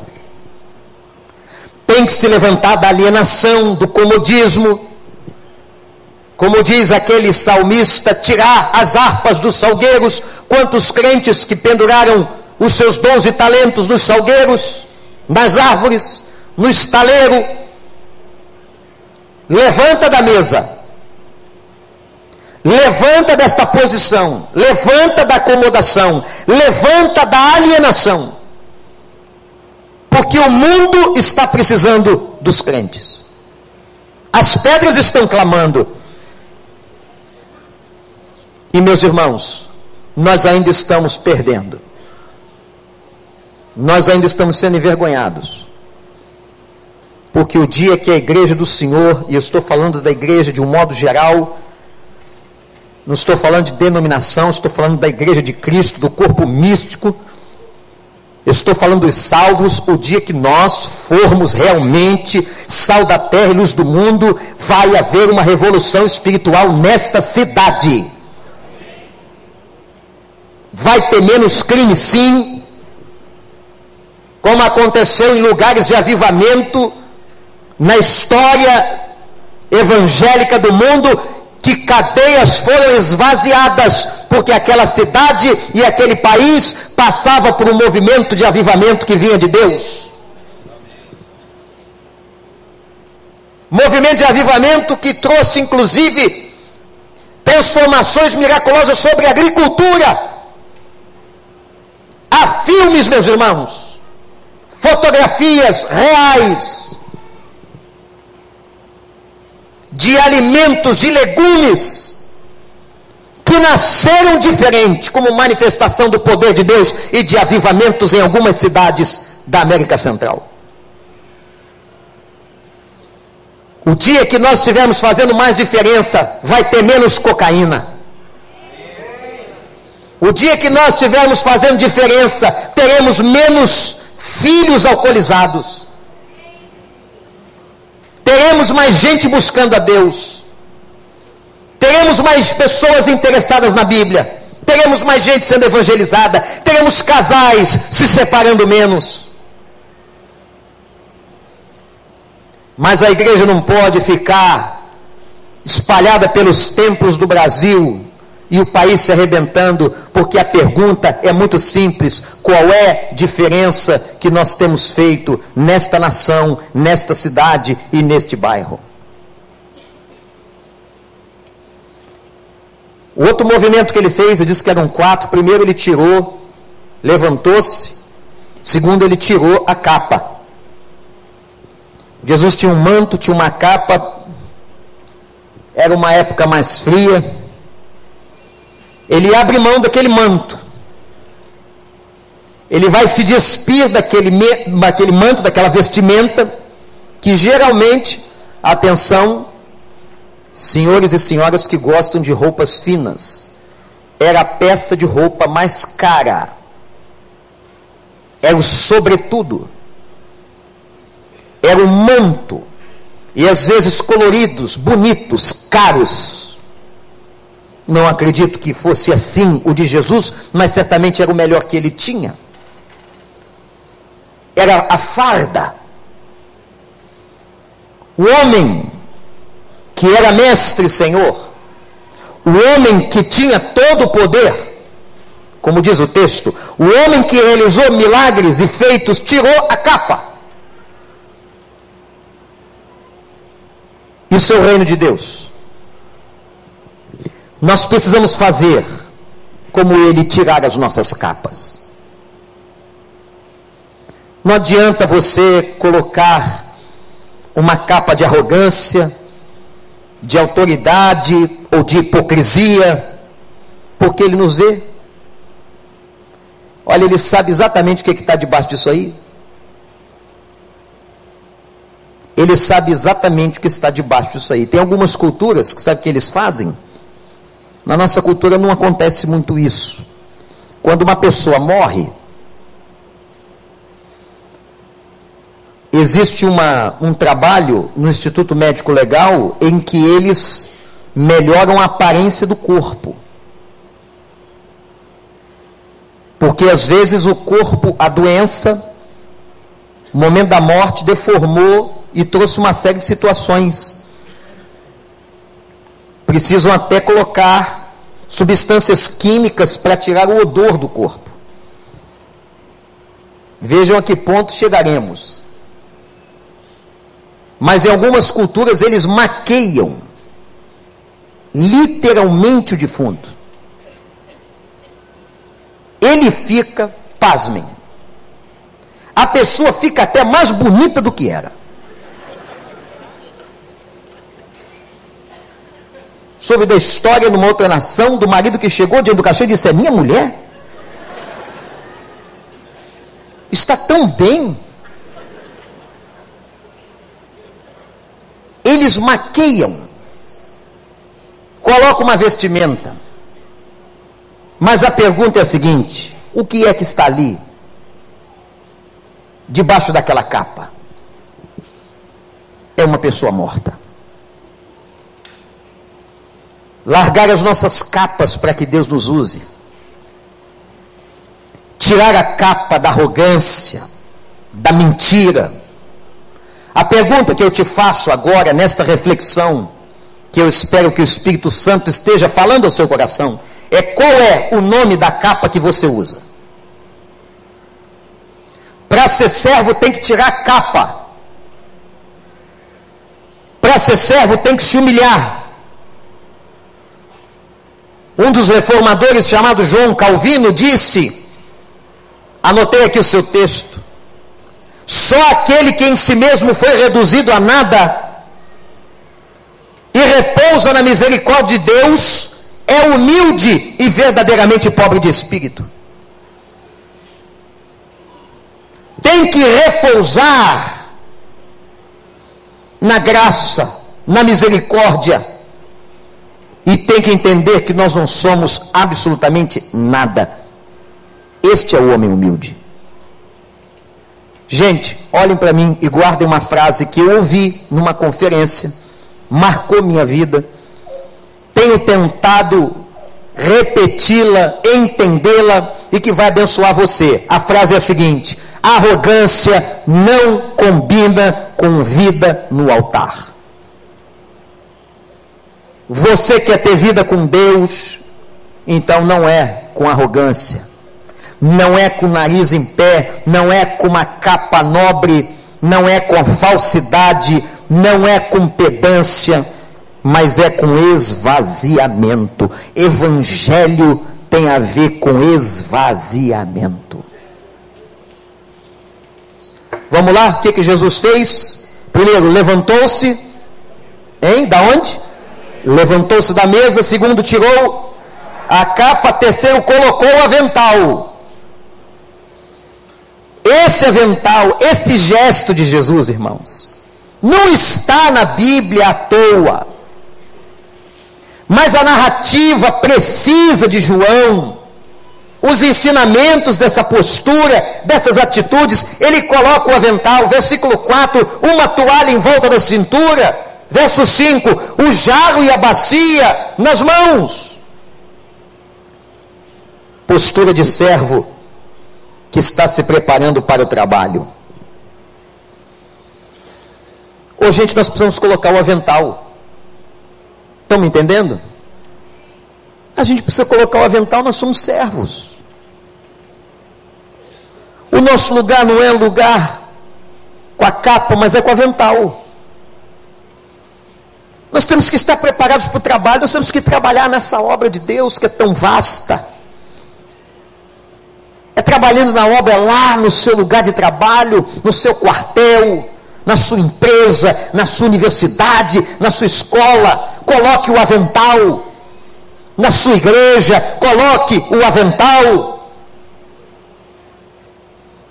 Tem 1.86 2.06
que 2.06 2.12
se 2.12 2.26
levantar 2.26 2.76
da 2.76 2.88
alienação, 2.88 3.74
do 3.74 3.86
comodismo. 3.86 4.88
Como 6.38 6.62
diz 6.62 6.90
aquele 6.90 7.34
salmista, 7.34 8.14
tirar 8.14 8.70
as 8.72 8.96
harpas 8.96 9.38
dos 9.38 9.56
salgueiros. 9.56 10.22
Quantos 10.48 10.90
crentes 10.90 11.44
que 11.44 11.54
penduraram 11.54 12.26
os 12.58 12.72
seus 12.72 12.96
dons 12.96 13.26
e 13.26 13.32
talentos 13.32 13.86
nos 13.86 14.00
salgueiros, 14.00 14.86
nas 15.28 15.58
árvores, 15.58 16.29
no 16.60 16.68
estaleiro. 16.68 17.58
Levanta 19.48 20.08
da 20.08 20.22
mesa 20.22 20.80
Levanta 22.62 23.36
desta 23.36 23.64
posição, 23.64 24.48
levanta 24.54 25.24
da 25.24 25.36
acomodação, 25.36 26.22
levanta 26.46 27.24
da 27.24 27.54
alienação. 27.54 28.36
Porque 30.10 30.38
o 30.38 30.50
mundo 30.50 31.16
está 31.16 31.46
precisando 31.46 32.36
dos 32.40 32.60
crentes. 32.60 33.24
As 34.30 34.56
pedras 34.58 34.96
estão 34.96 35.26
clamando. 35.26 35.96
E 38.72 38.80
meus 38.80 39.02
irmãos, 39.02 39.70
nós 40.14 40.44
ainda 40.44 40.70
estamos 40.70 41.16
perdendo. 41.16 41.80
Nós 43.74 44.08
ainda 44.08 44.26
estamos 44.26 44.58
sendo 44.58 44.76
envergonhados. 44.76 45.66
Porque 47.50 47.58
o 47.58 47.66
dia 47.66 47.96
que 47.96 48.12
a 48.12 48.16
igreja 48.16 48.54
do 48.54 48.64
Senhor, 48.64 49.24
e 49.28 49.34
eu 49.34 49.40
estou 49.40 49.60
falando 49.60 50.00
da 50.00 50.08
igreja 50.08 50.52
de 50.52 50.60
um 50.60 50.66
modo 50.66 50.94
geral, 50.94 51.58
não 53.04 53.12
estou 53.12 53.36
falando 53.36 53.64
de 53.64 53.72
denominação, 53.72 54.48
estou 54.48 54.70
falando 54.70 54.98
da 55.00 55.08
igreja 55.08 55.42
de 55.42 55.52
Cristo, 55.52 55.98
do 55.98 56.08
corpo 56.08 56.46
místico. 56.46 57.12
Eu 58.46 58.52
estou 58.52 58.72
falando 58.72 59.00
dos 59.00 59.16
salvos. 59.16 59.82
O 59.84 59.96
dia 59.96 60.20
que 60.20 60.32
nós 60.32 60.86
formos 61.08 61.52
realmente 61.52 62.46
sal 62.68 63.04
da 63.04 63.18
terra 63.18 63.50
e 63.50 63.54
luz 63.54 63.72
do 63.72 63.84
mundo, 63.84 64.38
vai 64.56 64.96
haver 64.96 65.28
uma 65.28 65.42
revolução 65.42 66.06
espiritual 66.06 66.72
nesta 66.72 67.20
cidade. 67.20 68.08
Vai 70.72 71.10
ter 71.10 71.20
menos 71.20 71.64
crime, 71.64 71.96
sim, 71.96 72.62
como 74.40 74.62
aconteceu 74.62 75.36
em 75.36 75.42
lugares 75.42 75.88
de 75.88 75.96
avivamento 75.96 76.99
na 77.80 77.96
história 77.96 79.00
evangélica 79.70 80.58
do 80.58 80.70
mundo 80.70 81.08
que 81.62 81.76
cadeias 81.76 82.60
foram 82.60 82.96
esvaziadas, 82.96 84.06
porque 84.28 84.52
aquela 84.52 84.86
cidade 84.86 85.48
e 85.74 85.82
aquele 85.82 86.16
país 86.16 86.90
passava 86.94 87.54
por 87.54 87.70
um 87.70 87.74
movimento 87.74 88.36
de 88.36 88.44
avivamento 88.44 89.06
que 89.06 89.16
vinha 89.16 89.38
de 89.38 89.48
Deus. 89.48 90.10
Movimento 93.70 94.16
de 94.16 94.24
avivamento 94.24 94.96
que 94.96 95.14
trouxe 95.14 95.60
inclusive 95.60 96.52
transformações 97.42 98.34
miraculosas 98.34 98.98
sobre 98.98 99.24
a 99.24 99.30
agricultura. 99.30 100.30
Há 102.30 102.46
filmes, 102.64 103.08
meus 103.08 103.26
irmãos, 103.26 104.00
fotografias 104.68 105.84
reais 105.84 106.99
de 110.00 110.18
alimentos, 110.18 110.98
de 110.98 111.10
legumes, 111.10 112.16
que 113.44 113.58
nasceram 113.58 114.38
diferente, 114.38 115.10
como 115.10 115.30
manifestação 115.32 116.08
do 116.08 116.18
poder 116.18 116.54
de 116.54 116.64
Deus 116.64 116.94
e 117.12 117.22
de 117.22 117.36
avivamentos 117.36 118.14
em 118.14 118.20
algumas 118.22 118.56
cidades 118.56 119.20
da 119.46 119.60
América 119.60 119.98
Central. 119.98 120.48
O 123.84 123.94
dia 123.94 124.24
que 124.24 124.38
nós 124.38 124.60
estivermos 124.60 125.00
fazendo 125.00 125.34
mais 125.34 125.54
diferença, 125.54 126.18
vai 126.42 126.64
ter 126.64 126.82
menos 126.82 127.18
cocaína. 127.18 127.88
O 130.18 130.32
dia 130.32 130.56
que 130.56 130.70
nós 130.70 130.94
estivermos 130.94 131.42
fazendo 131.42 131.76
diferença, 131.76 132.50
teremos 132.74 133.20
menos 133.20 133.96
filhos 134.18 134.86
alcoolizados 134.86 135.89
teremos 138.30 138.70
mais 138.70 138.94
gente 138.94 139.26
buscando 139.26 139.74
a 139.74 139.80
Deus, 139.80 140.44
teremos 141.80 142.20
mais 142.20 142.52
pessoas 142.52 143.08
interessadas 143.08 143.74
na 143.74 143.82
Bíblia, 143.82 144.22
teremos 144.64 145.02
mais 145.02 145.24
gente 145.24 145.44
sendo 145.44 145.64
evangelizada, 145.64 146.38
teremos 146.62 147.02
casais 147.02 147.76
se 147.90 148.06
separando 148.06 148.68
menos. 148.68 149.30
Mas 152.78 153.02
a 153.02 153.10
igreja 153.10 153.44
não 153.44 153.60
pode 153.60 154.00
ficar 154.00 154.88
espalhada 155.64 156.28
pelos 156.28 156.68
templos 156.68 157.16
do 157.16 157.26
Brasil, 157.26 158.06
e 158.50 158.60
o 158.60 158.66
país 158.66 159.00
se 159.00 159.12
arrebentando, 159.12 159.94
porque 160.12 160.36
a 160.36 160.44
pergunta 160.44 161.16
é 161.22 161.32
muito 161.32 161.58
simples: 161.58 162.22
qual 162.42 162.64
é 162.72 163.10
a 163.10 163.14
diferença 163.14 163.98
que 164.18 164.28
nós 164.28 164.54
temos 164.54 164.92
feito 164.92 165.40
nesta 165.54 165.98
nação, 165.98 166.58
nesta 166.74 167.14
cidade 167.14 167.78
e 167.92 168.02
neste 168.02 168.34
bairro? 168.34 168.80
O 173.14 173.24
outro 173.24 173.46
movimento 173.46 173.92
que 173.92 173.98
ele 173.98 174.10
fez, 174.10 174.40
ele 174.40 174.48
disse 174.48 174.64
que 174.64 174.70
eram 174.70 174.88
quatro. 174.88 175.28
Primeiro, 175.28 175.62
ele 175.62 175.74
tirou, 175.74 176.40
levantou-se. 177.02 178.00
Segundo, 178.62 179.04
ele 179.04 179.16
tirou 179.16 179.64
a 179.66 179.74
capa. 179.74 180.40
Jesus 182.24 182.56
tinha 182.56 182.72
um 182.72 182.76
manto, 182.76 183.18
tinha 183.18 183.34
uma 183.34 183.50
capa. 183.50 184.20
Era 185.74 185.94
uma 185.94 186.12
época 186.12 186.46
mais 186.46 186.80
fria 186.80 187.39
ele 189.10 189.34
abre 189.34 189.58
mão 189.58 189.80
daquele 189.80 190.08
manto. 190.08 190.56
Ele 192.70 192.88
vai 192.88 193.08
se 193.08 193.24
despir 193.24 193.88
daquele, 193.88 194.30
daquele 194.78 195.10
manto, 195.10 195.42
daquela 195.42 195.68
vestimenta, 195.68 196.54
que 197.20 197.34
geralmente, 197.34 198.22
atenção, 198.62 199.48
senhores 200.52 201.12
e 201.12 201.18
senhoras 201.18 201.66
que 201.66 201.76
gostam 201.76 202.22
de 202.22 202.30
roupas 202.30 202.84
finas, 202.84 203.50
era 204.20 204.42
a 204.42 204.44
peça 204.44 204.96
de 204.96 205.04
roupa 205.04 205.48
mais 205.48 205.84
cara. 205.84 206.50
Era 208.40 208.56
o 208.56 208.62
sobretudo. 208.62 209.68
Era 211.60 211.82
o 211.82 211.88
manto. 211.88 212.62
E 213.34 213.48
às 213.48 213.66
vezes 213.66 214.00
coloridos, 214.00 214.76
bonitos, 214.76 215.66
caros 215.68 216.49
não 217.90 218.06
acredito 218.06 218.60
que 218.60 218.72
fosse 218.72 219.12
assim 219.12 219.60
o 219.64 219.74
de 219.74 219.84
Jesus, 219.84 220.32
mas 220.52 220.70
certamente 220.70 221.20
era 221.20 221.30
o 221.30 221.34
melhor 221.34 221.64
que 221.64 221.76
ele 221.76 221.90
tinha. 221.90 222.34
Era 224.54 224.86
a 224.88 224.96
farda. 224.96 225.74
O 228.16 228.22
homem 228.22 228.90
que 229.92 230.06
era 230.06 230.30
mestre, 230.30 230.88
Senhor, 230.88 231.50
o 232.44 232.50
homem 232.50 233.08
que 233.08 233.24
tinha 233.24 233.58
todo 233.58 234.04
o 234.04 234.10
poder, 234.10 234.86
como 235.60 235.82
diz 235.82 235.98
o 235.98 236.06
texto, 236.06 236.54
o 236.78 236.84
homem 236.84 237.24
que 237.24 237.36
realizou 237.36 237.92
milagres 237.92 238.60
e 238.60 238.68
feitos, 238.68 239.18
tirou 239.18 239.66
a 239.68 239.76
capa. 239.76 240.30
Isso 244.30 244.52
é 244.52 244.56
o 244.56 244.62
reino 244.62 244.84
de 244.84 244.94
Deus. 244.94 245.49
Nós 247.60 247.84
precisamos 247.84 248.34
fazer 248.34 248.86
como 249.70 249.94
ele 249.94 250.24
tirar 250.24 250.64
as 250.64 250.76
nossas 250.76 251.12
capas. 251.12 251.78
Não 254.42 254.54
adianta 254.54 255.06
você 255.06 255.74
colocar 255.78 256.74
uma 257.54 257.76
capa 257.76 258.14
de 258.14 258.24
arrogância, 258.24 259.14
de 260.22 260.38
autoridade 260.38 261.58
ou 261.70 261.82
de 261.82 261.98
hipocrisia, 261.98 263.18
porque 263.98 264.22
ele 264.22 264.36
nos 264.36 264.56
vê. 264.56 264.82
Olha, 266.86 267.04
ele 267.04 267.18
sabe 267.18 267.50
exatamente 267.50 268.00
o 268.00 268.04
que 268.04 268.12
está 268.12 268.36
debaixo 268.36 268.68
disso 268.68 268.88
aí. 268.88 269.14
Ele 272.34 272.56
sabe 272.56 272.90
exatamente 272.90 273.58
o 273.58 273.62
que 273.62 273.68
está 273.68 273.90
debaixo 273.90 274.32
disso 274.32 274.52
aí. 274.54 274.66
Tem 274.66 274.80
algumas 274.80 275.14
culturas 275.14 275.74
que 275.74 275.82
sabe 275.82 276.00
o 276.00 276.02
que 276.02 276.08
eles 276.08 276.30
fazem? 276.30 276.74
Na 277.84 277.96
nossa 277.96 278.20
cultura 278.20 278.58
não 278.58 278.70
acontece 278.70 279.26
muito 279.26 279.58
isso. 279.58 280.04
Quando 280.82 281.02
uma 281.02 281.16
pessoa 281.16 281.58
morre, 281.58 282.10
existe 285.92 286.46
uma, 286.46 286.94
um 287.00 287.12
trabalho 287.12 287.90
no 287.96 288.08
Instituto 288.08 288.54
Médico 288.54 288.92
Legal 288.92 289.56
em 289.60 289.80
que 289.80 289.96
eles 289.96 290.70
melhoram 291.14 291.80
a 291.80 291.84
aparência 291.84 292.46
do 292.46 292.54
corpo. 292.54 293.16
Porque 296.38 296.64
às 296.70 296.86
vezes 296.86 297.26
o 297.26 297.34
corpo, 297.34 297.94
a 297.98 298.08
doença, 298.08 298.82
no 300.14 300.20
momento 300.20 300.48
da 300.48 300.60
morte, 300.60 301.04
deformou 301.04 302.04
e 302.14 302.24
trouxe 302.24 302.58
uma 302.58 302.72
série 302.72 302.98
de 302.98 303.04
situações. 303.04 303.99
Precisam 306.30 306.72
até 306.72 307.00
colocar 307.00 307.92
substâncias 308.28 309.08
químicas 309.08 309.76
para 309.76 309.96
tirar 309.96 310.28
o 310.28 310.40
odor 310.40 310.78
do 310.78 310.88
corpo. 310.88 311.28
Vejam 313.60 313.98
a 313.98 314.02
que 314.02 314.14
ponto 314.14 314.52
chegaremos. 314.52 315.44
Mas 317.58 317.84
em 317.84 317.90
algumas 317.90 318.30
culturas 318.30 318.80
eles 318.80 319.04
maqueiam 319.04 319.96
literalmente 321.52 322.74
o 322.74 322.78
defunto. 322.78 323.28
Ele 326.00 326.30
fica, 326.30 326.94
pasmem, 327.18 327.66
a 329.16 329.26
pessoa 329.26 329.72
fica 329.72 330.04
até 330.04 330.22
mais 330.22 330.52
bonita 330.52 331.02
do 331.02 331.10
que 331.10 331.28
era. 331.28 331.59
Soube 336.40 336.66
da 336.66 336.74
história 336.74 337.28
numa 337.28 337.46
outra 337.46 337.68
nação 337.68 338.16
do 338.16 338.26
marido 338.26 338.58
que 338.58 338.70
chegou 338.70 339.02
diante 339.02 339.22
do 339.22 339.44
e 339.44 339.46
disse: 339.46 339.68
É 339.68 339.72
minha 339.72 339.90
mulher? 339.90 340.34
Está 343.52 343.76
tão 343.76 344.08
bem 344.08 344.56
eles 348.70 348.96
maqueiam, 348.96 349.88
colocam 351.60 352.04
uma 352.04 352.16
vestimenta. 352.16 352.96
Mas 354.58 354.84
a 354.84 354.90
pergunta 354.90 355.38
é 355.38 355.42
a 355.42 355.46
seguinte: 355.46 356.16
o 356.32 356.44
que 356.44 356.66
é 356.66 356.74
que 356.74 356.82
está 356.82 357.06
ali? 357.06 357.38
Debaixo 359.48 359.92
daquela 359.92 360.22
capa? 360.22 360.70
É 362.76 362.84
uma 362.84 362.98
pessoa 362.98 363.32
morta. 363.32 363.78
Largar 366.90 367.30
as 367.30 367.40
nossas 367.40 367.84
capas 367.84 368.36
para 368.36 368.52
que 368.52 368.66
Deus 368.66 368.88
nos 368.88 369.08
use. 369.08 369.40
Tirar 371.78 372.16
a 372.16 372.24
capa 372.24 372.78
da 372.78 372.88
arrogância, 372.88 373.84
da 374.52 374.72
mentira, 374.72 375.52
a 376.74 376.84
pergunta 376.84 377.32
que 377.32 377.44
eu 377.44 377.50
te 377.50 377.64
faço 377.64 378.10
agora, 378.10 378.52
nesta 378.52 378.82
reflexão, 378.82 379.70
que 380.32 380.40
eu 380.40 380.48
espero 380.48 380.90
que 380.90 381.00
o 381.00 381.04
Espírito 381.04 381.48
Santo 381.48 381.88
esteja 381.88 382.28
falando 382.28 382.64
ao 382.64 382.72
seu 382.72 382.88
coração, 382.88 383.38
é 383.70 383.80
qual 383.82 384.10
é 384.10 384.48
o 384.50 384.60
nome 384.60 384.96
da 384.96 385.12
capa 385.12 385.48
que 385.48 385.60
você 385.60 385.86
usa? 385.86 386.18
Para 388.88 389.06
ser 389.06 389.28
servo 389.28 389.74
tem 389.74 389.92
que 389.92 390.00
tirar 390.00 390.26
a 390.26 390.32
capa. 390.32 391.06
Para 393.60 393.78
ser 393.78 393.96
servo 393.96 394.36
tem 394.38 394.56
que 394.56 394.64
se 394.64 394.76
humilhar. 394.76 395.49
Um 398.24 398.32
dos 398.32 398.48
reformadores, 398.48 399.26
chamado 399.26 399.62
João 399.62 399.94
Calvino, 399.94 400.52
disse: 400.52 401.02
anotei 402.42 402.84
aqui 402.84 402.98
o 402.98 403.04
seu 403.12 403.22
texto. 403.22 403.80
Só 404.86 405.20
aquele 405.30 405.72
que 405.72 405.84
em 405.84 405.96
si 405.96 406.14
mesmo 406.14 406.52
foi 406.54 406.76
reduzido 406.76 407.32
a 407.32 407.40
nada 407.40 407.80
e 409.94 409.98
repousa 409.98 410.72
na 410.74 410.82
misericórdia 410.82 411.58
de 411.58 411.64
Deus 411.64 412.34
é 412.66 412.82
humilde 412.90 413.74
e 413.78 413.88
verdadeiramente 413.88 414.68
pobre 414.70 415.00
de 415.00 415.08
espírito. 415.08 415.64
Tem 419.00 419.30
que 419.30 419.42
repousar 419.42 420.88
na 422.80 422.98
graça, 422.98 423.76
na 424.06 424.22
misericórdia, 424.22 425.39
e 426.64 426.76
tem 426.76 427.00
que 427.00 427.10
entender 427.10 427.62
que 427.62 427.72
nós 427.72 427.94
não 427.94 428.06
somos 428.06 428.70
absolutamente 428.72 429.62
nada. 429.72 430.30
Este 431.42 431.74
é 431.74 431.80
o 431.80 431.92
homem 431.92 432.10
humilde. 432.10 432.56
Gente, 434.46 434.98
olhem 435.12 435.36
para 435.36 435.52
mim 435.52 435.78
e 435.80 435.88
guardem 435.88 436.26
uma 436.26 436.40
frase 436.40 436.86
que 436.86 437.00
eu 437.00 437.18
ouvi 437.18 437.62
numa 437.70 437.94
conferência, 437.94 438.72
marcou 439.28 439.82
minha 439.82 440.04
vida. 440.04 440.44
Tenho 441.54 441.78
tentado 441.78 442.74
repeti-la, 443.34 444.58
entendê-la 444.64 445.72
e 445.92 446.00
que 446.00 446.12
vai 446.12 446.28
abençoar 446.28 446.74
você. 446.74 447.24
A 447.28 447.40
frase 447.40 447.74
é 447.74 447.76
a 447.76 447.80
seguinte: 447.80 448.36
arrogância 448.62 449.82
não 449.86 450.50
combina 450.56 451.32
com 451.56 451.82
vida 451.82 452.46
no 452.50 452.70
altar. 452.70 453.29
Você 455.92 456.40
quer 456.40 456.58
ter 456.58 456.76
vida 456.76 457.04
com 457.04 457.26
Deus, 457.26 458.00
então 458.66 459.04
não 459.04 459.28
é 459.28 459.64
com 459.74 459.88
arrogância 459.88 460.70
não 461.40 461.78
é 461.78 461.88
com 461.88 462.06
o 462.06 462.10
nariz 462.10 462.52
em 462.52 462.62
pé, 462.62 463.22
não 463.24 463.50
é 463.50 463.64
com 463.64 463.86
uma 463.86 464.04
capa 464.04 464.62
nobre, 464.62 465.30
não 465.62 465.88
é 465.88 465.98
com 465.98 466.22
falsidade, 466.24 467.42
não 467.68 468.06
é 468.06 468.20
com 468.20 468.46
pedância, 468.46 469.46
mas 470.02 470.38
é 470.38 470.50
com 470.50 470.94
esvaziamento. 470.94 472.50
Evangelho 472.76 474.04
tem 474.28 474.50
a 474.50 474.58
ver 474.58 474.98
com 474.98 475.22
esvaziamento. 475.34 477.02
Vamos 479.90 480.14
lá, 480.14 480.28
o 480.28 480.40
que, 480.40 480.52
que 480.52 480.62
Jesus 480.62 480.98
fez? 480.98 481.64
Primeiro, 481.92 482.30
levantou-se, 482.30 483.18
hein? 484.22 484.46
Da 484.46 484.62
onde? 484.62 485.00
Levantou-se 485.64 486.32
da 486.32 486.46
mesa. 486.46 486.82
Segundo, 486.82 487.22
tirou 487.22 487.94
a 488.48 488.64
capa. 488.64 489.12
Terceiro, 489.12 489.62
colocou 489.62 490.08
o 490.08 490.22
avental. 490.22 491.20
Esse 493.44 493.86
avental, 493.86 494.58
esse 494.60 494.96
gesto 494.96 495.54
de 495.54 495.64
Jesus, 495.64 496.08
irmãos, 496.08 496.70
não 497.22 497.48
está 497.48 498.10
na 498.10 498.24
Bíblia 498.24 498.88
à 498.88 498.94
toa. 498.94 499.66
Mas 501.48 501.74
a 501.74 501.82
narrativa 501.82 502.70
precisa 502.70 503.66
de 503.66 503.80
João, 503.80 504.58
os 505.42 505.62
ensinamentos 505.62 506.56
dessa 506.56 506.84
postura, 506.84 507.80
dessas 507.84 508.18
atitudes, 508.18 508.84
ele 509.00 509.22
coloca 509.22 509.70
o 509.70 509.74
avental, 509.74 510.28
versículo 510.28 510.78
4, 510.78 511.40
uma 511.42 511.66
toalha 511.66 512.10
em 512.10 512.18
volta 512.18 512.48
da 512.48 512.60
cintura, 512.60 513.49
verso 513.70 514.04
5, 514.04 514.82
o 514.82 514.90
jarro 514.90 515.44
e 515.44 515.50
a 515.50 515.56
bacia 515.56 516.54
nas 516.58 516.82
mãos. 516.82 517.58
Postura 520.06 520.52
de 520.52 520.64
servo 520.64 521.26
que 522.30 522.40
está 522.40 522.66
se 522.66 522.82
preparando 522.82 523.40
para 523.40 523.62
o 523.62 523.66
trabalho. 523.66 524.26
Ô, 527.38 527.50
gente, 527.50 527.74
nós 527.74 527.88
precisamos 527.88 528.18
colocar 528.18 528.52
o 528.52 528.58
avental. 528.58 529.32
Estão 530.62 530.78
me 530.78 530.88
entendendo? 530.88 531.40
A 532.96 533.04
gente 533.04 533.22
precisa 533.22 533.46
colocar 533.46 533.80
o 533.80 533.84
avental, 533.84 534.22
nós 534.22 534.36
somos 534.36 534.60
servos. 534.60 535.30
O 537.90 538.00
nosso 538.00 538.34
lugar 538.34 538.64
não 538.64 538.82
é 538.82 538.92
lugar 538.92 539.68
com 540.56 540.64
a 540.64 540.70
capa, 540.70 541.16
mas 541.16 541.34
é 541.34 541.40
com 541.40 541.48
o 541.48 541.52
avental. 541.52 542.26
Nós 544.52 544.66
temos 544.66 544.90
que 544.90 544.96
estar 544.96 545.16
preparados 545.16 545.68
para 545.68 545.78
o 545.78 545.80
trabalho, 545.80 546.22
nós 546.22 546.32
temos 546.32 546.50
que 546.50 546.60
trabalhar 546.60 547.08
nessa 547.08 547.40
obra 547.40 547.70
de 547.70 547.78
Deus 547.78 548.18
que 548.18 548.26
é 548.26 548.28
tão 548.28 548.52
vasta 548.52 549.24
é 551.60 551.62
trabalhando 551.62 552.12
na 552.12 552.26
obra 552.26 552.56
lá 552.56 552.96
no 552.96 553.10
seu 553.10 553.36
lugar 553.36 553.62
de 553.62 553.72
trabalho, 553.72 554.46
no 554.64 554.72
seu 554.72 554.94
quartel, 554.94 555.90
na 556.24 556.34
sua 556.34 556.58
empresa, 556.58 557.36
na 557.52 557.66
sua 557.66 557.86
universidade, 557.86 558.82
na 558.98 559.10
sua 559.10 559.26
escola, 559.26 560.14
coloque 560.24 560.70
o 560.70 560.80
avental. 560.80 561.66
Na 562.56 562.70
sua 562.70 562.94
igreja, 562.94 563.60
coloque 563.78 564.42
o 564.50 564.64
avental. 564.64 565.70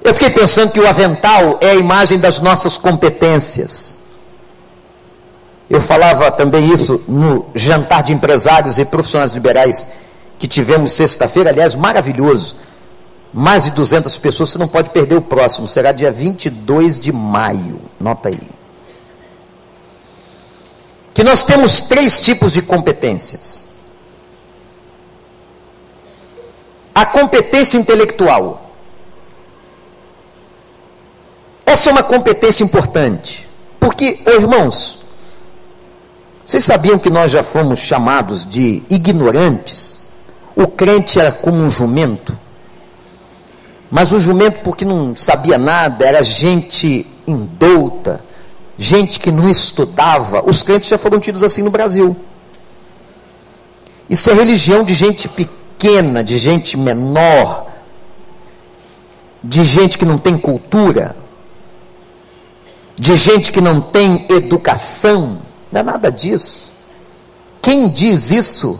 Eu 0.04 0.14
fiquei 0.14 0.30
pensando 0.30 0.72
que 0.72 0.80
o 0.80 0.88
avental 0.88 1.58
é 1.60 1.72
a 1.72 1.76
imagem 1.76 2.20
das 2.20 2.40
nossas 2.40 2.78
competências. 2.78 3.96
Eu 5.70 5.80
falava 5.80 6.32
também 6.32 6.74
isso 6.74 7.04
no 7.08 7.46
jantar 7.54 8.02
de 8.02 8.12
empresários 8.12 8.80
e 8.80 8.86
profissionais 8.86 9.34
liberais 9.34 9.88
que 10.40 10.48
tivemos 10.48 10.94
sexta-feira, 10.94 11.52
aliás, 11.52 11.76
maravilhoso. 11.76 12.56
Mais 13.32 13.66
de 13.66 13.72
200 13.72 14.18
pessoas, 14.18 14.50
você 14.50 14.58
não 14.58 14.68
pode 14.68 14.90
perder 14.90 15.16
o 15.16 15.22
próximo, 15.22 15.68
será 15.68 15.92
dia 15.92 16.12
22 16.12 17.00
de 17.00 17.12
maio. 17.12 17.80
Nota 18.00 18.30
aí. 18.30 18.40
Que 21.14 21.24
nós 21.24 21.44
temos 21.44 21.82
três 21.82 22.22
tipos 22.22 22.54
de 22.54 22.64
competências: 22.64 23.66
a 26.96 27.06
competência 27.06 27.78
intelectual. 27.78 28.72
Essa 31.64 31.92
é 31.92 31.94
uma 31.94 32.02
competência 32.02 32.64
importante, 32.64 33.48
porque, 33.80 34.24
oh, 34.26 34.32
irmãos, 34.32 34.99
vocês 36.50 36.66
sabiam 36.66 36.98
que 36.98 37.12
nós 37.12 37.30
já 37.30 37.44
fomos 37.44 37.78
chamados 37.78 38.44
de 38.44 38.82
ignorantes? 38.90 40.00
O 40.56 40.66
crente 40.66 41.20
era 41.20 41.32
como 41.32 41.58
um 41.58 41.70
jumento. 41.70 42.36
Mas 43.92 44.12
o 44.12 44.20
jumento, 44.20 44.62
porque 44.62 44.84
não 44.84 45.14
sabia 45.14 45.60
nada, 45.60 46.04
era 46.04 46.24
gente 46.24 47.06
indouta, 47.28 48.26
gente 48.80 49.20
que 49.20 49.30
não 49.30 49.48
estudava. 49.48 50.42
Os 50.44 50.64
crentes 50.64 50.90
já 50.90 50.98
foram 50.98 51.20
tidos 51.20 51.44
assim 51.44 51.62
no 51.62 51.70
Brasil. 51.70 52.18
Isso 54.10 54.32
é 54.32 54.34
religião 54.34 54.84
de 54.84 54.96
gente 54.96 55.28
pequena, 55.28 56.24
de 56.24 56.40
gente 56.40 56.76
menor, 56.76 57.68
de 59.44 59.64
gente 59.64 60.00
que 60.00 60.06
não 60.06 60.18
tem 60.18 60.36
cultura, 60.36 61.16
de 62.96 63.16
gente 63.16 63.52
que 63.52 63.62
não 63.62 63.80
tem 63.80 64.26
educação. 64.30 65.48
Não 65.72 65.82
é 65.82 65.84
nada 65.84 66.12
disso. 66.12 66.74
Quem 67.62 67.88
diz 67.88 68.32
isso, 68.32 68.80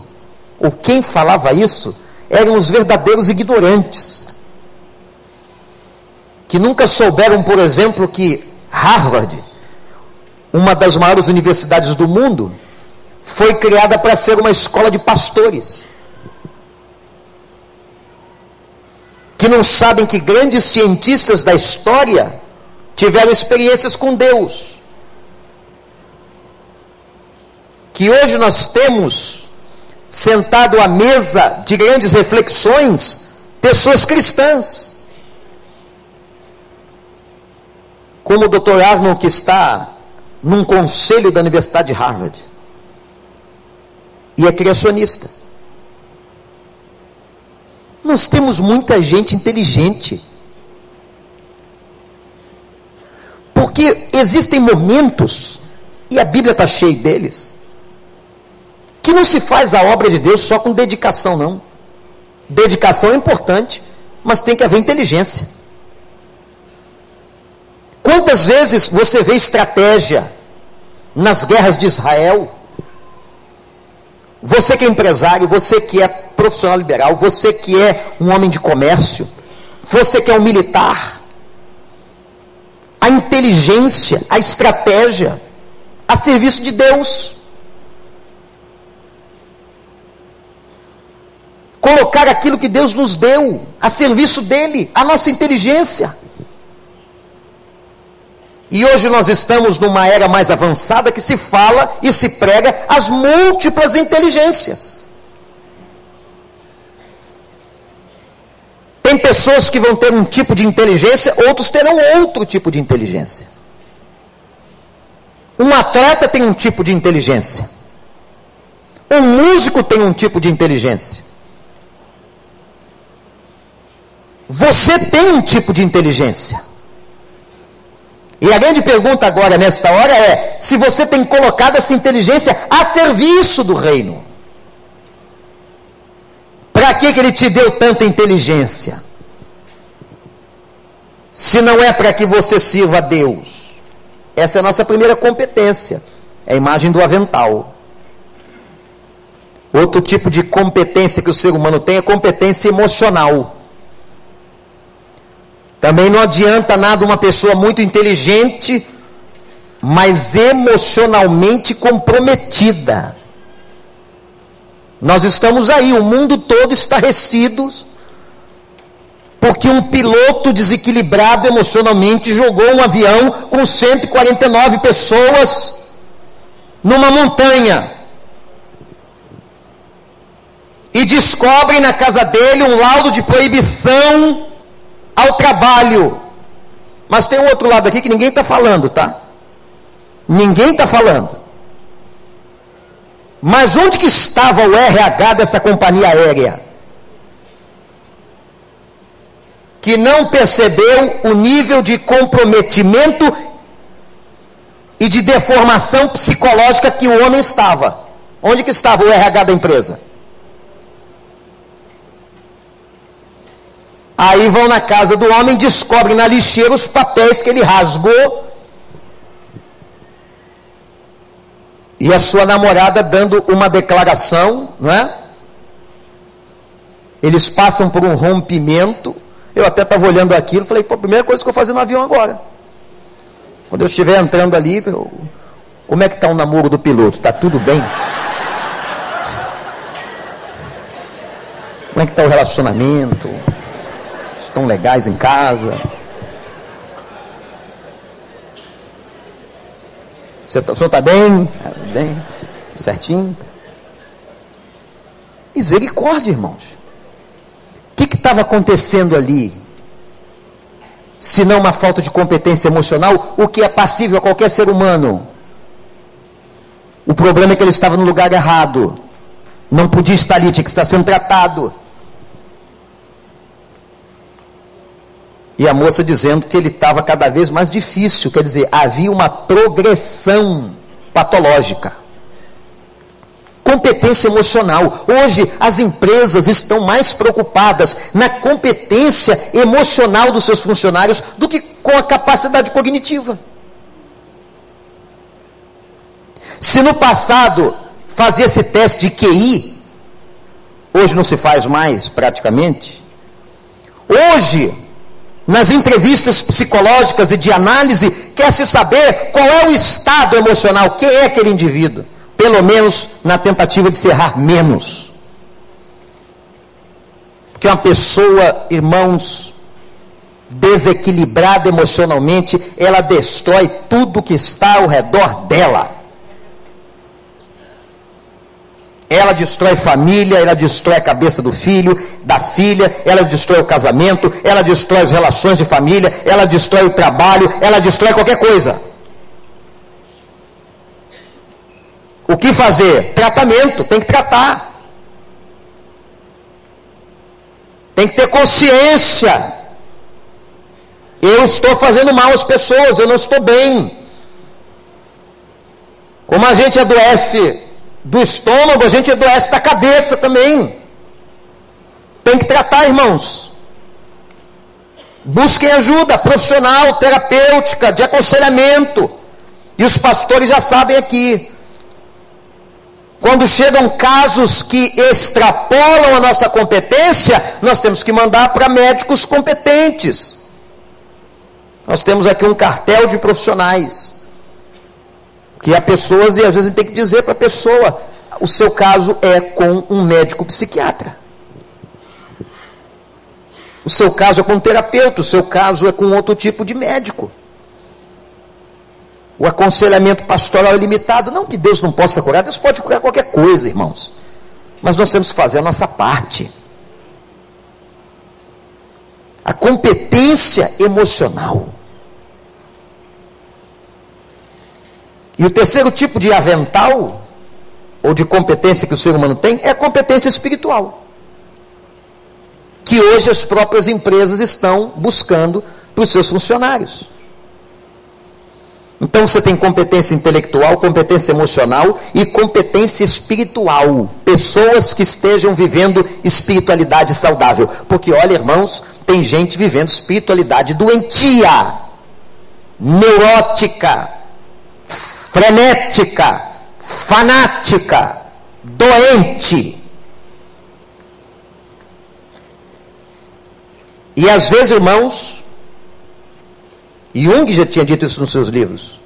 ou 0.58 0.70
quem 0.72 1.02
falava 1.02 1.52
isso, 1.52 1.94
eram 2.28 2.56
os 2.56 2.70
verdadeiros 2.70 3.28
ignorantes. 3.28 4.26
Que 6.48 6.58
nunca 6.58 6.86
souberam, 6.86 7.42
por 7.42 7.58
exemplo, 7.58 8.08
que 8.08 8.48
Harvard, 8.70 9.42
uma 10.52 10.74
das 10.74 10.96
maiores 10.96 11.28
universidades 11.28 11.94
do 11.94 12.08
mundo, 12.08 12.52
foi 13.22 13.54
criada 13.54 13.98
para 13.98 14.16
ser 14.16 14.38
uma 14.38 14.50
escola 14.50 14.90
de 14.90 14.98
pastores. 14.98 15.84
Que 19.38 19.48
não 19.48 19.62
sabem 19.62 20.06
que 20.06 20.18
grandes 20.18 20.64
cientistas 20.64 21.42
da 21.42 21.54
história 21.54 22.40
tiveram 22.96 23.30
experiências 23.30 23.96
com 23.96 24.14
Deus. 24.14 24.79
Que 28.00 28.08
hoje 28.08 28.38
nós 28.38 28.64
temos 28.64 29.46
sentado 30.08 30.80
à 30.80 30.88
mesa 30.88 31.62
de 31.66 31.76
grandes 31.76 32.12
reflexões 32.12 33.28
pessoas 33.60 34.06
cristãs. 34.06 34.96
Como 38.24 38.46
o 38.46 38.48
Dr. 38.48 38.80
Arnold, 38.80 39.20
que 39.20 39.26
está 39.26 39.98
num 40.42 40.64
conselho 40.64 41.30
da 41.30 41.40
Universidade 41.40 41.88
de 41.88 41.92
Harvard 41.92 42.38
e 44.38 44.46
é 44.46 44.52
criacionista. 44.52 45.28
Nós 48.02 48.26
temos 48.26 48.58
muita 48.58 49.02
gente 49.02 49.36
inteligente. 49.36 50.24
Porque 53.52 54.08
existem 54.10 54.58
momentos, 54.58 55.60
e 56.10 56.18
a 56.18 56.24
Bíblia 56.24 56.52
está 56.52 56.66
cheia 56.66 56.96
deles, 56.96 57.59
que 59.02 59.12
não 59.12 59.24
se 59.24 59.40
faz 59.40 59.74
a 59.74 59.82
obra 59.82 60.10
de 60.10 60.18
Deus 60.18 60.40
só 60.40 60.58
com 60.58 60.72
dedicação, 60.72 61.36
não. 61.36 61.62
Dedicação 62.48 63.12
é 63.12 63.16
importante, 63.16 63.82
mas 64.22 64.40
tem 64.40 64.56
que 64.56 64.64
haver 64.64 64.78
inteligência. 64.78 65.48
Quantas 68.02 68.46
vezes 68.46 68.88
você 68.88 69.22
vê 69.22 69.34
estratégia 69.34 70.30
nas 71.14 71.44
guerras 71.44 71.76
de 71.76 71.86
Israel? 71.86 72.54
Você 74.42 74.76
que 74.76 74.84
é 74.84 74.88
empresário, 74.88 75.46
você 75.46 75.80
que 75.80 76.02
é 76.02 76.08
profissional 76.08 76.78
liberal, 76.78 77.16
você 77.16 77.52
que 77.52 77.80
é 77.80 78.14
um 78.20 78.30
homem 78.30 78.48
de 78.48 78.58
comércio, 78.58 79.28
você 79.82 80.20
que 80.20 80.30
é 80.30 80.34
um 80.34 80.40
militar, 80.40 81.20
a 83.00 83.08
inteligência, 83.08 84.22
a 84.28 84.38
estratégia, 84.38 85.40
a 86.06 86.16
serviço 86.16 86.62
de 86.62 86.72
Deus. 86.72 87.36
Colocar 91.80 92.28
aquilo 92.28 92.58
que 92.58 92.68
Deus 92.68 92.92
nos 92.92 93.14
deu 93.14 93.66
a 93.80 93.88
serviço 93.88 94.42
dele, 94.42 94.90
a 94.94 95.04
nossa 95.04 95.30
inteligência. 95.30 96.16
E 98.70 98.84
hoje 98.84 99.08
nós 99.08 99.28
estamos 99.28 99.78
numa 99.78 100.06
era 100.06 100.28
mais 100.28 100.50
avançada 100.50 101.10
que 101.10 101.20
se 101.20 101.36
fala 101.36 101.98
e 102.02 102.12
se 102.12 102.28
prega 102.30 102.84
as 102.88 103.08
múltiplas 103.08 103.96
inteligências. 103.96 105.00
Tem 109.02 109.18
pessoas 109.18 109.70
que 109.70 109.80
vão 109.80 109.96
ter 109.96 110.12
um 110.12 110.22
tipo 110.22 110.54
de 110.54 110.64
inteligência, 110.64 111.34
outros 111.48 111.68
terão 111.68 111.96
outro 112.20 112.44
tipo 112.44 112.70
de 112.70 112.78
inteligência. 112.78 113.48
Um 115.58 115.74
atleta 115.74 116.28
tem 116.28 116.42
um 116.42 116.52
tipo 116.52 116.84
de 116.84 116.92
inteligência. 116.92 117.68
Um 119.10 119.20
músico 119.20 119.82
tem 119.82 120.00
um 120.00 120.12
tipo 120.12 120.40
de 120.40 120.48
inteligência. 120.48 121.29
Você 124.52 124.98
tem 124.98 125.30
um 125.30 125.40
tipo 125.40 125.72
de 125.72 125.80
inteligência. 125.80 126.60
E 128.40 128.52
a 128.52 128.58
grande 128.58 128.82
pergunta 128.82 129.24
agora, 129.24 129.56
nesta 129.56 129.92
hora, 129.92 130.12
é: 130.12 130.56
se 130.58 130.76
você 130.76 131.06
tem 131.06 131.24
colocado 131.24 131.76
essa 131.76 131.94
inteligência 131.94 132.56
a 132.68 132.84
serviço 132.84 133.62
do 133.62 133.74
reino. 133.74 134.24
Para 136.72 136.94
que, 136.94 137.12
que 137.12 137.20
ele 137.20 137.30
te 137.30 137.48
deu 137.48 137.70
tanta 137.70 138.04
inteligência? 138.04 139.00
Se 141.32 141.62
não 141.62 141.80
é 141.80 141.92
para 141.92 142.12
que 142.12 142.26
você 142.26 142.58
sirva 142.58 142.98
a 142.98 143.00
Deus. 143.00 143.76
Essa 144.34 144.58
é 144.58 144.60
a 144.60 144.62
nossa 144.62 144.84
primeira 144.84 145.14
competência. 145.14 146.02
É 146.44 146.54
a 146.54 146.56
imagem 146.56 146.90
do 146.90 147.00
avental. 147.00 147.72
Outro 149.72 150.00
tipo 150.00 150.28
de 150.28 150.42
competência 150.42 151.22
que 151.22 151.30
o 151.30 151.34
ser 151.34 151.50
humano 151.50 151.78
tem 151.78 151.98
é 151.98 152.02
competência 152.02 152.68
emocional. 152.68 153.59
Também 155.80 156.10
não 156.10 156.20
adianta 156.20 156.76
nada 156.76 157.04
uma 157.04 157.16
pessoa 157.16 157.54
muito 157.54 157.80
inteligente, 157.80 158.86
mas 159.80 160.34
emocionalmente 160.34 161.74
comprometida. 161.74 163.16
Nós 165.00 165.24
estamos 165.24 165.70
aí, 165.70 165.94
o 165.94 166.02
mundo 166.04 166.36
todo 166.36 166.74
estarrecido, 166.74 167.72
porque 169.40 169.66
um 169.66 169.84
piloto 169.84 170.52
desequilibrado 170.52 171.48
emocionalmente 171.48 172.34
jogou 172.34 172.74
um 172.74 172.82
avião 172.82 173.30
com 173.48 173.64
149 173.64 174.80
pessoas 174.80 175.76
numa 176.84 177.10
montanha. 177.10 177.90
E 180.92 181.06
descobrem 181.06 181.80
na 181.80 181.94
casa 181.94 182.22
dele 182.22 182.64
um 182.64 182.78
laudo 182.78 183.10
de 183.10 183.22
proibição 183.22 184.49
ao 185.22 185.34
trabalho. 185.34 186.20
Mas 187.08 187.26
tem 187.26 187.38
um 187.40 187.48
outro 187.48 187.68
lado 187.68 187.88
aqui 187.88 188.00
que 188.00 188.08
ninguém 188.08 188.28
está 188.28 188.44
falando, 188.44 188.88
tá? 188.88 189.16
Ninguém 190.28 190.70
está 190.70 190.86
falando. 190.86 191.40
Mas 193.42 193.76
onde 193.76 193.98
que 193.98 194.06
estava 194.06 194.66
o 194.66 194.74
RH 194.74 195.34
dessa 195.34 195.58
companhia 195.58 196.08
aérea? 196.08 196.60
Que 199.80 199.96
não 199.96 200.26
percebeu 200.26 201.20
o 201.24 201.32
nível 201.32 201.80
de 201.82 201.98
comprometimento 201.98 203.34
e 205.00 205.08
de 205.08 205.22
deformação 205.22 206.08
psicológica 206.08 206.90
que 206.90 207.08
o 207.08 207.24
homem 207.24 207.40
estava. 207.40 207.98
Onde 208.42 208.62
que 208.62 208.70
estava 208.70 209.02
o 209.02 209.10
RH 209.10 209.44
da 209.44 209.52
empresa? 209.52 210.09
Aí 214.22 214.50
vão 214.50 214.68
na 214.68 214.82
casa 214.82 215.16
do 215.16 215.32
homem, 215.32 215.56
descobrem 215.56 216.14
na 216.14 216.26
lixeira 216.26 216.74
os 216.74 216.86
papéis 216.86 217.40
que 217.40 217.48
ele 217.48 217.62
rasgou 217.62 218.52
e 221.98 222.12
a 222.12 222.20
sua 222.20 222.44
namorada 222.44 223.02
dando 223.02 223.42
uma 223.48 223.70
declaração, 223.70 224.74
não 224.78 224.92
é? 224.92 225.10
Eles 227.22 227.48
passam 227.48 227.88
por 227.88 228.04
um 228.04 228.14
rompimento. 228.14 229.16
Eu 229.56 229.64
até 229.64 229.80
estava 229.80 230.06
olhando 230.06 230.34
aquilo, 230.34 230.66
falei, 230.66 230.82
pô, 230.82 230.98
primeira 230.98 231.24
coisa 231.24 231.42
que 231.42 231.48
eu 231.48 231.54
vou 231.54 231.58
fazer 231.58 231.72
no 231.72 231.80
avião 231.80 232.02
agora. 232.02 232.38
Quando 233.70 233.80
eu 233.80 233.86
estiver 233.86 234.20
entrando 234.20 234.54
ali, 234.54 234.82
eu, 234.84 235.10
como 235.86 236.02
é 236.02 236.10
que 236.10 236.16
está 236.16 236.28
o 236.28 236.34
namoro 236.34 236.68
do 236.68 236.78
piloto? 236.78 237.16
Está 237.16 237.32
tudo 237.32 237.58
bem? 237.58 237.82
Como 241.94 242.02
é 242.02 242.04
que 242.04 242.12
está 242.12 242.22
o 242.22 242.28
relacionamento? 242.28 243.30
Estão 244.50 244.66
legais 244.66 245.06
em 245.06 245.14
casa? 245.14 245.80
Você 250.44 250.60
tá, 250.60 250.72
o 250.72 250.76
senhor 250.76 250.86
está 250.86 251.00
bem? 251.00 251.46
Tá 251.46 251.70
bem? 251.94 252.20
Certinho? 252.74 253.36
Misericórdia, 255.54 256.32
irmãos. 256.32 256.76
O 257.92 257.94
que 257.94 258.16
estava 258.16 258.40
acontecendo 258.40 259.14
ali? 259.14 259.52
Se 261.16 261.44
não 261.44 261.60
uma 261.60 261.72
falta 261.72 262.02
de 262.02 262.10
competência 262.10 262.66
emocional, 262.66 263.34
o 263.36 263.46
que 263.46 263.62
é 263.62 263.68
passível 263.68 264.18
a 264.18 264.20
qualquer 264.20 264.50
ser 264.50 264.68
humano. 264.68 265.28
O 267.06 267.14
problema 267.14 267.52
é 267.52 267.56
que 267.56 267.62
ele 267.62 267.70
estava 267.70 267.96
no 267.96 268.04
lugar 268.04 268.32
errado. 268.32 268.98
Não 269.70 269.88
podia 269.88 270.16
estar 270.16 270.34
ali, 270.34 270.50
tinha 270.50 270.64
que 270.64 270.70
estar 270.70 270.84
sendo 270.84 271.04
tratado. 271.04 271.72
E 275.60 275.68
a 275.68 275.74
moça 275.74 276.02
dizendo 276.02 276.46
que 276.46 276.56
ele 276.56 276.68
estava 276.68 277.02
cada 277.02 277.28
vez 277.28 277.50
mais 277.50 277.68
difícil, 277.68 278.30
quer 278.30 278.42
dizer, 278.42 278.66
havia 278.72 279.12
uma 279.12 279.28
progressão 279.28 280.72
patológica. 281.12 281.92
Competência 283.62 284.28
emocional. 284.28 285.04
Hoje 285.06 285.52
as 285.60 285.78
empresas 285.78 286.46
estão 286.46 286.80
mais 286.80 287.12
preocupadas 287.12 287.94
na 288.14 288.30
competência 288.30 289.50
emocional 289.52 290.32
dos 290.32 290.44
seus 290.44 290.60
funcionários 290.60 291.22
do 291.36 291.46
que 291.46 291.60
com 291.60 291.94
a 291.94 292.02
capacidade 292.02 292.70
cognitiva. 292.70 293.38
Se 296.58 296.80
no 296.80 296.94
passado 296.94 297.76
fazia 298.16 298.46
esse 298.46 298.64
teste 298.64 299.10
de 299.10 299.10
QI, 299.10 299.78
hoje 300.94 301.14
não 301.14 301.22
se 301.22 301.36
faz 301.36 301.66
mais 301.66 302.08
praticamente. 302.08 303.04
Hoje, 304.08 304.88
nas 305.50 305.72
entrevistas 305.72 306.40
psicológicas 306.40 307.32
e 307.32 307.36
de 307.36 307.50
análise, 307.50 308.08
quer 308.36 308.52
se 308.52 308.64
saber 308.64 309.32
qual 309.32 309.44
é 309.44 309.66
o 309.66 309.70
estado 309.72 310.36
emocional, 310.36 310.92
quem 310.92 311.08
é 311.08 311.24
aquele 311.24 311.50
indivíduo, 311.50 312.04
pelo 312.36 312.62
menos 312.62 313.08
na 313.24 313.36
tentativa 313.36 313.90
de 313.90 313.96
se 313.96 314.06
errar 314.06 314.38
menos. 314.38 315.10
Porque 317.52 317.66
uma 317.66 317.76
pessoa, 317.76 318.68
irmãos, 318.70 319.52
desequilibrada 320.48 321.68
emocionalmente, 321.68 322.72
ela 322.76 323.00
destrói 323.00 323.66
tudo 323.88 324.22
que 324.22 324.34
está 324.34 324.74
ao 324.74 324.86
redor 324.86 325.46
dela. 325.46 325.99
Ela 329.10 329.32
destrói 329.32 329.74
família, 329.74 330.38
ela 330.38 330.54
destrói 330.54 330.96
a 330.96 331.00
cabeça 331.00 331.42
do 331.42 331.52
filho, 331.52 332.00
da 332.22 332.38
filha, 332.38 332.94
ela 333.04 333.24
destrói 333.24 333.60
o 333.60 333.64
casamento, 333.64 334.32
ela 334.44 334.62
destrói 334.62 335.00
as 335.00 335.10
relações 335.10 335.58
de 335.58 335.64
família, 335.64 336.12
ela 336.24 336.44
destrói 336.44 336.84
o 336.84 336.90
trabalho, 336.90 337.52
ela 337.60 337.80
destrói 337.80 338.12
qualquer 338.12 338.38
coisa. 338.38 338.80
O 342.28 342.36
que 342.36 342.52
fazer? 342.52 343.12
Tratamento, 343.12 343.82
tem 343.82 343.98
que 343.98 344.06
tratar. 344.06 344.52
Tem 347.96 348.06
que 348.06 348.14
ter 348.14 348.28
consciência. 348.28 349.54
Eu 351.20 351.42
estou 351.42 351.74
fazendo 351.74 352.14
mal 352.14 352.32
às 352.32 352.44
pessoas, 352.44 353.00
eu 353.00 353.08
não 353.08 353.16
estou 353.16 353.40
bem. 353.40 353.98
Como 356.28 356.46
a 356.46 356.54
gente 356.54 356.78
adoece 356.78 357.60
do 358.02 358.22
estômago, 358.22 358.84
a 358.84 358.88
gente 358.88 359.10
adoece 359.10 359.50
da 359.50 359.60
cabeça 359.60 360.16
também. 360.16 360.76
Tem 362.24 362.38
que 362.38 362.46
tratar, 362.46 362.86
irmãos. 362.86 363.52
Busquem 365.24 365.70
ajuda 365.70 366.16
profissional, 366.16 366.94
terapêutica, 366.94 367.92
de 367.92 368.02
aconselhamento. 368.02 369.10
E 369.76 369.84
os 369.84 369.96
pastores 369.98 370.48
já 370.48 370.60
sabem 370.60 370.96
aqui. 370.96 371.50
Quando 373.20 373.46
chegam 373.46 373.88
casos 373.90 374.62
que 374.62 374.94
extrapolam 374.96 376.14
a 376.16 376.20
nossa 376.20 376.48
competência, 376.48 377.42
nós 377.60 377.78
temos 377.78 378.02
que 378.02 378.12
mandar 378.12 378.48
para 378.50 378.68
médicos 378.68 379.26
competentes. 379.26 380.38
Nós 381.86 382.02
temos 382.02 382.26
aqui 382.26 382.46
um 382.46 382.54
cartel 382.54 383.06
de 383.06 383.18
profissionais. 383.18 384.19
Que 385.62 385.74
há 385.74 385.80
pessoas, 385.80 386.36
e 386.36 386.44
às 386.44 386.54
vezes 386.54 386.72
tem 386.72 386.84
que 386.84 386.92
dizer 386.92 387.22
para 387.22 387.32
a 387.32 387.36
pessoa: 387.36 388.00
o 388.40 388.48
seu 388.48 388.70
caso 388.70 389.16
é 389.20 389.40
com 389.40 389.84
um 389.90 390.02
médico 390.02 390.44
psiquiatra. 390.44 391.18
O 393.84 393.90
seu 393.90 394.10
caso 394.10 394.40
é 394.40 394.44
com 394.44 394.54
um 394.54 394.60
terapeuta, 394.60 395.20
o 395.20 395.24
seu 395.24 395.42
caso 395.42 395.86
é 395.86 395.92
com 395.92 396.06
outro 396.12 396.34
tipo 396.34 396.64
de 396.64 396.74
médico. 396.74 397.30
O 399.38 399.46
aconselhamento 399.46 400.24
pastoral 400.24 400.74
é 400.74 400.76
limitado. 400.76 401.30
Não 401.30 401.46
que 401.46 401.56
Deus 401.56 401.80
não 401.80 401.90
possa 401.90 402.20
curar, 402.20 402.42
Deus 402.42 402.58
pode 402.58 402.82
curar 402.82 403.00
qualquer 403.00 403.30
coisa, 403.30 403.68
irmãos. 403.68 404.12
Mas 404.82 404.96
nós 404.96 405.10
temos 405.10 405.30
que 405.30 405.34
fazer 405.34 405.58
a 405.58 405.62
nossa 405.62 405.88
parte. 405.88 406.50
A 409.42 409.54
competência 409.54 410.74
emocional. 410.78 411.68
E 415.40 415.44
o 415.46 415.48
terceiro 415.48 415.90
tipo 415.90 416.20
de 416.20 416.30
avental, 416.30 417.22
ou 418.02 418.12
de 418.12 418.26
competência 418.26 418.86
que 418.86 418.92
o 418.92 418.96
ser 418.96 419.16
humano 419.16 419.34
tem, 419.34 419.58
é 419.62 419.70
a 419.70 419.74
competência 419.74 420.28
espiritual. 420.28 421.06
Que 422.84 423.00
hoje 423.00 423.30
as 423.30 423.42
próprias 423.42 423.88
empresas 423.88 424.38
estão 424.38 424.92
buscando 424.94 425.64
para 425.94 426.04
os 426.04 426.10
seus 426.10 426.28
funcionários. 426.28 427.08
Então 429.00 429.26
você 429.26 429.40
tem 429.40 429.56
competência 429.56 430.14
intelectual, 430.14 430.76
competência 430.76 431.32
emocional 431.32 431.98
e 432.12 432.26
competência 432.26 433.02
espiritual. 433.02 434.10
Pessoas 434.22 434.92
que 434.92 435.02
estejam 435.02 435.54
vivendo 435.54 436.06
espiritualidade 436.22 437.14
saudável. 437.14 437.66
Porque, 437.88 438.12
olha, 438.12 438.34
irmãos, 438.34 438.84
tem 439.06 439.24
gente 439.24 439.56
vivendo 439.56 439.88
espiritualidade 439.88 440.74
doentia, 440.74 441.76
neurótica, 442.78 444.19
frenética, 445.32 446.48
fanática, 446.78 448.20
doente. 448.62 449.76
E 454.16 454.28
às 454.28 454.50
vezes, 454.50 454.72
irmãos, 454.72 455.44
Jung 457.14 457.52
já 457.52 457.64
tinha 457.64 457.84
dito 457.84 458.04
isso 458.04 458.20
nos 458.20 458.32
seus 458.32 458.48
livros, 458.48 459.00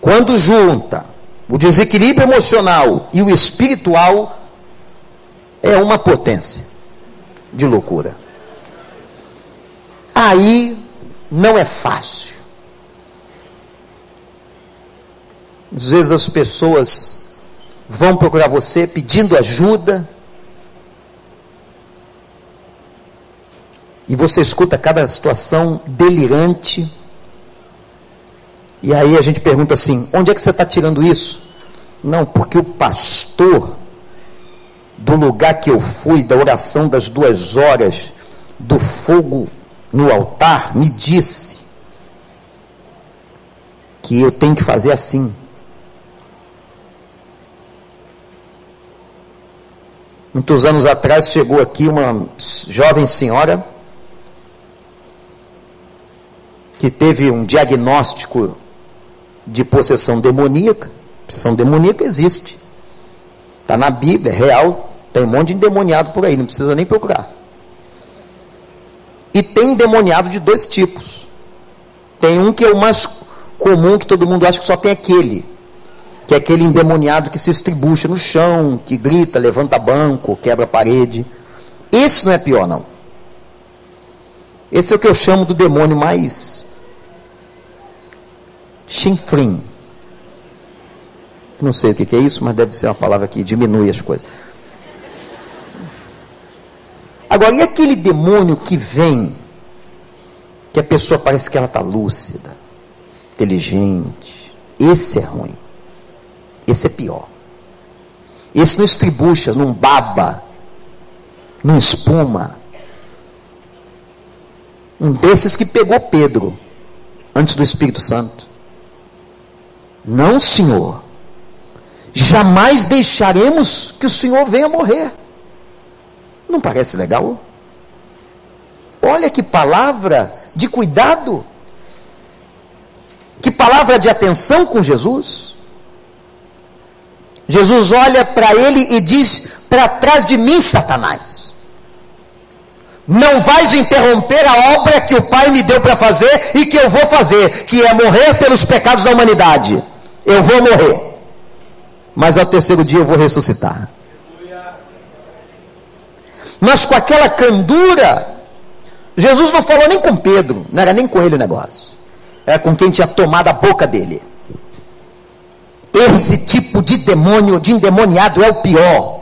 quando 0.00 0.36
junta 0.36 1.04
o 1.48 1.58
desequilíbrio 1.58 2.28
emocional 2.28 3.08
e 3.12 3.20
o 3.22 3.28
espiritual, 3.28 4.38
é 5.62 5.76
uma 5.76 5.98
potência 5.98 6.64
de 7.52 7.66
loucura. 7.66 8.16
Aí 10.14 10.78
não 11.30 11.58
é 11.58 11.64
fácil. 11.64 12.39
Às 15.74 15.90
vezes 15.90 16.10
as 16.10 16.28
pessoas 16.28 17.20
vão 17.88 18.16
procurar 18.16 18.48
você 18.48 18.86
pedindo 18.86 19.36
ajuda. 19.36 20.08
E 24.08 24.16
você 24.16 24.40
escuta 24.40 24.76
cada 24.76 25.06
situação 25.06 25.80
delirante. 25.86 26.92
E 28.82 28.94
aí 28.94 29.16
a 29.16 29.22
gente 29.22 29.40
pergunta 29.40 29.74
assim: 29.74 30.08
onde 30.12 30.30
é 30.30 30.34
que 30.34 30.40
você 30.40 30.50
está 30.50 30.64
tirando 30.64 31.02
isso? 31.02 31.48
Não, 32.02 32.24
porque 32.24 32.58
o 32.58 32.64
pastor, 32.64 33.76
do 34.96 35.16
lugar 35.16 35.54
que 35.60 35.70
eu 35.70 35.78
fui, 35.78 36.22
da 36.22 36.36
oração 36.36 36.88
das 36.88 37.08
duas 37.08 37.56
horas, 37.56 38.12
do 38.58 38.78
fogo 38.78 39.48
no 39.92 40.10
altar, 40.10 40.74
me 40.76 40.88
disse 40.88 41.58
que 44.02 44.20
eu 44.20 44.32
tenho 44.32 44.54
que 44.54 44.64
fazer 44.64 44.92
assim. 44.92 45.32
Muitos 50.32 50.64
anos 50.64 50.86
atrás 50.86 51.28
chegou 51.30 51.60
aqui 51.60 51.88
uma 51.88 52.26
jovem 52.68 53.04
senhora 53.04 53.64
que 56.78 56.90
teve 56.90 57.30
um 57.30 57.44
diagnóstico 57.44 58.56
de 59.46 59.64
possessão 59.64 60.20
demoníaca, 60.20 60.90
Possessão 61.30 61.54
demoníaca 61.54 62.02
existe. 62.02 62.58
Está 63.62 63.76
na 63.76 63.88
Bíblia, 63.88 64.32
é 64.32 64.34
real. 64.34 64.90
Tem 65.12 65.22
um 65.22 65.28
monte 65.28 65.48
de 65.48 65.54
endemoniado 65.54 66.10
por 66.10 66.26
aí, 66.26 66.36
não 66.36 66.44
precisa 66.44 66.74
nem 66.74 66.84
procurar. 66.84 67.32
E 69.32 69.40
tem 69.40 69.70
endemoniado 69.70 70.28
de 70.28 70.40
dois 70.40 70.66
tipos. 70.66 71.28
Tem 72.18 72.40
um 72.40 72.52
que 72.52 72.64
é 72.64 72.68
o 72.68 72.76
mais 72.76 73.08
comum, 73.60 73.96
que 73.96 74.06
todo 74.06 74.26
mundo 74.26 74.44
acha 74.44 74.58
que 74.58 74.64
só 74.64 74.76
tem 74.76 74.90
aquele. 74.90 75.44
Que 76.30 76.34
é 76.34 76.36
aquele 76.36 76.62
endemoniado 76.62 77.28
que 77.28 77.40
se 77.40 77.50
estribucha 77.50 78.06
no 78.06 78.16
chão, 78.16 78.80
que 78.86 78.96
grita, 78.96 79.36
levanta 79.36 79.76
banco, 79.80 80.38
quebra 80.40 80.64
parede. 80.64 81.26
Esse 81.90 82.24
não 82.24 82.30
é 82.30 82.38
pior, 82.38 82.68
não. 82.68 82.86
Esse 84.70 84.92
é 84.92 84.96
o 84.96 84.98
que 85.00 85.08
eu 85.08 85.12
chamo 85.12 85.44
do 85.44 85.52
demônio 85.52 85.96
mais 85.96 86.64
chinfrim. 88.86 89.60
Não 91.60 91.72
sei 91.72 91.90
o 91.90 91.94
que 91.96 92.14
é 92.14 92.20
isso, 92.20 92.44
mas 92.44 92.54
deve 92.54 92.76
ser 92.76 92.86
uma 92.86 92.94
palavra 92.94 93.26
que 93.26 93.42
diminui 93.42 93.90
as 93.90 94.00
coisas. 94.00 94.24
Agora, 97.28 97.52
e 97.56 97.60
aquele 97.60 97.96
demônio 97.96 98.56
que 98.56 98.76
vem, 98.76 99.34
que 100.72 100.78
a 100.78 100.84
pessoa 100.84 101.18
parece 101.18 101.50
que 101.50 101.58
ela 101.58 101.66
está 101.66 101.80
lúcida, 101.80 102.56
inteligente? 103.34 104.54
Esse 104.78 105.18
é 105.18 105.22
ruim. 105.22 105.56
Esse 106.70 106.86
é 106.86 106.90
pior. 106.90 107.26
Esse 108.54 108.78
não 108.78 108.84
estribucha, 108.84 109.52
não 109.52 109.72
baba, 109.72 110.42
não 111.64 111.76
espuma. 111.76 112.56
Um 115.00 115.12
desses 115.12 115.56
que 115.56 115.64
pegou 115.64 115.98
Pedro 115.98 116.56
antes 117.34 117.54
do 117.54 117.62
Espírito 117.62 118.00
Santo. 118.00 118.48
Não, 120.04 120.38
Senhor. 120.38 121.02
Jamais 122.12 122.84
deixaremos 122.84 123.94
que 123.98 124.06
o 124.06 124.10
Senhor 124.10 124.44
venha 124.44 124.68
morrer. 124.68 125.12
Não 126.48 126.60
parece 126.60 126.96
legal? 126.96 127.40
Olha 129.02 129.30
que 129.30 129.42
palavra 129.42 130.34
de 130.54 130.68
cuidado. 130.68 131.44
Que 133.40 133.50
palavra 133.50 133.98
de 133.98 134.08
atenção 134.08 134.66
com 134.66 134.82
Jesus. 134.82 135.56
Jesus 137.50 137.92
olha 137.92 138.24
para 138.24 138.54
ele 138.54 138.96
e 138.96 139.00
diz: 139.00 139.42
Para 139.68 139.86
trás 139.88 140.24
de 140.24 140.38
mim, 140.38 140.60
Satanás. 140.60 141.52
Não 143.06 143.40
vais 143.40 143.74
interromper 143.74 144.46
a 144.46 144.78
obra 144.78 145.00
que 145.00 145.16
o 145.16 145.22
Pai 145.22 145.50
me 145.50 145.62
deu 145.62 145.80
para 145.80 145.96
fazer 145.96 146.52
e 146.54 146.64
que 146.64 146.76
eu 146.76 146.88
vou 146.88 147.04
fazer, 147.06 147.64
que 147.64 147.84
é 147.84 147.92
morrer 147.92 148.34
pelos 148.34 148.64
pecados 148.64 149.04
da 149.04 149.10
humanidade. 149.10 149.82
Eu 150.24 150.42
vou 150.42 150.62
morrer 150.62 151.10
mas 152.14 152.36
ao 152.36 152.46
terceiro 152.46 152.84
dia 152.84 152.98
eu 152.98 153.06
vou 153.06 153.16
ressuscitar. 153.16 153.88
Mas 156.60 156.84
com 156.84 156.94
aquela 156.94 157.30
candura, 157.30 158.28
Jesus 159.16 159.50
não 159.50 159.62
falou 159.62 159.88
nem 159.88 159.98
com 159.98 160.14
Pedro, 160.16 160.66
não 160.70 160.82
era 160.82 160.92
nem 160.92 161.08
com 161.08 161.22
ele 161.22 161.34
o 161.34 161.38
negócio, 161.38 161.94
era 162.44 162.58
com 162.58 162.76
quem 162.76 162.90
tinha 162.90 163.06
tomado 163.06 163.48
a 163.48 163.54
boca 163.54 163.86
dele. 163.86 164.22
Esse 165.92 166.38
tipo 166.38 166.82
de 166.82 166.98
demônio, 166.98 167.60
de 167.60 167.72
endemoniado, 167.72 168.42
é 168.42 168.48
o 168.48 168.54
pior. 168.54 169.20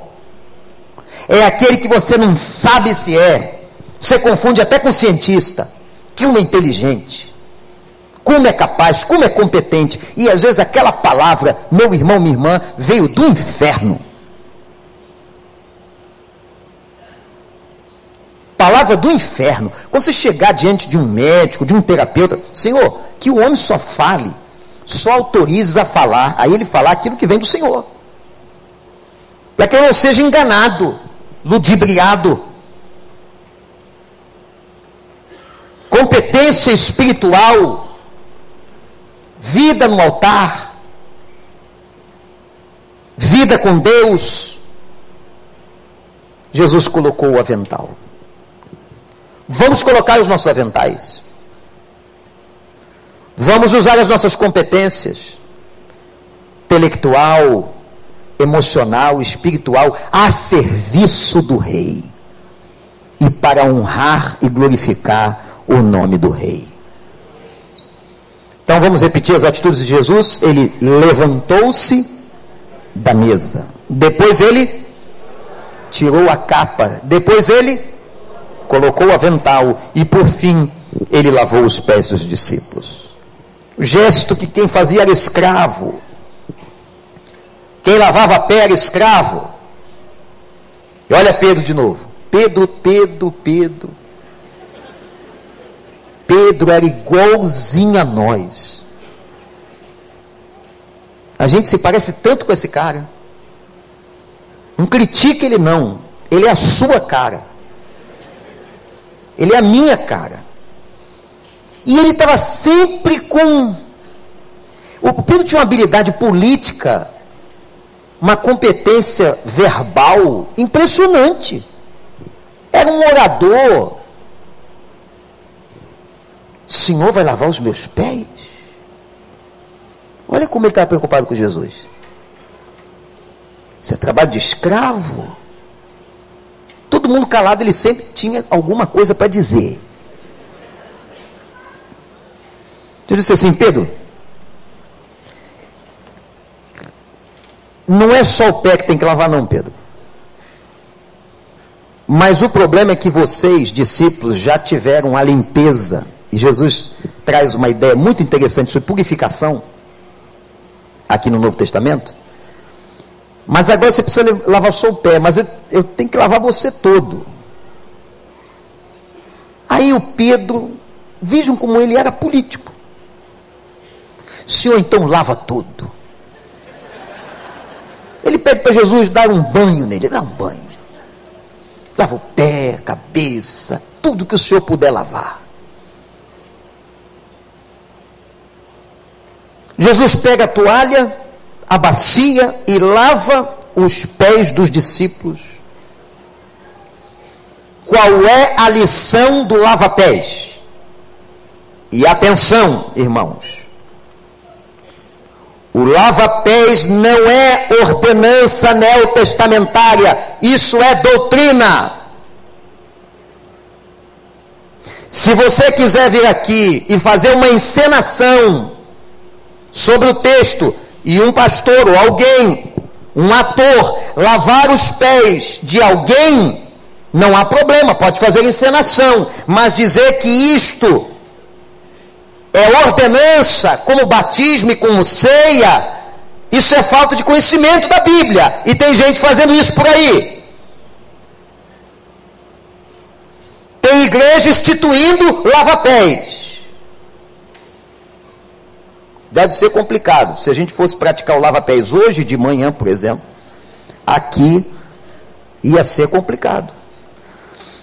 É 1.28 1.44
aquele 1.44 1.78
que 1.78 1.88
você 1.88 2.16
não 2.16 2.34
sabe 2.34 2.94
se 2.94 3.16
é. 3.16 3.64
Você 3.98 4.18
confunde 4.18 4.60
até 4.60 4.78
com 4.78 4.92
cientista, 4.92 5.70
que 6.14 6.26
um 6.26 6.36
é 6.36 6.40
inteligente 6.40 7.28
como 8.28 8.46
é 8.46 8.52
capaz, 8.52 9.04
como 9.04 9.24
é 9.24 9.28
competente. 9.30 9.98
E 10.14 10.28
às 10.28 10.42
vezes 10.42 10.58
aquela 10.58 10.92
palavra, 10.92 11.56
meu 11.70 11.94
irmão, 11.94 12.20
minha 12.20 12.34
irmã, 12.34 12.60
veio 12.76 13.08
do 13.08 13.26
inferno. 13.26 13.98
Palavra 18.54 18.98
do 18.98 19.10
inferno. 19.10 19.72
Quando 19.90 20.02
você 20.02 20.12
chegar 20.12 20.52
diante 20.52 20.90
de 20.90 20.98
um 20.98 21.06
médico, 21.06 21.64
de 21.64 21.72
um 21.72 21.80
terapeuta, 21.80 22.38
Senhor, 22.52 23.00
que 23.18 23.30
o 23.30 23.38
homem 23.38 23.56
só 23.56 23.78
fale, 23.78 24.30
só 24.88 25.12
autorize 25.12 25.78
a 25.78 25.84
falar, 25.84 26.34
a 26.38 26.48
ele 26.48 26.64
falar 26.64 26.92
aquilo 26.92 27.16
que 27.16 27.26
vem 27.26 27.38
do 27.38 27.44
Senhor. 27.44 27.84
Para 29.54 29.68
que 29.68 29.76
eu 29.76 29.82
não 29.82 29.92
seja 29.92 30.22
enganado, 30.22 30.98
ludibriado. 31.44 32.42
Competência 35.90 36.72
espiritual 36.72 37.98
vida 39.38 39.86
no 39.86 40.00
altar, 40.00 40.74
vida 43.14 43.58
com 43.58 43.78
Deus. 43.78 44.58
Jesus 46.50 46.88
colocou 46.88 47.32
o 47.32 47.38
avental. 47.38 47.90
Vamos 49.46 49.82
colocar 49.82 50.18
os 50.18 50.26
nossos 50.26 50.46
aventais. 50.46 51.22
Vamos 53.40 53.72
usar 53.72 53.96
as 54.00 54.08
nossas 54.08 54.34
competências 54.34 55.38
intelectual, 56.64 57.72
emocional, 58.36 59.22
espiritual 59.22 59.96
a 60.10 60.30
serviço 60.32 61.40
do 61.40 61.56
rei 61.56 62.02
e 63.20 63.30
para 63.30 63.64
honrar 63.64 64.36
e 64.42 64.48
glorificar 64.48 65.62
o 65.68 65.76
nome 65.76 66.18
do 66.18 66.30
rei. 66.30 66.66
Então 68.64 68.80
vamos 68.80 69.02
repetir 69.02 69.34
as 69.34 69.44
atitudes 69.44 69.80
de 69.80 69.86
Jesus. 69.86 70.40
Ele 70.42 70.74
levantou-se 70.80 72.10
da 72.94 73.14
mesa. 73.14 73.66
Depois 73.88 74.40
ele 74.40 74.84
tirou 75.90 76.28
a 76.28 76.36
capa. 76.36 77.00
Depois 77.04 77.48
ele 77.48 77.80
colocou 78.66 79.06
o 79.06 79.12
avental. 79.12 79.80
E 79.94 80.04
por 80.04 80.26
fim, 80.26 80.70
ele 81.10 81.30
lavou 81.30 81.62
os 81.62 81.80
pés 81.80 82.08
dos 82.08 82.20
discípulos. 82.28 83.07
O 83.78 83.84
gesto 83.84 84.34
que 84.34 84.46
quem 84.46 84.66
fazia 84.66 85.02
era 85.02 85.12
escravo. 85.12 86.00
Quem 87.82 87.96
lavava 87.96 88.34
a 88.34 88.40
pé 88.40 88.64
era 88.64 88.72
escravo. 88.72 89.48
E 91.08 91.14
olha 91.14 91.32
Pedro 91.32 91.62
de 91.62 91.72
novo. 91.72 92.08
Pedro, 92.28 92.66
Pedro, 92.66 93.30
Pedro. 93.30 93.90
Pedro 96.26 96.72
era 96.72 96.84
igualzinho 96.84 97.98
a 98.00 98.04
nós. 98.04 98.84
A 101.38 101.46
gente 101.46 101.68
se 101.68 101.78
parece 101.78 102.14
tanto 102.14 102.44
com 102.44 102.52
esse 102.52 102.68
cara. 102.68 103.08
Não 104.76 104.86
critique 104.86 105.46
ele 105.46 105.56
não. 105.56 106.00
Ele 106.30 106.46
é 106.46 106.50
a 106.50 106.56
sua 106.56 107.00
cara. 107.00 107.44
Ele 109.38 109.54
é 109.54 109.58
a 109.58 109.62
minha 109.62 109.96
cara. 109.96 110.47
E 111.88 111.98
ele 111.98 112.10
estava 112.10 112.36
sempre 112.36 113.18
com. 113.18 113.74
O 115.00 115.22
Pedro 115.22 115.44
tinha 115.44 115.58
uma 115.58 115.64
habilidade 115.64 116.12
política, 116.12 117.08
uma 118.20 118.36
competência 118.36 119.38
verbal 119.42 120.50
impressionante. 120.58 121.66
Era 122.70 122.92
um 122.92 122.98
orador, 122.98 123.96
Senhor 126.66 127.10
vai 127.10 127.24
lavar 127.24 127.48
os 127.48 127.58
meus 127.58 127.86
pés? 127.86 128.26
Olha 130.28 130.46
como 130.46 130.66
ele 130.66 130.72
estava 130.72 130.86
preocupado 130.86 131.26
com 131.26 131.34
Jesus. 131.34 131.88
Isso 133.80 133.94
é 133.94 133.96
trabalho 133.96 134.28
de 134.28 134.36
escravo. 134.36 135.34
Todo 136.90 137.08
mundo 137.08 137.26
calado, 137.26 137.62
ele 137.62 137.72
sempre 137.72 138.04
tinha 138.14 138.44
alguma 138.50 138.86
coisa 138.86 139.14
para 139.14 139.26
dizer. 139.26 139.80
Eu 143.08 143.16
disse 143.16 143.32
assim, 143.32 143.52
Pedro, 143.52 143.88
não 147.86 148.14
é 148.14 148.22
só 148.22 148.50
o 148.50 148.54
pé 148.54 148.76
que 148.76 148.86
tem 148.86 148.98
que 148.98 149.04
lavar, 149.04 149.28
não, 149.28 149.46
Pedro. 149.46 149.72
Mas 152.06 152.42
o 152.42 152.48
problema 152.48 152.92
é 152.92 152.96
que 152.96 153.10
vocês, 153.10 153.70
discípulos, 153.70 154.36
já 154.36 154.58
tiveram 154.58 155.16
a 155.16 155.22
limpeza 155.22 156.06
e 156.30 156.36
Jesus 156.36 156.92
traz 157.24 157.54
uma 157.54 157.68
ideia 157.68 157.94
muito 157.94 158.22
interessante 158.22 158.70
sobre 158.70 158.86
purificação, 158.86 159.62
aqui 161.08 161.30
no 161.30 161.38
Novo 161.38 161.56
Testamento. 161.56 162.14
Mas 163.46 163.70
agora 163.70 163.90
você 163.90 164.02
precisa 164.02 164.42
lavar 164.46 164.72
só 164.72 164.90
o 164.90 164.96
pé, 164.96 165.18
mas 165.18 165.38
eu, 165.38 165.46
eu 165.70 165.82
tenho 165.82 166.08
que 166.08 166.18
lavar 166.18 166.38
você 166.40 166.70
todo. 166.70 167.26
Aí 169.66 169.92
o 169.94 170.00
Pedro, 170.00 170.72
vejam 171.20 171.56
como 171.56 171.80
ele 171.80 171.96
era 171.96 172.12
político. 172.12 172.72
Senhor, 174.48 174.78
então 174.78 175.06
lava 175.06 175.36
tudo. 175.36 175.92
Ele 178.24 178.38
pede 178.38 178.60
para 178.60 178.72
Jesus 178.72 179.10
dar 179.10 179.30
um 179.30 179.42
banho 179.42 179.86
nele, 179.86 180.08
dá 180.08 180.22
um 180.22 180.26
banho. 180.26 180.66
Lava 181.96 182.14
o 182.14 182.18
pé, 182.18 182.76
a 182.78 182.82
cabeça, 182.82 183.82
tudo 184.00 184.24
que 184.24 184.34
o 184.34 184.38
Senhor 184.38 184.62
puder 184.62 184.90
lavar. 184.90 185.42
Jesus 189.78 190.16
pega 190.16 190.44
a 190.44 190.48
toalha, 190.48 191.14
a 191.68 191.76
bacia 191.76 192.58
e 192.66 192.78
lava 192.78 193.54
os 193.74 194.06
pés 194.06 194.50
dos 194.50 194.70
discípulos. 194.70 195.40
Qual 197.84 198.26
é 198.26 198.54
a 198.56 198.68
lição 198.70 199.44
do 199.44 199.56
lava-pés? 199.56 200.58
E 201.92 202.06
atenção, 202.06 202.92
irmãos. 202.96 203.57
O 205.78 205.84
lava-pés 205.84 206.86
não 206.86 207.30
é 207.30 207.68
ordenança 207.82 208.74
neotestamentária, 208.74 210.18
isso 210.42 210.82
é 210.82 210.96
doutrina. 210.96 211.92
Se 215.08 215.32
você 215.34 215.70
quiser 215.70 216.10
vir 216.10 216.26
aqui 216.26 216.84
e 216.88 216.98
fazer 216.98 217.30
uma 217.30 217.46
encenação 217.50 218.72
sobre 219.70 220.08
o 220.08 220.14
texto 220.14 220.74
e 221.04 221.20
um 221.20 221.30
pastor 221.30 221.88
ou 221.88 221.96
alguém, 221.96 222.72
um 223.14 223.32
ator, 223.32 224.00
lavar 224.16 224.70
os 224.70 224.90
pés 224.90 225.60
de 225.62 225.80
alguém, 225.80 226.60
não 227.12 227.36
há 227.36 227.44
problema, 227.44 227.94
pode 227.94 228.18
fazer 228.18 228.42
encenação, 228.42 229.28
mas 229.46 229.72
dizer 229.72 230.14
que 230.14 230.28
isto 230.28 231.06
é 232.52 232.86
ordenança, 232.86 233.76
como 233.78 234.06
batismo 234.06 234.70
e 234.70 234.76
como 234.76 235.04
ceia, 235.04 235.98
isso 236.50 236.74
é 236.74 236.82
falta 236.82 237.14
de 237.14 237.24
conhecimento 237.24 237.88
da 237.88 238.00
Bíblia, 238.00 238.62
e 238.64 238.74
tem 238.74 238.94
gente 238.94 239.20
fazendo 239.20 239.52
isso 239.52 239.74
por 239.74 239.86
aí. 239.86 240.38
Tem 243.80 244.02
igreja 244.02 244.50
instituindo 244.50 245.48
lava-pés. 245.48 246.60
Deve 249.30 249.54
ser 249.54 249.70
complicado. 249.70 250.38
Se 250.38 250.50
a 250.50 250.54
gente 250.54 250.72
fosse 250.72 250.96
praticar 250.96 251.36
o 251.36 251.40
lava-pés 251.40 251.92
hoje 251.92 252.24
de 252.24 252.36
manhã, 252.36 252.72
por 252.72 252.88
exemplo, 252.88 253.22
aqui 254.06 254.64
ia 255.62 255.84
ser 255.84 256.08
complicado. 256.08 256.72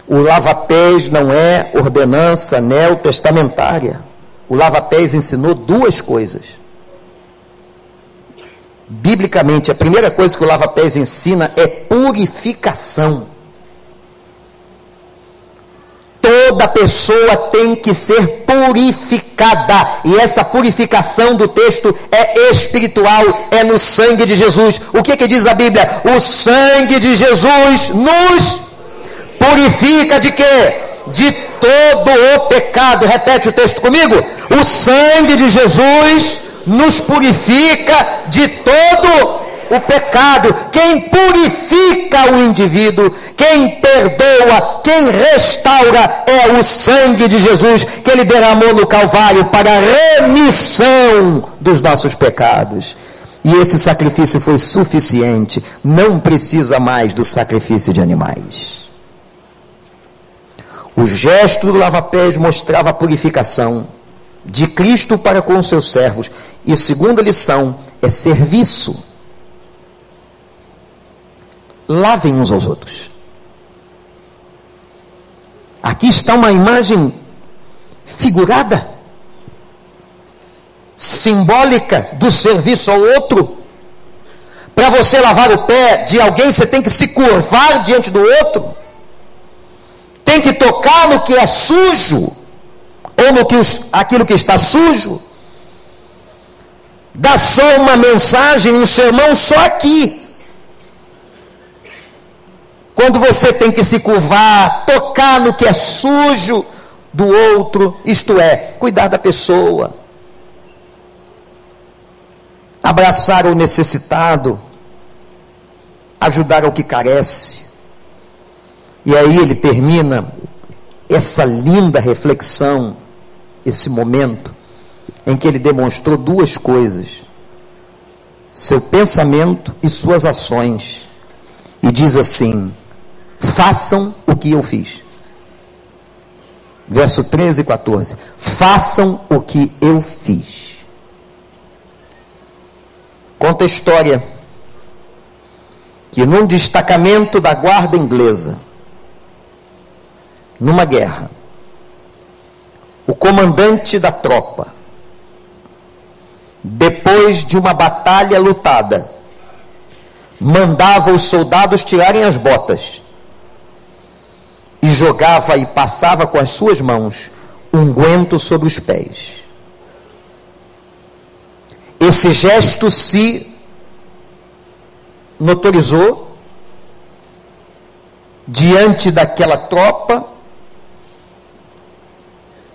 O 0.07 0.19
lava-pés 0.19 1.07
não 1.07 1.31
é 1.31 1.71
ordenança 1.73 2.61
neotestamentária. 2.61 4.04
O 4.47 4.55
lava-pés 4.55 5.13
ensinou 5.13 5.53
duas 5.53 6.01
coisas. 6.01 6.59
Biblicamente, 8.87 9.71
a 9.71 9.75
primeira 9.75 10.11
coisa 10.11 10.37
que 10.37 10.43
o 10.43 10.47
lava-pés 10.47 10.95
ensina 10.95 11.51
é 11.55 11.65
purificação 11.65 13.27
toda 16.25 16.67
pessoa 16.67 17.37
tem 17.51 17.75
que 17.75 17.93
ser 17.93 18.43
purificada. 18.47 19.87
E 20.03 20.15
essa 20.17 20.43
purificação 20.43 21.35
do 21.35 21.47
texto 21.47 21.95
é 22.11 22.49
espiritual, 22.49 23.47
é 23.51 23.63
no 23.63 23.77
sangue 23.77 24.25
de 24.25 24.35
Jesus. 24.35 24.81
O 24.93 25.03
que, 25.03 25.15
que 25.15 25.27
diz 25.27 25.45
a 25.45 25.53
Bíblia? 25.53 26.01
O 26.15 26.19
sangue 26.19 26.99
de 26.99 27.15
Jesus 27.15 27.89
nos 27.89 28.61
purifica 29.37 30.19
de 30.19 30.31
quê? 30.31 30.84
De 31.07 31.31
todo 31.31 32.11
o 32.35 32.39
pecado. 32.47 33.05
Repete 33.05 33.49
o 33.49 33.53
texto 33.53 33.81
comigo. 33.81 34.15
O 34.59 34.63
sangue 34.63 35.35
de 35.35 35.49
Jesus 35.49 36.41
nos 36.65 36.99
purifica 36.99 38.07
de 38.27 38.47
todo 38.47 39.45
o 39.69 39.79
pecado, 39.79 40.53
quem 40.71 41.01
purifica 41.01 42.31
o 42.31 42.37
indivíduo, 42.37 43.11
quem 43.35 43.71
perdoa, 43.71 44.81
quem 44.83 45.09
restaura 45.09 46.23
é 46.27 46.51
o 46.51 46.63
sangue 46.63 47.27
de 47.27 47.39
Jesus 47.39 47.83
que 47.83 48.11
ele 48.11 48.25
derramou 48.25 48.73
no 48.75 48.85
Calvário 48.85 49.45
para 49.45 49.71
a 49.71 50.19
remissão 50.19 51.49
dos 51.59 51.81
nossos 51.81 52.13
pecados. 52.13 52.95
E 53.43 53.55
esse 53.55 53.77
sacrifício 53.77 54.39
foi 54.39 54.57
suficiente, 54.57 55.63
não 55.83 56.19
precisa 56.19 56.79
mais 56.79 57.13
do 57.13 57.23
sacrifício 57.23 57.93
de 57.93 58.01
animais. 58.01 58.84
O 60.95 61.05
gesto 61.05 61.67
do 61.67 61.77
lava-pés 61.77 62.37
mostrava 62.37 62.89
a 62.89 62.93
purificação 62.93 63.87
de 64.43 64.67
Cristo 64.67 65.17
para 65.17 65.41
com 65.41 65.57
os 65.57 65.67
seus 65.67 65.91
servos. 65.91 66.29
E 66.65 66.73
a 66.73 66.77
segunda 66.77 67.21
lição 67.21 67.77
é 68.01 68.09
serviço 68.09 69.03
lavem 71.87 72.33
uns 72.33 72.51
aos 72.51 72.65
outros. 72.65 73.11
Aqui 75.81 76.07
está 76.07 76.33
uma 76.33 76.51
imagem 76.51 77.13
figurada, 78.05 78.87
simbólica 80.95 82.09
do 82.13 82.31
serviço 82.31 82.89
ao 82.89 82.99
outro. 82.99 83.57
Para 84.73 84.89
você 84.89 85.19
lavar 85.19 85.51
o 85.51 85.65
pé 85.65 86.03
de 86.03 86.19
alguém, 86.19 86.51
você 86.51 86.65
tem 86.65 86.81
que 86.81 86.89
se 86.89 87.09
curvar 87.09 87.83
diante 87.83 88.09
do 88.09 88.19
outro, 88.19 88.74
tem 90.35 90.41
que 90.41 90.53
tocar 90.53 91.07
no 91.07 91.21
que 91.21 91.33
é 91.33 91.45
sujo, 91.45 92.35
ou 93.17 93.33
no 93.33 93.45
que 93.45 93.55
aquilo 93.91 94.25
que 94.25 94.33
está 94.33 94.59
sujo. 94.59 95.21
Dá 97.13 97.37
só 97.37 97.77
uma 97.77 97.95
mensagem, 97.95 98.73
um 98.73 98.85
sermão 98.85 99.33
só 99.33 99.57
aqui. 99.65 100.27
Quando 102.93 103.19
você 103.19 103.53
tem 103.53 103.71
que 103.71 103.83
se 103.83 103.99
curvar, 103.99 104.85
tocar 104.85 105.39
no 105.39 105.53
que 105.53 105.65
é 105.65 105.73
sujo 105.73 106.65
do 107.13 107.27
outro, 107.27 107.97
isto 108.03 108.39
é, 108.39 108.57
cuidar 108.79 109.07
da 109.07 109.17
pessoa, 109.17 109.93
abraçar 112.83 113.45
o 113.45 113.55
necessitado, 113.55 114.59
ajudar 116.19 116.65
ao 116.65 116.71
que 116.71 116.83
carece. 116.83 117.64
E 119.05 119.15
aí 119.15 119.37
ele 119.37 119.53
termina 119.53 120.33
essa 121.07 121.45
linda 121.45 121.99
reflexão, 121.99 122.97
esse 123.65 123.89
momento, 123.89 124.53
em 125.25 125.37
que 125.37 125.47
ele 125.47 125.59
demonstrou 125.59 126.17
duas 126.17 126.57
coisas: 126.57 127.23
seu 128.51 128.81
pensamento 128.81 129.75
e 129.83 129.89
suas 129.89 130.25
ações. 130.25 131.07
E 131.83 131.91
diz 131.91 132.15
assim: 132.15 132.73
façam 133.37 134.15
o 134.25 134.35
que 134.35 134.51
eu 134.51 134.63
fiz. 134.63 135.01
Verso 136.87 137.23
13 137.23 137.61
e 137.61 137.63
14. 137.63 138.15
Façam 138.37 139.21
o 139.29 139.41
que 139.41 139.71
eu 139.81 140.01
fiz. 140.01 140.77
Conta 143.37 143.63
a 143.63 143.67
história 143.67 144.23
que 146.11 146.25
num 146.25 146.45
destacamento 146.45 147.41
da 147.41 147.53
guarda 147.53 147.97
inglesa, 147.97 148.57
numa 150.59 150.85
guerra, 150.85 151.29
o 153.07 153.13
comandante 153.13 153.99
da 153.99 154.11
tropa, 154.11 154.73
depois 156.63 157.45
de 157.45 157.57
uma 157.57 157.73
batalha 157.73 158.39
lutada, 158.39 159.09
mandava 160.39 161.11
os 161.11 161.23
soldados 161.23 161.83
tirarem 161.83 162.23
as 162.23 162.37
botas 162.37 163.01
e 164.81 164.87
jogava 164.87 165.57
e 165.57 165.65
passava 165.65 166.27
com 166.27 166.39
as 166.39 166.49
suas 166.49 166.81
mãos 166.81 167.31
unguento 167.73 168.39
sobre 168.39 168.67
os 168.67 168.79
pés. 168.79 169.43
Esse 171.99 172.31
gesto 172.31 172.91
se 172.91 173.55
notorizou 175.39 176.37
diante 178.47 179.11
daquela 179.11 179.57
tropa 179.57 180.34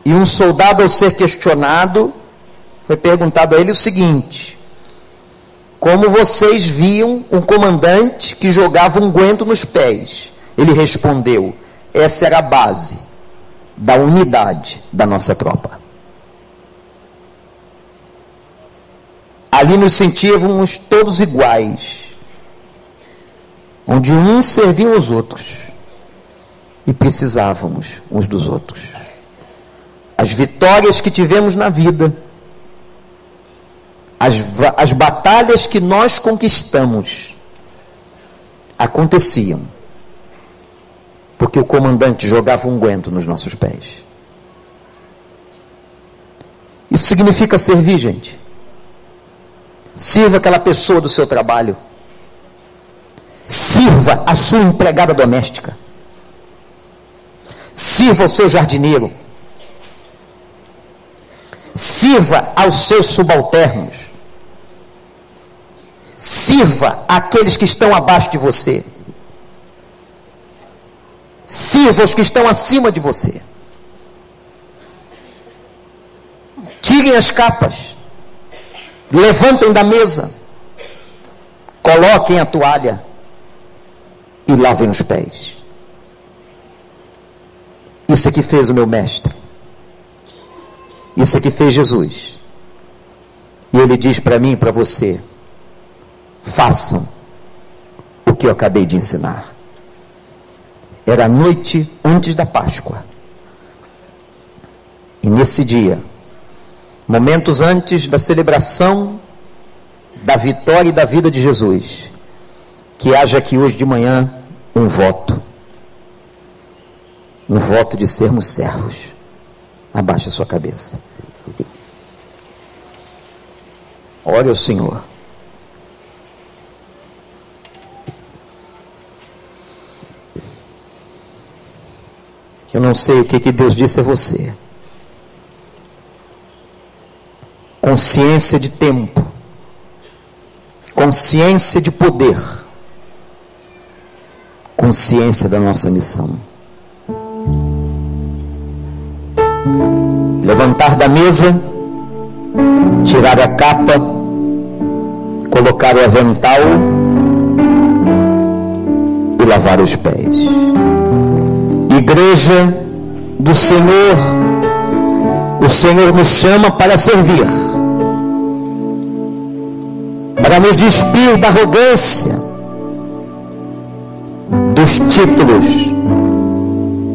e 0.05 0.13
um 0.13 0.25
soldado, 0.25 0.83
ao 0.83 0.89
ser 0.89 1.15
questionado, 1.15 2.13
foi 2.87 2.97
perguntado 2.97 3.57
a 3.57 3.61
ele 3.61 3.71
o 3.71 3.75
seguinte: 3.75 4.59
Como 5.79 6.11
vocês 6.11 6.67
viam 6.67 7.25
um 7.31 7.41
comandante 7.41 8.37
que 8.37 8.51
jogava 8.51 9.01
unguento 9.01 9.45
nos 9.45 9.65
pés? 9.65 10.33
Ele 10.57 10.73
respondeu: 10.73 11.55
essa 11.93 12.27
era 12.27 12.39
a 12.39 12.43
base 12.43 12.99
da 13.77 13.97
unidade 13.97 14.83
da 14.93 15.07
nossa 15.07 15.35
tropa. 15.35 15.81
Ali 19.51 19.77
nos 19.77 19.95
sentíamos 19.95 20.79
todos 20.79 21.21
iguais, 21.21 22.01
onde 23.87 24.13
uns 24.13 24.47
serviam 24.47 24.97
os 24.97 25.11
outros 25.11 25.73
e 26.87 26.93
precisávamos 26.93 28.01
uns 28.11 28.29
dos 28.29 28.47
outros. 28.47 29.00
As 30.21 30.35
vitórias 30.35 31.01
que 31.01 31.11
tivemos 31.11 31.55
na 31.55 31.71
vida, 31.71 32.15
as, 34.19 34.35
as 34.77 34.93
batalhas 34.93 35.67
que 35.67 35.81
nós 35.81 36.19
conquistamos, 36.19 37.35
aconteciam 38.79 39.63
porque 41.39 41.59
o 41.59 41.65
comandante 41.65 42.29
jogava 42.29 42.69
um 42.69 42.79
guento 42.79 43.11
nos 43.11 43.27
nossos 43.27 43.55
pés. 43.55 44.05
Isso 46.91 47.07
significa 47.07 47.57
servir, 47.57 47.99
gente. 47.99 48.39
Sirva 49.95 50.37
aquela 50.37 50.59
pessoa 50.59 51.01
do 51.01 51.09
seu 51.09 51.27
trabalho. 51.27 51.75
Sirva 53.47 54.23
a 54.27 54.35
sua 54.35 54.59
empregada 54.59 55.15
doméstica. 55.15 55.75
Sirva 57.73 58.25
o 58.25 58.29
seu 58.29 58.47
jardineiro. 58.47 59.11
Sirva 61.75 62.53
aos 62.57 62.87
seus 62.87 63.07
subalternos. 63.07 63.95
Sirva 66.17 67.05
aqueles 67.09 67.57
que 67.57 67.65
estão 67.65 67.95
abaixo 67.95 68.31
de 68.31 68.39
você. 68.39 68.85
Sirva 71.43 72.05
os 72.05 72.15
que 72.15 72.21
estão 72.21 72.47
acima 72.47 72.93
de 72.93 73.01
você. 73.01 73.41
Tirem 76.83 77.17
as 77.17 77.31
capas. 77.31 77.97
Levantem 79.11 79.73
da 79.73 79.83
mesa. 79.83 80.31
Coloquem 81.83 82.39
a 82.39 82.47
toalha. 82.47 83.03
E 84.47 84.55
lavem 84.55 84.91
os 84.91 85.01
pés. 85.03 85.55
Isso 88.09 88.29
é 88.29 88.33
que 88.33 88.43
fez 88.43 88.71
o 88.71 88.75
meu 88.75 88.87
mestre. 88.87 89.40
Isso 91.17 91.37
é 91.37 91.41
que 91.41 91.51
fez 91.51 91.75
Jesus. 91.75 92.39
E 93.73 93.79
ele 93.79 93.97
diz 93.97 94.19
para 94.19 94.39
mim 94.39 94.53
e 94.53 94.57
para 94.57 94.71
você: 94.71 95.21
façam 96.43 97.07
o 98.27 98.35
que 98.35 98.47
eu 98.47 98.51
acabei 98.51 98.87
de 98.87 98.97
ensinar. 98.97 99.55
Era 101.07 101.25
a 101.25 101.29
noite 101.29 101.91
antes 102.05 102.35
da 102.35 102.47
Páscoa. 102.47 103.05
E 105.23 105.29
nesse 105.29 105.65
dia, 105.65 106.03
momentos 107.07 107.61
antes 107.61 108.07
da 108.07 108.19
celebração 108.19 109.21
da 110.23 110.37
vitória 110.37 110.89
e 110.89 110.93
da 110.93 111.05
vida 111.05 111.31
de 111.31 111.41
Jesus, 111.41 112.11
que 112.99 113.15
haja 113.15 113.39
aqui 113.39 113.57
hoje 113.57 113.77
de 113.77 113.85
manhã 113.85 114.33
um 114.75 114.87
voto. 114.87 115.43
Um 117.49 117.59
voto 117.59 117.97
de 117.97 118.07
sermos 118.07 118.47
servos. 118.47 119.10
Abaixe 119.93 120.29
a 120.29 120.33
sua 120.33 120.47
cabeça. 120.47 121.01
Ore 124.25 124.49
ao 124.49 124.57
Senhor. 124.57 125.03
Eu 132.73 132.81
não 132.81 132.95
sei 132.95 133.21
o 133.21 133.25
que, 133.25 133.41
que 133.41 133.51
Deus 133.51 133.75
disse 133.75 133.99
a 133.99 134.03
você. 134.03 134.55
Consciência 137.81 138.61
de 138.61 138.69
tempo. 138.69 139.27
Consciência 140.95 141.81
de 141.81 141.91
poder. 141.91 142.39
Consciência 144.77 145.49
da 145.49 145.59
nossa 145.59 145.91
missão. 145.91 146.50
Levantar 150.51 150.97
da 150.97 151.09
mesa, 151.09 151.55
tirar 153.05 153.41
a 153.41 153.49
capa, 153.49 153.95
colocar 155.49 155.95
o 155.95 156.05
avental 156.05 156.61
e 159.41 159.45
lavar 159.45 159.81
os 159.81 159.97
pés 159.97 160.51
igreja 162.01 162.75
do 163.39 163.55
Senhor, 163.55 164.17
o 165.65 165.69
Senhor 165.69 166.13
nos 166.13 166.29
chama 166.29 166.71
para 166.71 166.97
servir, 166.97 167.47
para 170.43 170.59
nos 170.61 170.77
despir 170.77 171.37
da 171.39 171.49
arrogância, 171.49 172.35
dos 174.75 174.99
títulos 175.15 175.95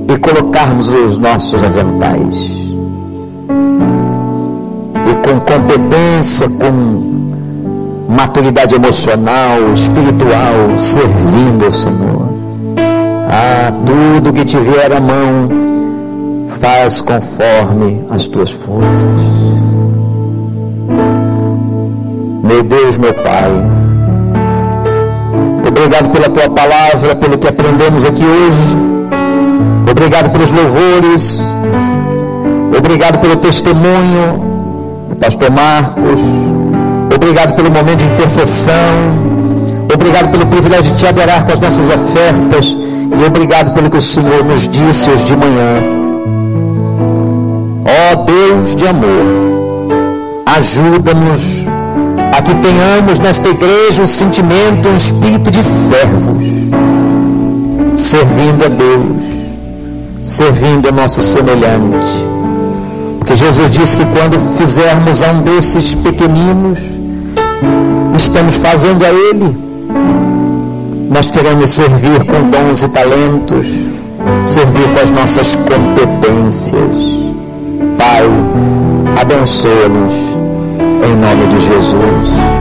e 0.08 0.18
colocarmos 0.20 0.90
os 0.90 1.18
nossos 1.18 1.64
aventais. 1.64 2.65
Com 5.26 5.40
competência, 5.40 6.48
com 6.48 7.26
maturidade 8.08 8.76
emocional, 8.76 9.74
espiritual, 9.74 10.78
servindo 10.78 11.66
ao 11.66 11.72
Senhor. 11.72 12.30
Ah, 13.28 13.74
tudo 13.84 14.32
que 14.32 14.46
te 14.46 14.56
vier 14.60 14.94
à 14.94 15.00
mão, 15.00 15.50
faz 16.60 17.02
conforme 17.02 18.06
as 18.12 18.28
tuas 18.28 18.52
forças. 18.52 19.24
Meu 22.44 22.62
Deus, 22.62 22.96
meu 22.98 23.14
Pai, 23.16 23.52
obrigado 25.68 26.10
pela 26.12 26.30
tua 26.30 26.50
palavra, 26.52 27.16
pelo 27.16 27.40
que 27.40 27.48
aprendemos 27.48 28.06
aqui 28.06 28.24
hoje. 28.24 28.78
Obrigado 29.90 30.30
pelos 30.30 30.52
louvores. 30.52 31.42
Obrigado 32.78 33.20
pelo 33.20 33.38
testemunho 33.38 34.55
do 35.10 35.16
pastor 35.16 35.52
Marcos. 35.52 36.22
Obrigado 37.14 37.56
pelo 37.56 37.72
momento 37.72 37.98
de 37.98 38.06
intercessão. 38.06 38.74
Obrigado 39.94 40.32
pelo 40.32 40.46
privilégio 40.48 40.94
de 40.94 41.00
te 41.00 41.08
adorar 41.08 41.46
com 41.46 41.54
as 41.54 41.60
nossas 41.60 41.88
ofertas 41.88 42.78
e 43.12 43.26
obrigado 43.26 43.74
pelo 43.74 43.90
que 43.90 43.98
o 43.98 44.02
Senhor 44.02 44.44
nos 44.44 44.68
disse 44.68 45.10
hoje 45.10 45.26
de 45.26 45.36
manhã. 45.36 45.82
Ó 47.86 48.14
oh, 48.14 48.24
Deus 48.24 48.76
de 48.76 48.88
amor, 48.88 49.88
ajuda-nos 50.46 51.66
a 52.38 52.42
que 52.42 52.54
tenhamos 52.56 53.20
nesta 53.20 53.48
igreja 53.48 54.02
um 54.02 54.08
sentimento, 54.08 54.90
um 54.90 54.96
espírito 54.96 55.50
de 55.50 55.64
servos, 55.64 56.44
servindo 57.94 58.66
a 58.66 58.68
Deus, 58.68 59.24
servindo 60.24 60.90
a 60.90 60.92
nosso 60.92 61.22
semelhante. 61.22 62.35
Porque 63.26 63.38
Jesus 63.38 63.72
disse 63.72 63.98
que 63.98 64.06
quando 64.06 64.40
fizermos 64.56 65.24
a 65.24 65.32
um 65.32 65.42
desses 65.42 65.96
pequeninos, 65.96 66.78
estamos 68.16 68.56
fazendo 68.56 69.04
a 69.04 69.10
Ele. 69.10 69.58
Nós 71.10 71.32
queremos 71.32 71.72
servir 71.72 72.24
com 72.24 72.52
dons 72.52 72.84
e 72.84 72.90
talentos, 72.90 73.66
servir 74.46 74.88
com 74.94 75.02
as 75.02 75.10
nossas 75.10 75.56
competências. 75.56 76.80
Pai, 77.98 78.30
abençoa-nos 79.20 80.14
em 81.04 81.16
nome 81.16 81.48
de 81.48 81.66
Jesus. 81.66 82.55